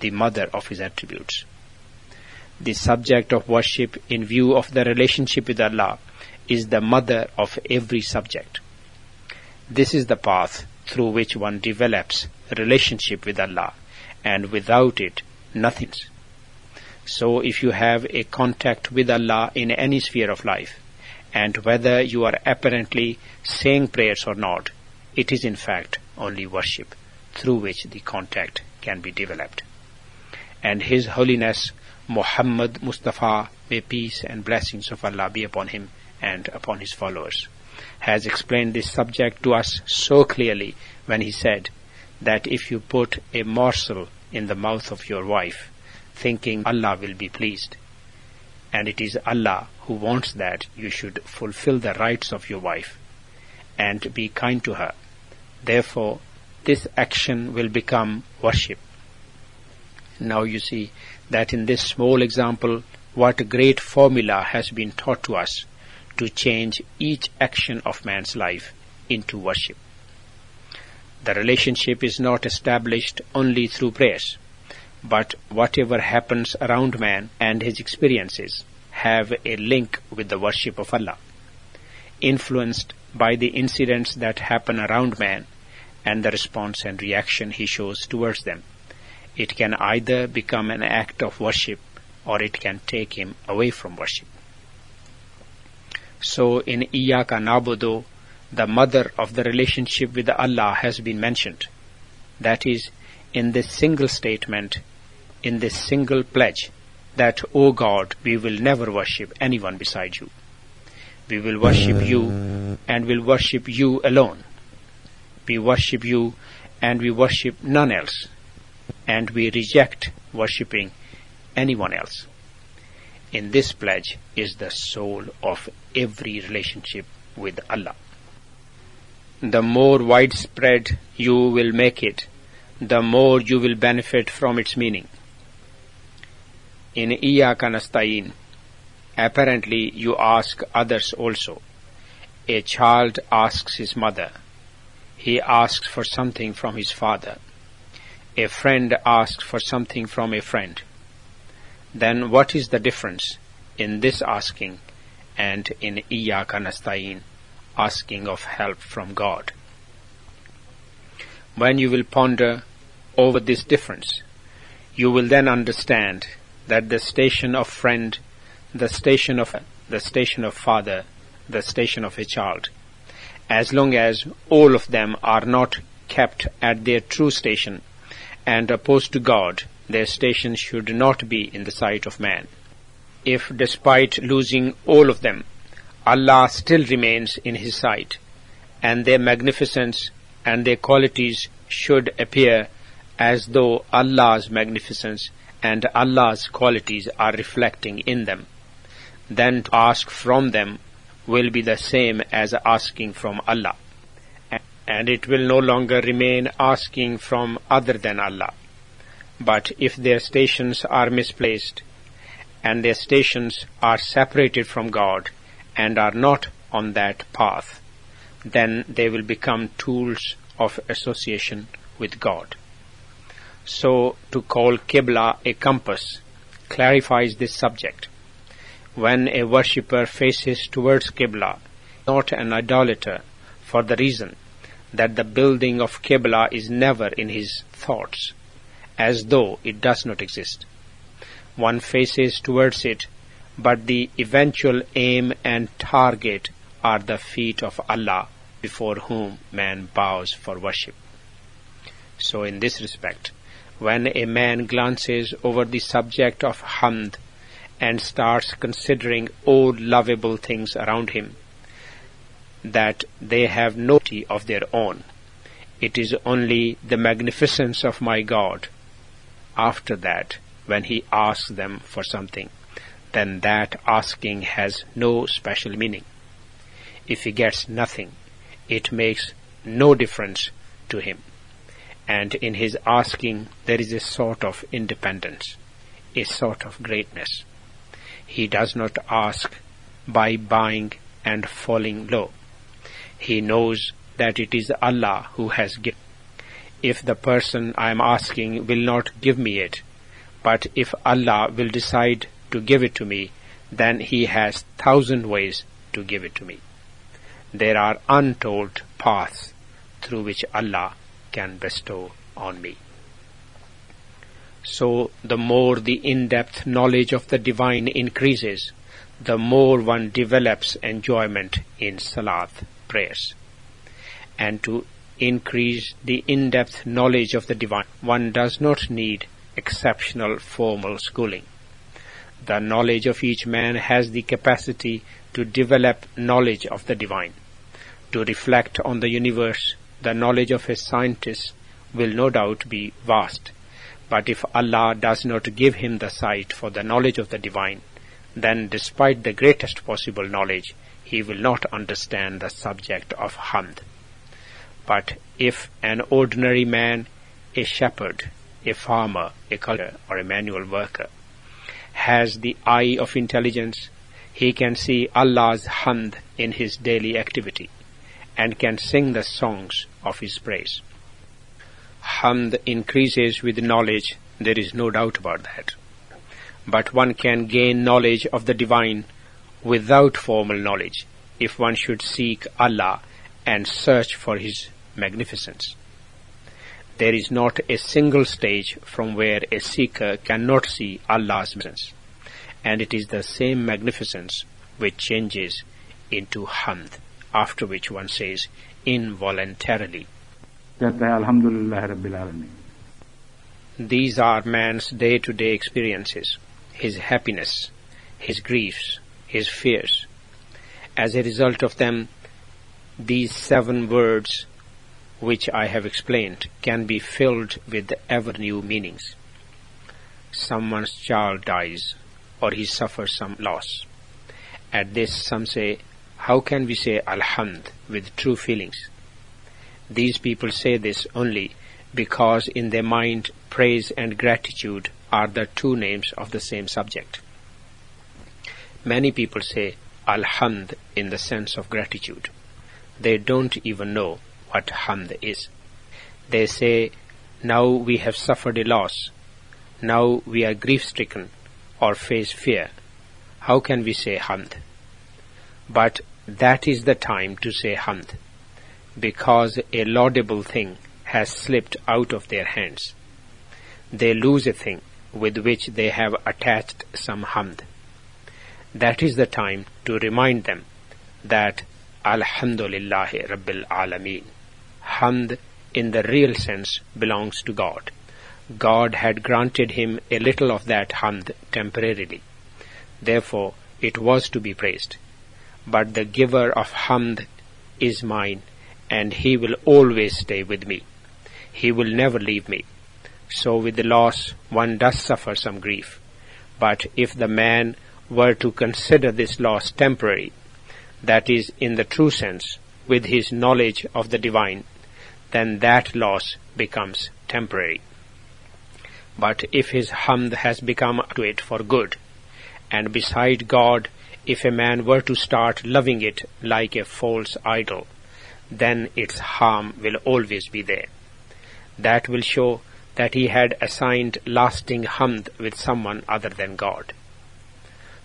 the 0.00 0.10
mother 0.10 0.48
of 0.52 0.68
his 0.68 0.80
attributes. 0.80 1.44
The 2.60 2.72
subject 2.72 3.32
of 3.32 3.48
worship 3.48 4.02
in 4.08 4.24
view 4.24 4.56
of 4.56 4.72
the 4.72 4.84
relationship 4.84 5.48
with 5.48 5.60
Allah 5.60 5.98
is 6.48 6.68
the 6.68 6.80
mother 6.80 7.28
of 7.38 7.58
every 7.70 8.00
subject. 8.00 8.60
This 9.70 9.94
is 9.94 10.06
the 10.06 10.16
path 10.16 10.66
through 10.86 11.10
which 11.10 11.36
one 11.36 11.60
develops 11.60 12.26
relationship 12.56 13.24
with 13.24 13.38
Allah 13.38 13.72
and 14.24 14.50
without 14.50 15.00
it 15.00 15.22
nothing. 15.54 15.92
So 17.04 17.40
if 17.40 17.62
you 17.62 17.70
have 17.70 18.06
a 18.10 18.24
contact 18.24 18.90
with 18.92 19.10
Allah 19.10 19.50
in 19.54 19.70
any 19.70 20.00
sphere 20.00 20.30
of 20.30 20.44
life 20.44 20.78
and 21.32 21.56
whether 21.58 22.00
you 22.00 22.24
are 22.24 22.38
apparently 22.44 23.18
saying 23.42 23.88
prayers 23.88 24.24
or 24.26 24.34
not, 24.34 24.70
it 25.14 25.30
is 25.30 25.44
in 25.44 25.56
fact 25.56 25.98
only 26.18 26.46
worship 26.46 26.94
through 27.32 27.56
which 27.56 27.84
the 27.84 28.00
contact 28.00 28.62
can 28.80 29.00
be 29.00 29.10
developed 29.10 29.62
and 30.62 30.82
His 30.82 31.06
Holiness 31.06 31.72
Muhammad 32.08 32.82
Mustafa, 32.82 33.48
may 33.68 33.80
peace 33.80 34.22
and 34.22 34.44
blessings 34.44 34.90
of 34.90 35.04
Allah 35.04 35.30
be 35.30 35.44
upon 35.44 35.68
him 35.68 35.90
and 36.20 36.48
upon 36.48 36.78
his 36.80 36.92
followers, 36.92 37.48
has 38.00 38.26
explained 38.26 38.74
this 38.74 38.90
subject 38.90 39.42
to 39.42 39.54
us 39.54 39.80
so 39.86 40.24
clearly 40.24 40.74
when 41.06 41.20
he 41.20 41.30
said 41.30 41.70
that 42.20 42.46
if 42.46 42.70
you 42.70 42.80
put 42.80 43.18
a 43.32 43.42
morsel 43.42 44.08
in 44.30 44.46
the 44.46 44.54
mouth 44.54 44.92
of 44.92 45.08
your 45.08 45.24
wife, 45.24 45.70
thinking 46.14 46.64
Allah 46.66 46.96
will 47.00 47.14
be 47.14 47.28
pleased, 47.28 47.76
and 48.72 48.88
it 48.88 49.00
is 49.00 49.18
Allah 49.26 49.68
who 49.82 49.94
wants 49.94 50.32
that 50.32 50.66
you 50.76 50.90
should 50.90 51.22
fulfill 51.24 51.78
the 51.78 51.94
rights 51.94 52.32
of 52.32 52.50
your 52.50 52.60
wife 52.60 52.98
and 53.78 54.12
be 54.14 54.28
kind 54.28 54.62
to 54.64 54.74
her. 54.74 54.92
Therefore, 55.64 56.20
this 56.64 56.86
action 56.96 57.52
will 57.54 57.68
become 57.68 58.22
worship 58.40 58.78
now 60.22 60.42
you 60.42 60.60
see 60.60 60.92
that 61.30 61.52
in 61.52 61.66
this 61.66 61.82
small 61.82 62.22
example, 62.22 62.84
what 63.14 63.40
a 63.40 63.44
great 63.44 63.80
formula 63.80 64.42
has 64.42 64.70
been 64.70 64.92
taught 64.92 65.24
to 65.24 65.36
us 65.36 65.64
to 66.16 66.28
change 66.28 66.82
each 66.98 67.28
action 67.40 67.82
of 67.84 68.04
man's 68.04 68.36
life 68.36 68.72
into 69.08 69.38
worship. 69.38 69.76
The 71.24 71.34
relationship 71.34 72.04
is 72.04 72.20
not 72.20 72.46
established 72.46 73.20
only 73.34 73.66
through 73.66 73.92
prayers, 73.92 74.38
but 75.02 75.34
whatever 75.48 76.00
happens 76.00 76.54
around 76.60 77.00
man 77.00 77.30
and 77.40 77.62
his 77.62 77.80
experiences 77.80 78.64
have 78.90 79.32
a 79.44 79.56
link 79.56 79.98
with 80.10 80.28
the 80.28 80.38
worship 80.38 80.78
of 80.78 80.94
Allah. 80.94 81.18
Influenced 82.20 82.92
by 83.14 83.34
the 83.34 83.48
incidents 83.48 84.14
that 84.14 84.38
happen 84.38 84.78
around 84.78 85.18
man 85.18 85.46
and 86.04 86.24
the 86.24 86.30
response 86.30 86.84
and 86.84 87.00
reaction 87.00 87.50
he 87.50 87.66
shows 87.66 88.06
towards 88.06 88.44
them 88.44 88.62
it 89.36 89.56
can 89.56 89.74
either 89.74 90.26
become 90.26 90.70
an 90.70 90.82
act 90.82 91.22
of 91.22 91.40
worship 91.40 91.78
or 92.24 92.42
it 92.42 92.52
can 92.60 92.80
take 92.86 93.14
him 93.14 93.34
away 93.48 93.70
from 93.70 93.96
worship. 93.96 94.28
So 96.20 96.60
in 96.60 96.82
Iyaka 96.82 97.40
Nabudu, 97.40 98.04
the 98.52 98.66
mother 98.66 99.10
of 99.18 99.34
the 99.34 99.42
relationship 99.42 100.14
with 100.14 100.28
Allah 100.28 100.76
has 100.80 101.00
been 101.00 101.18
mentioned. 101.18 101.66
That 102.40 102.66
is, 102.66 102.90
in 103.32 103.52
this 103.52 103.70
single 103.70 104.08
statement, 104.08 104.78
in 105.42 105.58
this 105.58 105.76
single 105.76 106.22
pledge, 106.22 106.70
that, 107.16 107.40
O 107.54 107.72
God, 107.72 108.14
we 108.22 108.36
will 108.36 108.58
never 108.58 108.92
worship 108.92 109.32
anyone 109.40 109.78
beside 109.78 110.16
you. 110.16 110.30
We 111.28 111.40
will 111.40 111.58
worship 111.58 112.06
you 112.06 112.78
and 112.86 113.06
will 113.06 113.22
worship 113.22 113.68
you 113.68 114.00
alone. 114.04 114.44
We 115.46 115.58
worship 115.58 116.04
you 116.04 116.34
and 116.80 117.00
we 117.00 117.10
worship 117.10 117.62
none 117.62 117.92
else 117.92 118.28
and 119.06 119.30
we 119.30 119.50
reject 119.50 120.10
worshipping 120.32 120.90
anyone 121.56 121.92
else. 121.92 122.26
In 123.32 123.50
this 123.50 123.72
pledge 123.72 124.18
is 124.36 124.56
the 124.56 124.70
soul 124.70 125.24
of 125.42 125.68
every 125.96 126.40
relationship 126.40 127.06
with 127.36 127.58
Allah. 127.70 127.94
The 129.40 129.62
more 129.62 129.98
widespread 130.02 130.98
you 131.16 131.34
will 131.34 131.72
make 131.72 132.02
it, 132.02 132.26
the 132.80 133.02
more 133.02 133.40
you 133.40 133.58
will 133.58 133.74
benefit 133.74 134.28
from 134.28 134.58
its 134.58 134.76
meaning. 134.76 135.08
In 136.94 137.10
Iyaka 137.10 137.70
Nasta'in, 137.70 138.32
apparently 139.16 139.90
you 139.94 140.16
ask 140.16 140.62
others 140.74 141.12
also. 141.14 141.62
A 142.48 142.60
child 142.62 143.18
asks 143.30 143.76
his 143.76 143.96
mother. 143.96 144.30
He 145.22 145.40
asks 145.40 145.86
for 145.86 146.02
something 146.02 146.52
from 146.52 146.74
his 146.74 146.90
father 146.90 147.38
a 148.36 148.48
friend 148.48 148.96
asks 149.06 149.44
for 149.44 149.60
something 149.60 150.06
from 150.06 150.34
a 150.34 150.40
friend, 150.40 150.82
then 151.94 152.28
what 152.28 152.56
is 152.56 152.70
the 152.70 152.80
difference 152.80 153.38
in 153.78 154.00
this 154.00 154.20
asking 154.20 154.80
and 155.38 155.70
in 155.80 156.02
Iyaka 156.10 156.58
Nasta'in, 156.60 157.20
asking 157.78 158.26
of 158.26 158.42
help 158.42 158.78
from 158.78 159.14
God? 159.14 159.52
When 161.54 161.78
you 161.78 161.88
will 161.88 162.04
ponder 162.04 162.64
over 163.16 163.38
this 163.38 163.62
difference, 163.62 164.24
you 164.96 165.12
will 165.12 165.28
then 165.28 165.46
understand 165.46 166.26
that 166.66 166.88
the 166.88 166.98
station 166.98 167.54
of 167.54 167.68
friend, 167.68 168.18
the 168.74 168.88
station 168.88 169.38
of 169.38 169.54
the 169.88 170.00
station 170.00 170.42
of 170.42 170.54
father, 170.54 171.04
the 171.48 171.62
station 171.62 172.04
of 172.04 172.18
a 172.18 172.24
child. 172.24 172.70
As 173.54 173.70
long 173.70 173.94
as 173.94 174.24
all 174.48 174.74
of 174.74 174.86
them 174.86 175.14
are 175.22 175.44
not 175.44 175.80
kept 176.08 176.46
at 176.62 176.86
their 176.86 177.00
true 177.00 177.30
station 177.30 177.82
and 178.46 178.70
opposed 178.70 179.12
to 179.12 179.20
God, 179.20 179.64
their 179.90 180.06
station 180.06 180.54
should 180.54 180.94
not 180.94 181.28
be 181.28 181.50
in 181.52 181.64
the 181.64 181.70
sight 181.70 182.06
of 182.06 182.18
man. 182.18 182.48
If 183.26 183.52
despite 183.54 184.22
losing 184.22 184.74
all 184.86 185.10
of 185.10 185.20
them, 185.20 185.44
Allah 186.06 186.48
still 186.48 186.82
remains 186.86 187.36
in 187.44 187.56
his 187.56 187.76
sight, 187.76 188.16
and 188.82 189.04
their 189.04 189.18
magnificence 189.18 190.10
and 190.46 190.64
their 190.64 190.76
qualities 190.76 191.48
should 191.68 192.14
appear 192.18 192.68
as 193.18 193.48
though 193.48 193.84
Allah's 193.92 194.48
magnificence 194.48 195.28
and 195.62 195.84
Allah's 195.94 196.48
qualities 196.48 197.06
are 197.18 197.32
reflecting 197.32 197.98
in 197.98 198.24
them, 198.24 198.46
then 199.28 199.62
to 199.64 199.76
ask 199.76 200.08
from 200.08 200.52
them 200.52 200.78
will 201.26 201.50
be 201.50 201.62
the 201.62 201.76
same 201.76 202.22
as 202.32 202.54
asking 202.64 203.12
from 203.12 203.40
Allah. 203.46 203.76
And 204.86 205.08
it 205.08 205.28
will 205.28 205.46
no 205.46 205.58
longer 205.58 206.00
remain 206.00 206.48
asking 206.58 207.18
from 207.18 207.58
other 207.70 207.94
than 207.94 208.18
Allah. 208.18 208.52
But 209.40 209.72
if 209.78 209.96
their 209.96 210.18
stations 210.18 210.84
are 210.84 211.10
misplaced, 211.10 211.82
and 212.64 212.84
their 212.84 212.94
stations 212.94 213.66
are 213.80 213.98
separated 213.98 214.66
from 214.66 214.90
God, 214.90 215.30
and 215.76 215.98
are 215.98 216.12
not 216.12 216.48
on 216.70 216.92
that 216.92 217.24
path, 217.32 217.80
then 218.44 218.84
they 218.88 219.08
will 219.08 219.22
become 219.22 219.70
tools 219.78 220.36
of 220.58 220.78
association 220.88 221.68
with 221.98 222.18
God. 222.20 222.56
So 223.64 224.16
to 224.32 224.42
call 224.42 224.78
Qibla 224.78 225.38
a 225.44 225.54
compass 225.54 226.20
clarifies 226.68 227.36
this 227.36 227.54
subject. 227.54 228.08
When 228.94 229.28
a 229.28 229.44
worshipper 229.44 230.04
faces 230.04 230.66
towards 230.66 231.10
Qibla, 231.10 231.58
not 232.06 232.30
an 232.32 232.52
idolater, 232.52 233.22
for 233.62 233.82
the 233.82 233.96
reason 233.96 234.36
that 234.92 235.16
the 235.16 235.24
building 235.24 235.80
of 235.80 236.02
Qibla 236.02 236.52
is 236.52 236.68
never 236.68 237.06
in 237.08 237.30
his 237.30 237.62
thoughts, 237.72 238.32
as 238.98 239.24
though 239.26 239.58
it 239.64 239.80
does 239.80 240.04
not 240.04 240.20
exist. 240.20 240.66
One 241.56 241.80
faces 241.80 242.38
towards 242.40 242.84
it, 242.84 243.06
but 243.56 243.86
the 243.86 244.10
eventual 244.18 244.82
aim 244.94 245.32
and 245.42 245.68
target 245.78 246.50
are 246.84 246.98
the 246.98 247.18
feet 247.18 247.62
of 247.62 247.80
Allah 247.88 248.28
before 248.60 248.96
whom 248.96 249.38
man 249.50 249.88
bows 249.94 250.32
for 250.32 250.58
worship. 250.58 250.94
So 252.18 252.42
in 252.42 252.60
this 252.60 252.80
respect, 252.80 253.30
when 253.78 254.06
a 254.14 254.26
man 254.26 254.66
glances 254.66 255.34
over 255.42 255.64
the 255.64 255.78
subject 255.78 256.44
of 256.44 256.62
hamd 256.62 257.16
and 257.82 258.00
starts 258.00 258.54
considering 258.54 259.28
all 259.44 259.74
lovable 259.78 260.38
things 260.38 260.74
around 260.74 261.10
him, 261.10 261.36
that 262.64 263.04
they 263.20 263.46
have 263.46 263.76
no 263.76 264.00
of 264.30 264.46
their 264.46 264.62
own. 264.72 265.04
It 265.82 265.98
is 265.98 266.16
only 266.24 266.78
the 266.82 266.96
magnificence 266.96 267.84
of 267.84 268.00
my 268.00 268.22
God. 268.22 268.68
After 269.54 269.96
that, 269.96 270.38
when 270.64 270.84
he 270.84 271.04
asks 271.12 271.48
them 271.48 271.80
for 271.80 272.02
something, 272.02 272.48
then 273.12 273.40
that 273.40 273.78
asking 273.86 274.42
has 274.42 274.84
no 274.94 275.26
special 275.26 275.76
meaning. 275.76 276.04
If 277.06 277.24
he 277.24 277.32
gets 277.32 277.68
nothing, 277.68 278.12
it 278.68 278.90
makes 278.92 279.34
no 279.64 279.94
difference 279.94 280.50
to 280.88 280.98
him 280.98 281.18
and 282.08 282.34
in 282.36 282.54
his 282.54 282.76
asking 282.84 283.48
there 283.64 283.80
is 283.80 283.92
a 283.92 284.00
sort 284.00 284.44
of 284.44 284.64
independence, 284.72 285.56
a 286.14 286.24
sort 286.24 286.64
of 286.66 286.82
greatness. 286.82 287.44
He 288.34 288.46
does 288.46 288.74
not 288.74 288.96
ask 289.10 289.54
by 290.08 290.36
buying 290.36 290.92
and 291.22 291.46
falling 291.46 292.06
low. 292.06 292.30
He 293.18 293.42
knows 293.42 293.92
that 294.16 294.38
it 294.38 294.54
is 294.54 294.72
Allah 294.80 295.28
who 295.34 295.50
has 295.50 295.76
given. 295.76 296.00
If 296.82 297.02
the 297.02 297.14
person 297.14 297.74
I 297.76 297.90
am 297.90 298.00
asking 298.00 298.66
will 298.66 298.84
not 298.92 299.10
give 299.20 299.36
me 299.36 299.58
it, 299.58 299.82
but 300.42 300.66
if 300.74 300.94
Allah 301.04 301.50
will 301.50 301.68
decide 301.68 302.26
to 302.52 302.62
give 302.62 302.82
it 302.82 302.94
to 302.94 303.04
me, 303.04 303.32
then 303.70 304.00
He 304.00 304.24
has 304.24 304.64
thousand 304.78 305.28
ways 305.28 305.64
to 305.92 306.02
give 306.02 306.24
it 306.24 306.34
to 306.36 306.46
me. 306.46 306.60
There 307.52 307.76
are 307.76 308.00
untold 308.08 308.80
paths 308.96 309.52
through 310.00 310.22
which 310.22 310.42
Allah 310.54 310.94
can 311.32 311.58
bestow 311.58 312.12
on 312.34 312.62
me. 312.62 312.78
So 314.64 315.10
the 315.24 315.36
more 315.36 315.80
the 315.80 315.94
in-depth 315.94 316.66
knowledge 316.66 317.12
of 317.12 317.28
the 317.28 317.38
divine 317.38 317.88
increases, 317.88 318.72
the 319.20 319.36
more 319.36 319.80
one 319.80 320.10
develops 320.10 320.76
enjoyment 320.76 321.58
in 321.78 321.98
salat 321.98 322.50
prayers. 322.88 323.34
And 324.38 324.62
to 324.62 324.86
increase 325.18 325.94
the 326.04 326.24
in-depth 326.26 326.86
knowledge 326.86 327.34
of 327.34 327.46
the 327.46 327.54
divine, 327.54 327.86
one 328.00 328.32
does 328.32 328.60
not 328.60 328.88
need 328.88 329.26
exceptional 329.56 330.38
formal 330.38 330.98
schooling. 330.98 331.44
The 332.44 332.58
knowledge 332.58 333.06
of 333.06 333.22
each 333.22 333.46
man 333.46 333.76
has 333.76 334.10
the 334.10 334.22
capacity 334.22 335.02
to 335.34 335.44
develop 335.44 336.06
knowledge 336.16 336.66
of 336.66 336.86
the 336.86 336.94
divine. 336.94 337.34
To 338.12 338.24
reflect 338.24 338.80
on 338.80 339.00
the 339.00 339.10
universe, 339.10 339.74
the 340.00 340.14
knowledge 340.14 340.50
of 340.50 340.68
a 340.68 340.76
scientist 340.76 341.52
will 341.94 342.12
no 342.12 342.30
doubt 342.30 342.68
be 342.68 342.92
vast. 343.04 343.52
But 344.12 344.28
if 344.28 344.44
Allah 344.54 344.94
does 344.94 345.24
not 345.24 345.56
give 345.56 345.76
him 345.76 345.96
the 345.96 346.10
sight 346.10 346.52
for 346.52 346.68
the 346.68 346.82
knowledge 346.82 347.16
of 347.16 347.30
the 347.30 347.38
divine, 347.38 347.80
then 348.36 348.68
despite 348.68 349.22
the 349.22 349.32
greatest 349.32 349.86
possible 349.86 350.28
knowledge, 350.28 350.74
he 351.02 351.22
will 351.22 351.38
not 351.38 351.64
understand 351.72 352.40
the 352.40 352.50
subject 352.50 353.14
of 353.14 353.34
hamd. 353.36 353.78
But 354.84 355.16
if 355.38 355.70
an 355.82 356.02
ordinary 356.10 356.66
man, 356.66 357.06
a 357.56 357.64
shepherd, 357.64 358.30
a 358.66 358.74
farmer, 358.74 359.32
a 359.50 359.56
culture, 359.56 359.96
or 360.10 360.18
a 360.18 360.24
manual 360.24 360.66
worker, 360.66 361.08
has 361.94 362.40
the 362.40 362.58
eye 362.66 362.98
of 363.00 363.16
intelligence, 363.16 363.88
he 364.30 364.52
can 364.52 364.76
see 364.76 365.08
Allah's 365.14 365.64
hamd 365.64 366.16
in 366.36 366.52
his 366.52 366.76
daily 366.76 367.16
activity 367.16 367.70
and 368.36 368.58
can 368.58 368.76
sing 368.76 369.14
the 369.14 369.22
songs 369.22 369.86
of 370.04 370.18
his 370.18 370.38
praise. 370.38 370.82
Hamd 372.02 372.58
increases 372.66 373.42
with 373.42 373.62
knowledge, 373.62 374.16
there 374.38 374.58
is 374.58 374.74
no 374.74 374.90
doubt 374.90 375.18
about 375.18 375.44
that. 375.44 375.74
But 376.66 376.92
one 376.92 377.14
can 377.14 377.46
gain 377.46 377.84
knowledge 377.84 378.26
of 378.26 378.46
the 378.46 378.54
divine 378.54 379.04
without 379.62 380.16
formal 380.16 380.58
knowledge 380.58 381.06
if 381.38 381.58
one 381.58 381.74
should 381.74 382.02
seek 382.02 382.46
Allah 382.58 383.00
and 383.46 383.66
search 383.66 384.14
for 384.14 384.36
His 384.36 384.68
magnificence. 384.94 385.74
There 386.98 387.14
is 387.14 387.30
not 387.30 387.58
a 387.68 387.76
single 387.76 388.24
stage 388.24 388.78
from 388.84 389.14
where 389.14 389.40
a 389.50 389.58
seeker 389.58 390.16
cannot 390.18 390.66
see 390.66 391.00
Allah's 391.08 391.56
magnificence, 391.56 391.92
and 392.64 392.80
it 392.82 392.94
is 392.94 393.06
the 393.06 393.22
same 393.22 393.64
magnificence 393.64 394.44
which 394.78 394.98
changes 394.98 395.64
into 396.10 396.46
hamd 396.46 396.98
after 397.34 397.66
which 397.66 397.90
one 397.90 398.08
says 398.08 398.46
involuntarily. 398.84 400.06
These 403.78 404.18
are 404.18 404.42
man's 404.44 404.90
day-to-day 404.90 405.52
experiences, 405.52 406.38
his 406.72 406.96
happiness, 406.96 407.70
his 408.18 408.40
griefs, 408.40 408.98
his 409.26 409.48
fears. 409.48 410.06
As 410.96 411.14
a 411.14 411.22
result 411.22 411.62
of 411.62 411.76
them, 411.76 412.08
these 412.98 413.34
seven 413.34 413.88
words 413.88 414.46
which 415.20 415.48
I 415.54 415.66
have 415.66 415.86
explained 415.86 416.48
can 416.62 416.84
be 416.84 416.98
filled 416.98 417.58
with 417.70 417.92
ever 418.08 418.32
new 418.32 418.60
meanings. 418.60 419.14
Someone's 420.32 420.94
child 420.94 421.44
dies 421.44 421.94
or 422.40 422.50
he 422.50 422.64
suffers 422.64 423.16
some 423.16 423.36
loss. 423.38 423.86
At 424.72 424.94
this 424.94 425.14
some 425.14 425.46
say 425.46 425.78
how 426.16 426.40
can 426.40 426.66
we 426.66 426.74
say 426.74 427.00
Alhamd 427.06 427.66
with 427.88 428.14
true 428.16 428.36
feelings? 428.36 428.88
These 429.90 430.18
people 430.18 430.50
say 430.50 430.76
this 430.76 431.06
only 431.14 431.54
because 431.94 432.48
in 432.48 432.70
their 432.70 432.82
mind 432.82 433.30
praise 433.50 433.90
and 433.92 434.16
gratitude 434.16 434.90
are 435.12 435.26
the 435.26 435.46
two 435.46 435.76
names 435.76 436.12
of 436.16 436.30
the 436.30 436.40
same 436.40 436.68
subject. 436.68 437.20
Many 438.84 439.12
people 439.12 439.42
say 439.42 439.76
Alhamd 440.08 440.74
in 440.96 441.10
the 441.10 441.18
sense 441.18 441.56
of 441.56 441.70
gratitude. 441.70 442.30
They 442.98 443.18
don't 443.18 443.56
even 443.64 443.92
know 443.92 444.18
what 444.50 444.66
Hamd 444.66 445.16
is. 445.22 445.48
They 446.28 446.46
say, 446.46 446.92
now 447.42 447.68
we 447.68 447.98
have 447.98 448.16
suffered 448.16 448.58
a 448.58 448.64
loss. 448.64 449.10
Now 449.80 450.22
we 450.26 450.44
are 450.44 450.54
grief 450.54 450.84
stricken 450.84 451.30
or 451.80 451.94
face 451.94 452.32
fear. 452.32 452.70
How 453.40 453.60
can 453.60 453.82
we 453.84 453.92
say 453.92 454.16
Hamd? 454.16 454.54
But 455.68 456.00
that 456.26 456.68
is 456.68 456.84
the 456.84 456.94
time 456.94 457.36
to 457.38 457.50
say 457.50 457.74
hamd, 457.74 458.14
because 458.98 459.58
a 459.72 459.84
laudable 459.84 460.42
thing 460.42 460.78
has 461.04 461.30
slipped 461.30 461.76
out 461.88 462.12
of 462.12 462.28
their 462.28 462.44
hands. 462.44 462.94
They 463.92 464.14
lose 464.14 464.46
a 464.46 464.52
thing 464.52 464.80
with 465.12 465.38
which 465.38 465.66
they 465.66 465.90
have 465.90 466.14
attached 466.26 466.84
some 466.94 467.24
hamd. 467.24 467.60
that 468.74 469.02
is 469.02 469.16
the 469.16 469.26
time 469.26 469.66
to 469.84 469.98
remind 469.98 470.44
them 470.44 470.64
that 471.22 471.62
Alhamdulillah 472.04 473.08
Rabbil 473.28 473.66
Alameen. 473.68 474.24
Hamd 474.82 475.38
in 475.74 475.90
the 475.90 476.02
real 476.02 476.34
sense 476.34 476.80
belongs 476.98 477.42
to 477.42 477.52
God. 477.52 477.90
God 478.58 478.96
had 478.96 479.22
granted 479.22 479.72
him 479.72 480.00
a 480.10 480.18
little 480.18 480.50
of 480.50 480.64
that 480.64 480.88
hamd 481.00 481.32
temporarily. 481.52 482.22
Therefore, 483.00 483.54
it 483.80 483.98
was 483.98 484.28
to 484.30 484.40
be 484.40 484.54
praised. 484.54 484.96
But 485.66 485.94
the 485.94 486.04
giver 486.04 486.50
of 486.50 486.72
hamd 486.72 487.26
is 487.78 488.02
mine, 488.02 488.42
and 488.92 489.14
he 489.14 489.38
will 489.38 489.54
always 489.64 490.18
stay 490.18 490.42
with 490.42 490.66
me. 490.66 490.82
He 491.50 491.72
will 491.72 491.90
never 491.90 492.18
leave 492.20 492.46
me. 492.46 492.66
So 493.30 493.56
with 493.56 493.76
the 493.76 493.82
loss, 493.84 494.34
one 494.50 494.76
does 494.76 494.98
suffer 494.98 495.34
some 495.34 495.60
grief. 495.60 495.98
But 496.60 496.84
if 496.94 497.14
the 497.14 497.26
man 497.26 497.76
were 498.10 498.34
to 498.34 498.52
consider 498.52 499.10
this 499.10 499.40
loss 499.40 499.70
temporary, 499.70 500.32
that 501.02 501.30
is, 501.30 501.50
in 501.58 501.76
the 501.76 501.84
true 501.84 502.10
sense, 502.10 502.58
with 502.86 503.06
his 503.06 503.32
knowledge 503.32 503.86
of 503.94 504.10
the 504.10 504.18
divine, 504.18 504.64
then 505.30 505.60
that 505.60 505.94
loss 505.96 506.36
becomes 506.54 507.08
temporary. 507.28 507.80
But 509.18 509.44
if 509.52 509.70
his 509.70 509.88
hamd 510.04 510.34
has 510.34 510.60
become 510.60 511.00
to 511.14 511.22
it 511.22 511.40
for 511.40 511.60
good, 511.60 511.96
and 512.70 512.92
beside 512.92 513.48
God, 513.48 513.88
if 514.26 514.44
a 514.44 514.50
man 514.50 514.84
were 514.84 515.00
to 515.00 515.14
start 515.14 515.64
loving 515.64 516.02
it 516.02 516.28
like 516.42 516.76
a 516.76 516.84
false 516.84 517.38
idol, 517.42 517.86
then 518.58 518.88
its 518.94 519.18
harm 519.18 519.74
will 519.80 519.96
always 520.04 520.48
be 520.48 520.62
there. 520.62 520.86
That 521.78 522.08
will 522.08 522.20
show 522.20 522.60
that 522.96 523.14
he 523.14 523.28
had 523.28 523.56
assigned 523.60 524.18
lasting 524.26 524.84
hamd 524.84 525.28
with 525.38 525.54
someone 525.54 526.02
other 526.06 526.28
than 526.28 526.56
God. 526.56 526.92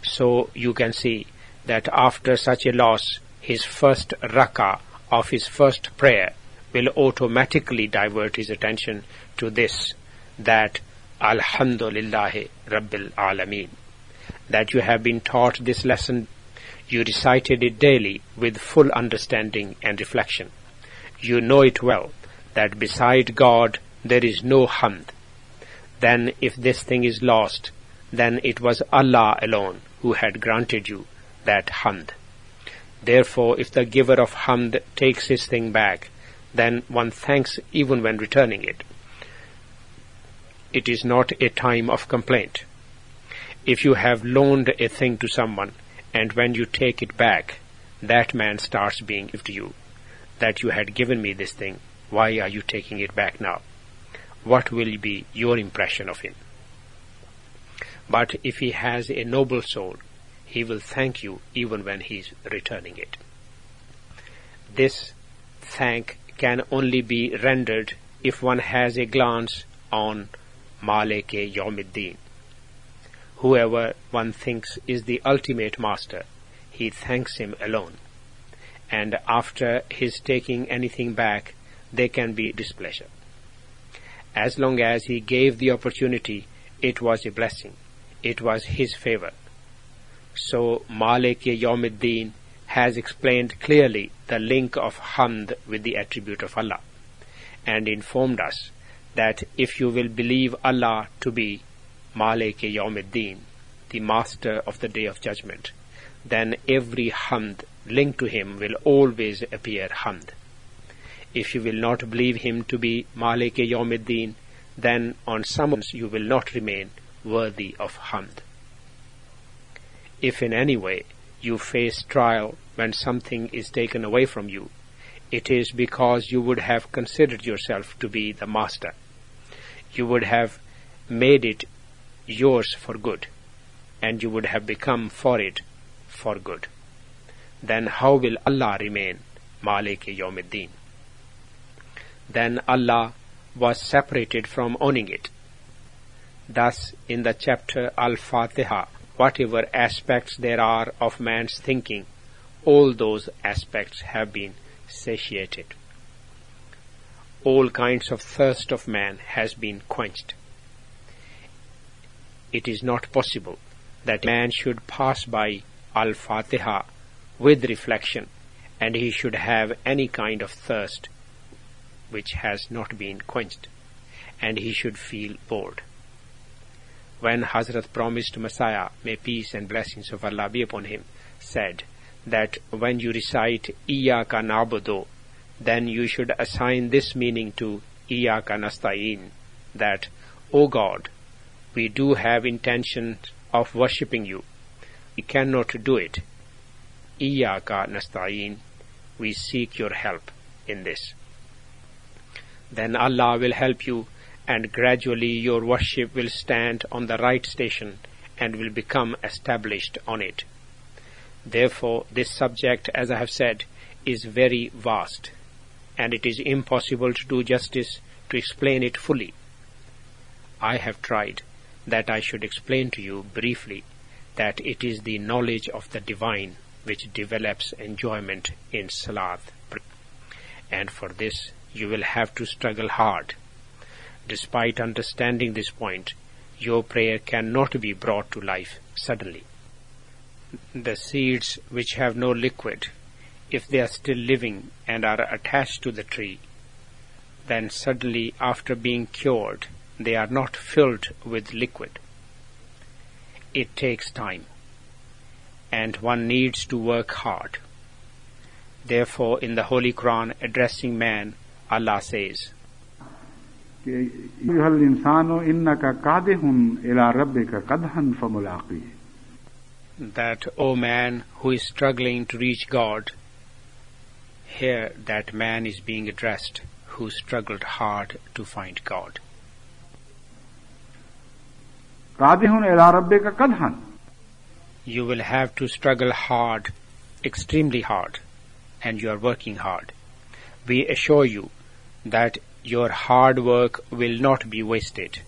So 0.04 0.50
you 0.54 0.74
can 0.74 0.94
see 0.94 1.28
that 1.66 1.90
after 1.92 2.38
such 2.38 2.66
a 2.66 2.72
loss, 2.72 3.20
his 3.42 3.64
first 3.66 4.14
rakah 4.22 4.80
of 5.12 5.30
his 5.30 5.48
first 5.48 5.96
prayer 5.98 6.34
will 6.74 6.88
automatically 6.90 7.88
divert 7.88 8.38
his 8.38 8.50
attention 8.50 9.04
to 9.38 9.50
this, 9.50 9.94
that 10.40 10.80
Alhamdulillah 11.20 12.32
Rabbil 12.68 13.12
Alameen. 13.14 13.70
That 14.50 14.74
you 14.74 14.82
have 14.82 15.04
been 15.04 15.20
taught 15.20 15.64
this 15.64 15.84
lesson, 15.84 16.28
you 16.90 17.04
recited 17.04 17.64
it 17.64 17.80
daily 17.80 18.22
with 18.36 18.58
full 18.58 18.92
understanding 18.92 19.76
and 19.84 20.00
reflection. 20.00 20.52
You 21.20 21.42
know 21.42 21.62
it 21.62 21.84
well, 21.84 22.12
that 22.54 22.80
beside 22.80 23.36
God 23.36 23.80
there 24.06 24.24
is 24.24 24.44
no 24.44 24.68
hamd. 24.68 25.10
Then 26.00 26.32
if 26.40 26.56
this 26.56 26.84
thing 26.84 27.04
is 27.04 27.22
lost, 27.22 27.72
then 28.12 28.40
it 28.44 28.62
was 28.62 28.82
Allah 28.94 29.38
alone 29.42 29.82
who 30.02 30.14
had 30.14 30.40
granted 30.40 30.88
you 30.88 31.08
that 31.44 31.68
hamd. 31.68 32.12
Therefore, 33.04 33.60
if 33.60 33.72
the 33.72 33.86
giver 33.86 34.20
of 34.22 34.34
hamd 34.34 34.82
takes 34.96 35.28
his 35.28 35.46
thing 35.46 35.72
back, 35.72 36.10
then 36.54 36.84
one 36.88 37.12
thanks 37.12 37.60
even 37.72 38.02
when 38.02 38.18
returning 38.18 38.64
it. 38.64 38.84
It 40.74 40.88
is 40.88 41.04
not 41.04 41.32
a 41.42 41.50
time 41.50 41.90
of 41.90 42.08
complaint. 42.08 42.64
If 43.66 43.84
you 43.84 43.96
have 43.96 44.24
loaned 44.24 44.74
a 44.80 44.88
thing 44.88 45.18
to 45.20 45.28
someone, 45.28 45.74
and 46.18 46.34
when 46.34 46.56
you 46.56 46.66
take 46.66 47.04
it 47.04 47.16
back, 47.16 47.60
that 48.02 48.34
man 48.34 48.58
starts 48.58 49.02
being 49.02 49.28
to 49.28 49.52
you, 49.54 49.76
that 50.40 50.64
you 50.64 50.70
had 50.70 50.96
given 50.96 51.22
me 51.22 51.32
this 51.32 51.54
thing, 51.54 51.80
why 52.10 52.40
are 52.40 52.48
you 52.48 52.64
taking 52.64 53.00
it 53.00 53.14
back 53.14 53.40
now? 53.40 53.62
What 54.44 54.72
will 54.72 54.98
be 54.98 55.26
your 55.32 55.60
impression 55.60 56.10
of 56.10 56.22
him? 56.22 56.34
But 58.10 58.36
if 58.44 58.58
he 58.58 58.72
has 58.72 59.12
a 59.12 59.26
noble 59.26 59.62
soul, 59.62 59.98
he 60.44 60.64
will 60.64 60.80
thank 60.80 61.22
you 61.22 61.40
even 61.54 61.86
when 61.86 62.00
he 62.00 62.18
is 62.18 62.32
returning 62.52 62.98
it. 62.98 63.18
This 64.74 65.14
thank 65.62 66.18
can 66.38 66.64
only 66.72 67.02
be 67.02 67.36
rendered 67.36 67.94
if 68.24 68.42
one 68.42 68.60
has 68.60 68.98
a 68.98 69.06
glance 69.06 69.66
on 69.92 70.30
Malik 70.82 71.28
Yawmiddin. 71.28 72.18
Whoever 73.38 73.94
one 74.10 74.34
thinks 74.34 74.80
is 74.88 75.04
the 75.04 75.22
ultimate 75.24 75.78
master, 75.78 76.24
he 76.72 76.90
thanks 76.90 77.38
him 77.38 77.56
alone. 77.62 77.98
And 78.90 79.20
after 79.28 79.84
his 79.92 80.20
taking 80.20 80.70
anything 80.70 81.14
back, 81.14 81.54
there 81.94 82.10
can 82.10 82.34
be 82.34 82.52
displeasure. 82.52 83.08
As 84.36 84.58
long 84.58 84.80
as 84.80 85.06
he 85.06 85.20
gave 85.20 85.58
the 85.60 85.72
opportunity, 85.72 86.48
it 86.82 87.02
was 87.02 87.26
a 87.26 87.32
blessing. 87.32 87.74
It 88.24 88.42
was 88.42 88.66
his 88.66 88.96
favor. 88.96 89.32
So 90.36 90.84
Malik 90.90 91.42
Yawmiddin 91.42 92.32
has 92.68 92.98
explained 92.98 93.60
clearly 93.60 94.12
the 94.28 94.40
link 94.40 94.78
of 94.78 94.98
Hamd 94.98 95.54
with 95.68 95.84
the 95.84 95.96
attribute 95.96 96.44
of 96.44 96.58
Allah 96.58 96.80
and 97.66 97.88
informed 97.88 98.40
us 98.40 98.72
that 99.16 99.44
if 99.58 99.80
you 99.80 99.90
will 99.90 100.08
believe 100.08 100.56
Allah 100.64 101.08
to 101.22 101.32
be 101.32 101.62
Malik 102.18 102.58
Yawmiddin, 102.62 103.38
the 103.90 104.00
master 104.00 104.60
of 104.66 104.80
the 104.80 104.88
day 104.88 105.06
of 105.06 105.22
judgment, 105.22 105.72
then 106.26 106.56
every 106.68 107.12
Hamd 107.12 107.64
linked 107.86 108.18
to 108.20 108.26
him 108.26 108.58
will 108.58 108.74
always 108.84 109.44
appear 109.52 109.88
Hamd. 109.88 110.30
If 111.34 111.54
you 111.54 111.62
will 111.62 111.76
not 111.76 112.10
believe 112.10 112.38
him 112.38 112.64
to 112.66 112.78
be 112.80 113.06
Malik 113.14 113.56
Yawmiddin, 113.56 114.34
then 114.78 115.16
on 115.28 115.44
summons 115.44 115.94
you 115.94 116.08
will 116.08 116.24
not 116.24 116.54
remain 116.56 116.90
worthy 117.24 117.76
of 117.80 117.98
Hamd. 118.10 118.40
If 120.20 120.42
in 120.42 120.54
any 120.54 120.76
way 120.76 121.04
you 121.42 121.60
face 121.60 122.02
trial 122.02 122.58
when 122.76 122.94
something 122.94 123.50
is 123.54 123.70
taken 123.70 124.04
away 124.04 124.26
from 124.26 124.50
you, 124.50 124.72
it 125.32 125.52
is 125.52 125.72
because 125.72 126.32
you 126.32 126.42
would 126.42 126.60
have 126.60 126.92
considered 126.92 127.46
yourself 127.46 127.98
to 128.00 128.10
be 128.10 128.32
the 128.32 128.48
master. 128.48 128.94
You 129.94 130.08
would 130.08 130.24
have 130.24 130.60
made 131.10 131.46
it 131.46 131.66
yours 132.28 132.76
for 132.76 132.98
good, 132.98 133.28
and 134.02 134.22
you 134.22 134.30
would 134.30 134.46
have 134.46 134.66
become 134.66 135.10
for 135.10 135.40
it 135.40 135.62
for 136.08 136.36
good. 136.36 136.68
Then 137.64 137.88
how 137.88 138.16
will 138.16 138.38
Allah 138.46 138.78
remain 138.80 139.20
Malik 139.62 140.02
Yawmiddin? 140.02 140.70
Then 142.30 142.60
Allah 142.68 143.14
was 143.56 143.82
separated 143.82 144.46
from 144.46 144.78
owning 144.80 145.08
it. 145.08 145.30
Thus, 146.48 146.94
in 147.08 147.24
the 147.24 147.34
chapter 147.34 147.92
Al-Fatiha, 147.98 148.86
whatever 149.16 149.66
aspects 149.74 150.38
there 150.38 150.62
are 150.62 150.94
of 151.02 151.20
man's 151.20 151.60
thinking, 151.60 152.06
all 152.66 152.94
those 152.94 153.30
aspects 153.44 154.02
have 154.02 154.32
been 154.32 154.54
satiated. 154.88 155.74
All 157.44 157.70
kinds 157.70 158.12
of 158.12 158.22
thirst 158.22 158.72
of 158.72 158.88
man 158.88 159.18
has 159.18 159.54
been 159.54 159.82
quenched. 159.88 160.34
It 162.52 162.68
is 162.68 162.82
not 162.82 163.12
possible 163.12 163.60
that 164.06 164.26
man 164.26 164.52
should 164.52 164.88
pass 164.88 165.26
by 165.26 165.64
Al-Fatiha 165.96 166.84
with 167.40 167.66
reflection 167.66 168.30
and 168.80 168.96
he 168.96 169.12
should 169.12 169.36
have 169.36 169.74
any 169.86 170.08
kind 170.08 170.42
of 170.42 170.52
thirst 170.52 171.10
which 172.10 172.32
has 172.34 172.72
not 172.72 172.98
been 172.98 173.20
quenched 173.22 173.68
and 174.42 174.58
he 174.58 174.72
should 174.72 174.98
feel 174.98 175.36
bored. 175.48 175.82
When 177.20 177.44
Hazrat 177.44 177.92
promised 177.92 178.38
Messiah, 178.38 178.90
may 179.04 179.16
peace 179.16 179.54
and 179.54 179.68
blessings 179.68 180.12
of 180.12 180.24
Allah 180.24 180.50
be 180.50 180.62
upon 180.62 180.86
him, 180.86 181.04
said 181.40 181.84
that 182.28 182.58
when 182.70 183.00
you 183.00 183.12
recite 183.12 183.76
Iyaka 183.90 184.44
Nabudu, 184.44 185.08
then 185.60 185.88
you 185.88 186.06
should 186.06 186.32
assign 186.38 186.90
this 186.90 187.16
meaning 187.16 187.52
to 187.54 187.82
Iyaka 188.10 188.60
Nasta'in, 188.60 189.32
that, 189.74 190.08
O 190.54 190.68
God, 190.68 191.10
we 191.78 191.88
do 191.88 192.16
have 192.16 192.44
intention 192.44 193.20
of 193.54 193.76
worshipping 193.76 194.26
you. 194.26 194.44
We 195.16 195.22
cannot 195.22 195.84
do 195.84 195.98
it. 195.98 196.22
Iyaka 197.22 197.88
Nasta'in, 197.88 198.58
we 199.20 199.32
seek 199.32 199.78
your 199.78 199.94
help 199.94 200.32
in 200.68 200.84
this. 200.84 201.14
Then 202.72 202.96
Allah 202.96 203.38
will 203.38 203.54
help 203.54 203.86
you 203.86 204.08
and 204.48 204.72
gradually 204.72 205.32
your 205.32 205.64
worship 205.64 206.16
will 206.16 206.30
stand 206.30 206.84
on 206.92 207.06
the 207.06 207.20
right 207.20 207.46
station 207.46 208.00
and 208.40 208.56
will 208.56 208.72
become 208.72 209.16
established 209.24 210.00
on 210.08 210.24
it. 210.24 210.46
Therefore, 211.46 212.08
this 212.12 212.32
subject, 212.32 212.90
as 212.96 213.12
I 213.12 213.20
have 213.20 213.30
said, 213.30 213.66
is 214.04 214.24
very 214.24 214.72
vast, 214.74 215.30
and 215.96 216.12
it 216.16 216.26
is 216.26 216.40
impossible 216.40 217.14
to 217.14 217.28
do 217.28 217.44
justice 217.44 218.00
to 218.32 218.38
explain 218.38 218.82
it 218.82 218.98
fully. 218.98 219.36
I 220.60 220.78
have 220.78 221.04
tried 221.04 221.44
that 221.88 222.10
I 222.10 222.20
should 222.20 222.44
explain 222.44 222.92
to 222.92 223.02
you 223.02 223.24
briefly 223.34 223.84
that 224.36 224.60
it 224.60 224.84
is 224.84 225.02
the 225.02 225.18
knowledge 225.18 225.68
of 225.70 225.90
the 225.90 226.00
divine 226.00 226.58
which 226.84 227.12
develops 227.14 227.74
enjoyment 227.74 228.52
in 228.72 228.90
Salat. 228.90 229.40
And 230.70 230.92
for 230.92 231.10
this 231.10 231.52
you 231.74 231.88
will 231.88 232.04
have 232.04 232.36
to 232.36 232.46
struggle 232.46 232.90
hard 232.90 233.34
Despite 234.28 234.82
understanding 234.82 235.54
this 235.54 235.70
point, 235.70 236.14
your 236.60 236.84
prayer 236.84 237.18
cannot 237.18 237.80
be 237.80 237.94
brought 237.94 238.30
to 238.32 238.42
life 238.42 238.80
suddenly. 238.94 239.44
the 240.74 240.96
seeds 240.98 241.58
which 241.70 241.94
have 241.94 242.18
no 242.18 242.32
liquid, 242.32 242.88
if 243.52 243.68
they 243.68 243.80
are 243.80 243.88
still 243.88 244.18
living 244.18 244.72
and 244.86 245.06
are 245.06 245.22
attached 245.34 245.82
to 245.82 245.92
the 245.94 246.04
tree, 246.04 246.40
then 247.48 247.70
suddenly 247.70 248.34
after 248.40 248.76
being 248.76 249.08
cured, 249.08 249.68
they 250.00 250.16
are 250.16 250.28
not 250.28 250.56
filled 250.56 251.08
with 251.26 251.54
liquid. 251.54 252.00
It 253.54 253.76
takes 253.76 254.12
time, 254.12 254.46
and 255.72 255.98
one 255.98 256.28
needs 256.28 256.66
to 256.66 256.78
work 256.78 257.12
hard. 257.12 257.58
Therefore, 258.86 259.40
in 259.40 259.56
the 259.56 259.64
Holy 259.64 259.94
Quran, 259.94 260.34
addressing 260.42 260.98
man, 260.98 261.36
Allah 261.70 262.02
says, 262.02 262.54
that, 270.00 270.46
O 270.58 270.76
man 270.76 271.24
who 271.36 271.52
is 271.52 271.64
struggling 271.64 272.26
to 272.28 272.38
reach 272.38 272.68
God, 272.70 273.12
here 274.46 274.94
that 275.06 275.34
man 275.34 275.66
is 275.66 275.80
being 275.80 276.08
addressed 276.08 276.62
who 276.86 277.10
struggled 277.10 277.64
hard 277.64 278.20
to 278.36 278.46
find 278.46 278.84
God. 278.84 279.20
You 284.86 285.06
will 285.06 285.22
have 285.22 285.54
to 285.56 285.68
struggle 285.68 286.12
hard, 286.12 286.74
extremely 287.24 287.82
hard, 287.82 288.20
and 288.82 289.00
you 289.00 289.12
are 289.12 289.20
working 289.20 289.58
hard. 289.58 289.92
We 290.68 290.88
assure 290.88 291.26
you 291.26 291.52
that 292.06 292.40
your 292.64 292.90
hard 292.90 293.40
work 293.40 293.84
will 293.92 294.18
not 294.18 294.50
be 294.50 294.64
wasted. 294.64 295.20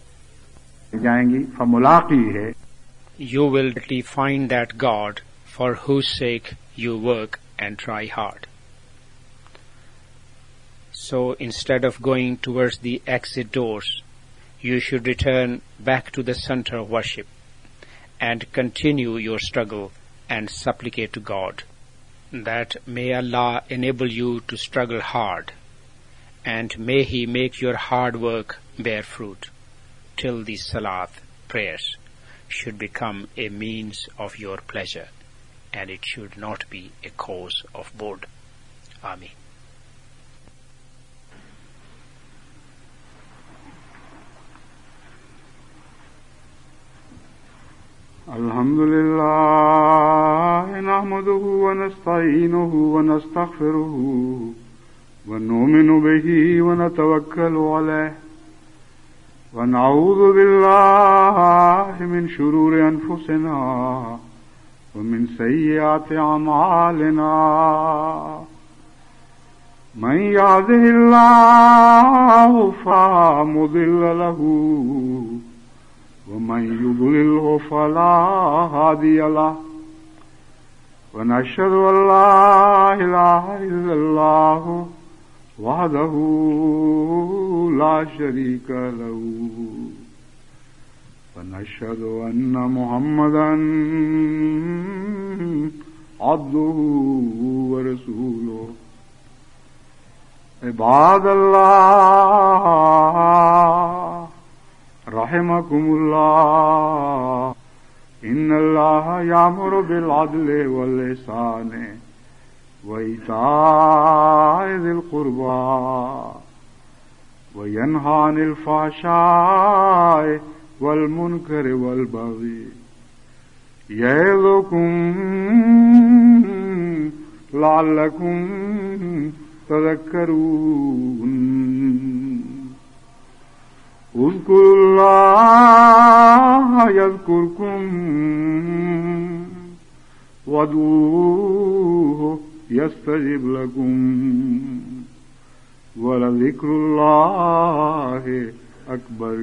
You 3.17 3.45
will 3.45 3.73
find 4.01 4.49
that 4.49 4.77
God 4.77 5.21
for 5.45 5.75
whose 5.75 6.07
sake 6.07 6.55
you 6.75 6.97
work 6.97 7.39
and 7.59 7.77
try 7.77 8.07
hard. 8.07 8.47
So 10.91 11.33
instead 11.33 11.85
of 11.85 12.01
going 12.01 12.37
towards 12.37 12.79
the 12.79 13.01
exit 13.05 13.51
doors, 13.51 14.01
you 14.61 14.79
should 14.79 15.07
return 15.07 15.61
back 15.79 16.11
to 16.11 16.23
the 16.23 16.33
center 16.33 16.77
of 16.77 16.89
worship 16.89 17.27
and 18.19 18.51
continue 18.51 19.15
your 19.17 19.39
struggle 19.39 19.91
and 20.29 20.49
supplicate 20.49 21.13
to 21.13 21.19
God 21.19 21.63
that 22.31 22.75
may 22.85 23.13
Allah 23.13 23.63
enable 23.69 24.11
you 24.11 24.41
to 24.41 24.57
struggle 24.57 25.01
hard 25.01 25.53
and 26.45 26.77
may 26.77 27.03
He 27.03 27.25
make 27.25 27.61
your 27.61 27.75
hard 27.75 28.15
work 28.15 28.59
bear 28.77 29.03
fruit 29.03 29.49
till 30.17 30.43
the 30.43 30.55
salat 30.55 31.09
prayers 31.47 31.95
should 32.47 32.77
become 32.77 33.27
a 33.37 33.49
means 33.49 34.07
of 34.17 34.37
your 34.37 34.57
pleasure 34.57 35.09
and 35.73 35.89
it 35.89 36.05
should 36.05 36.37
not 36.37 36.69
be 36.69 36.91
a 37.03 37.09
cause 37.09 37.63
of 37.73 37.91
boredom. 37.97 38.29
Amen. 39.03 39.38
الحمد 48.37 48.79
لله 48.79 50.79
نحمده 50.79 51.43
ونستعينه 51.65 52.73
ونستغفره 52.95 53.93
ونؤمن 55.29 55.99
به 55.99 56.27
ونتوكل 56.61 57.55
عليه 57.57 58.13
ونعوذ 59.53 60.33
بالله 60.33 61.95
من 62.13 62.29
شرور 62.37 62.73
أنفسنا 62.91 63.57
ومن 64.95 65.27
سيئات 65.37 66.11
أعمالنا 66.11 67.33
من 69.95 70.17
يهده 70.17 70.83
الله 70.97 72.71
فلا 72.85 73.43
مضل 73.43 74.01
له 74.19 74.39
ومن 76.33 76.63
يضلله 76.63 77.59
فلا 77.69 78.15
هادي 78.73 79.19
له. 79.19 79.55
ونشهد 81.13 81.71
أن 81.71 82.07
لا 82.07 82.93
إله 82.93 83.57
إلا 83.57 83.93
الله 83.93 84.87
وحده 85.59 86.13
لا 87.77 88.05
شريك 88.17 88.69
له. 88.69 89.21
ونشهد 91.37 92.01
أن 92.01 92.53
محمدا 92.53 93.49
عبده 96.21 96.77
ورسوله. 97.71 98.67
عباد 100.63 101.25
الله. 101.27 101.69
رحمكم 105.13 105.95
الله 105.95 107.55
إن 108.23 108.51
الله 108.51 109.21
يأمر 109.21 109.81
بالعدل 109.81 110.67
واللسان 110.67 111.87
وإيتاء 112.85 114.67
ذي 114.67 114.91
القربى 114.91 116.31
وينهى 117.55 118.13
عن 118.13 118.37
الفحشاء 118.37 120.41
والمنكر 120.79 121.73
والبغي 121.73 122.65
يعظكم 123.89 125.15
لعلكم 127.53 128.47
تذكرون 129.69 131.29
اذكروا 134.27 134.75
الله 134.75 136.89
يذكركم 136.89 137.81
وادعوه 140.47 142.39
يستجب 142.69 143.47
لكم 143.53 144.61
ولذكر 145.99 146.67
الله 146.67 148.51
أكبر 148.89 149.37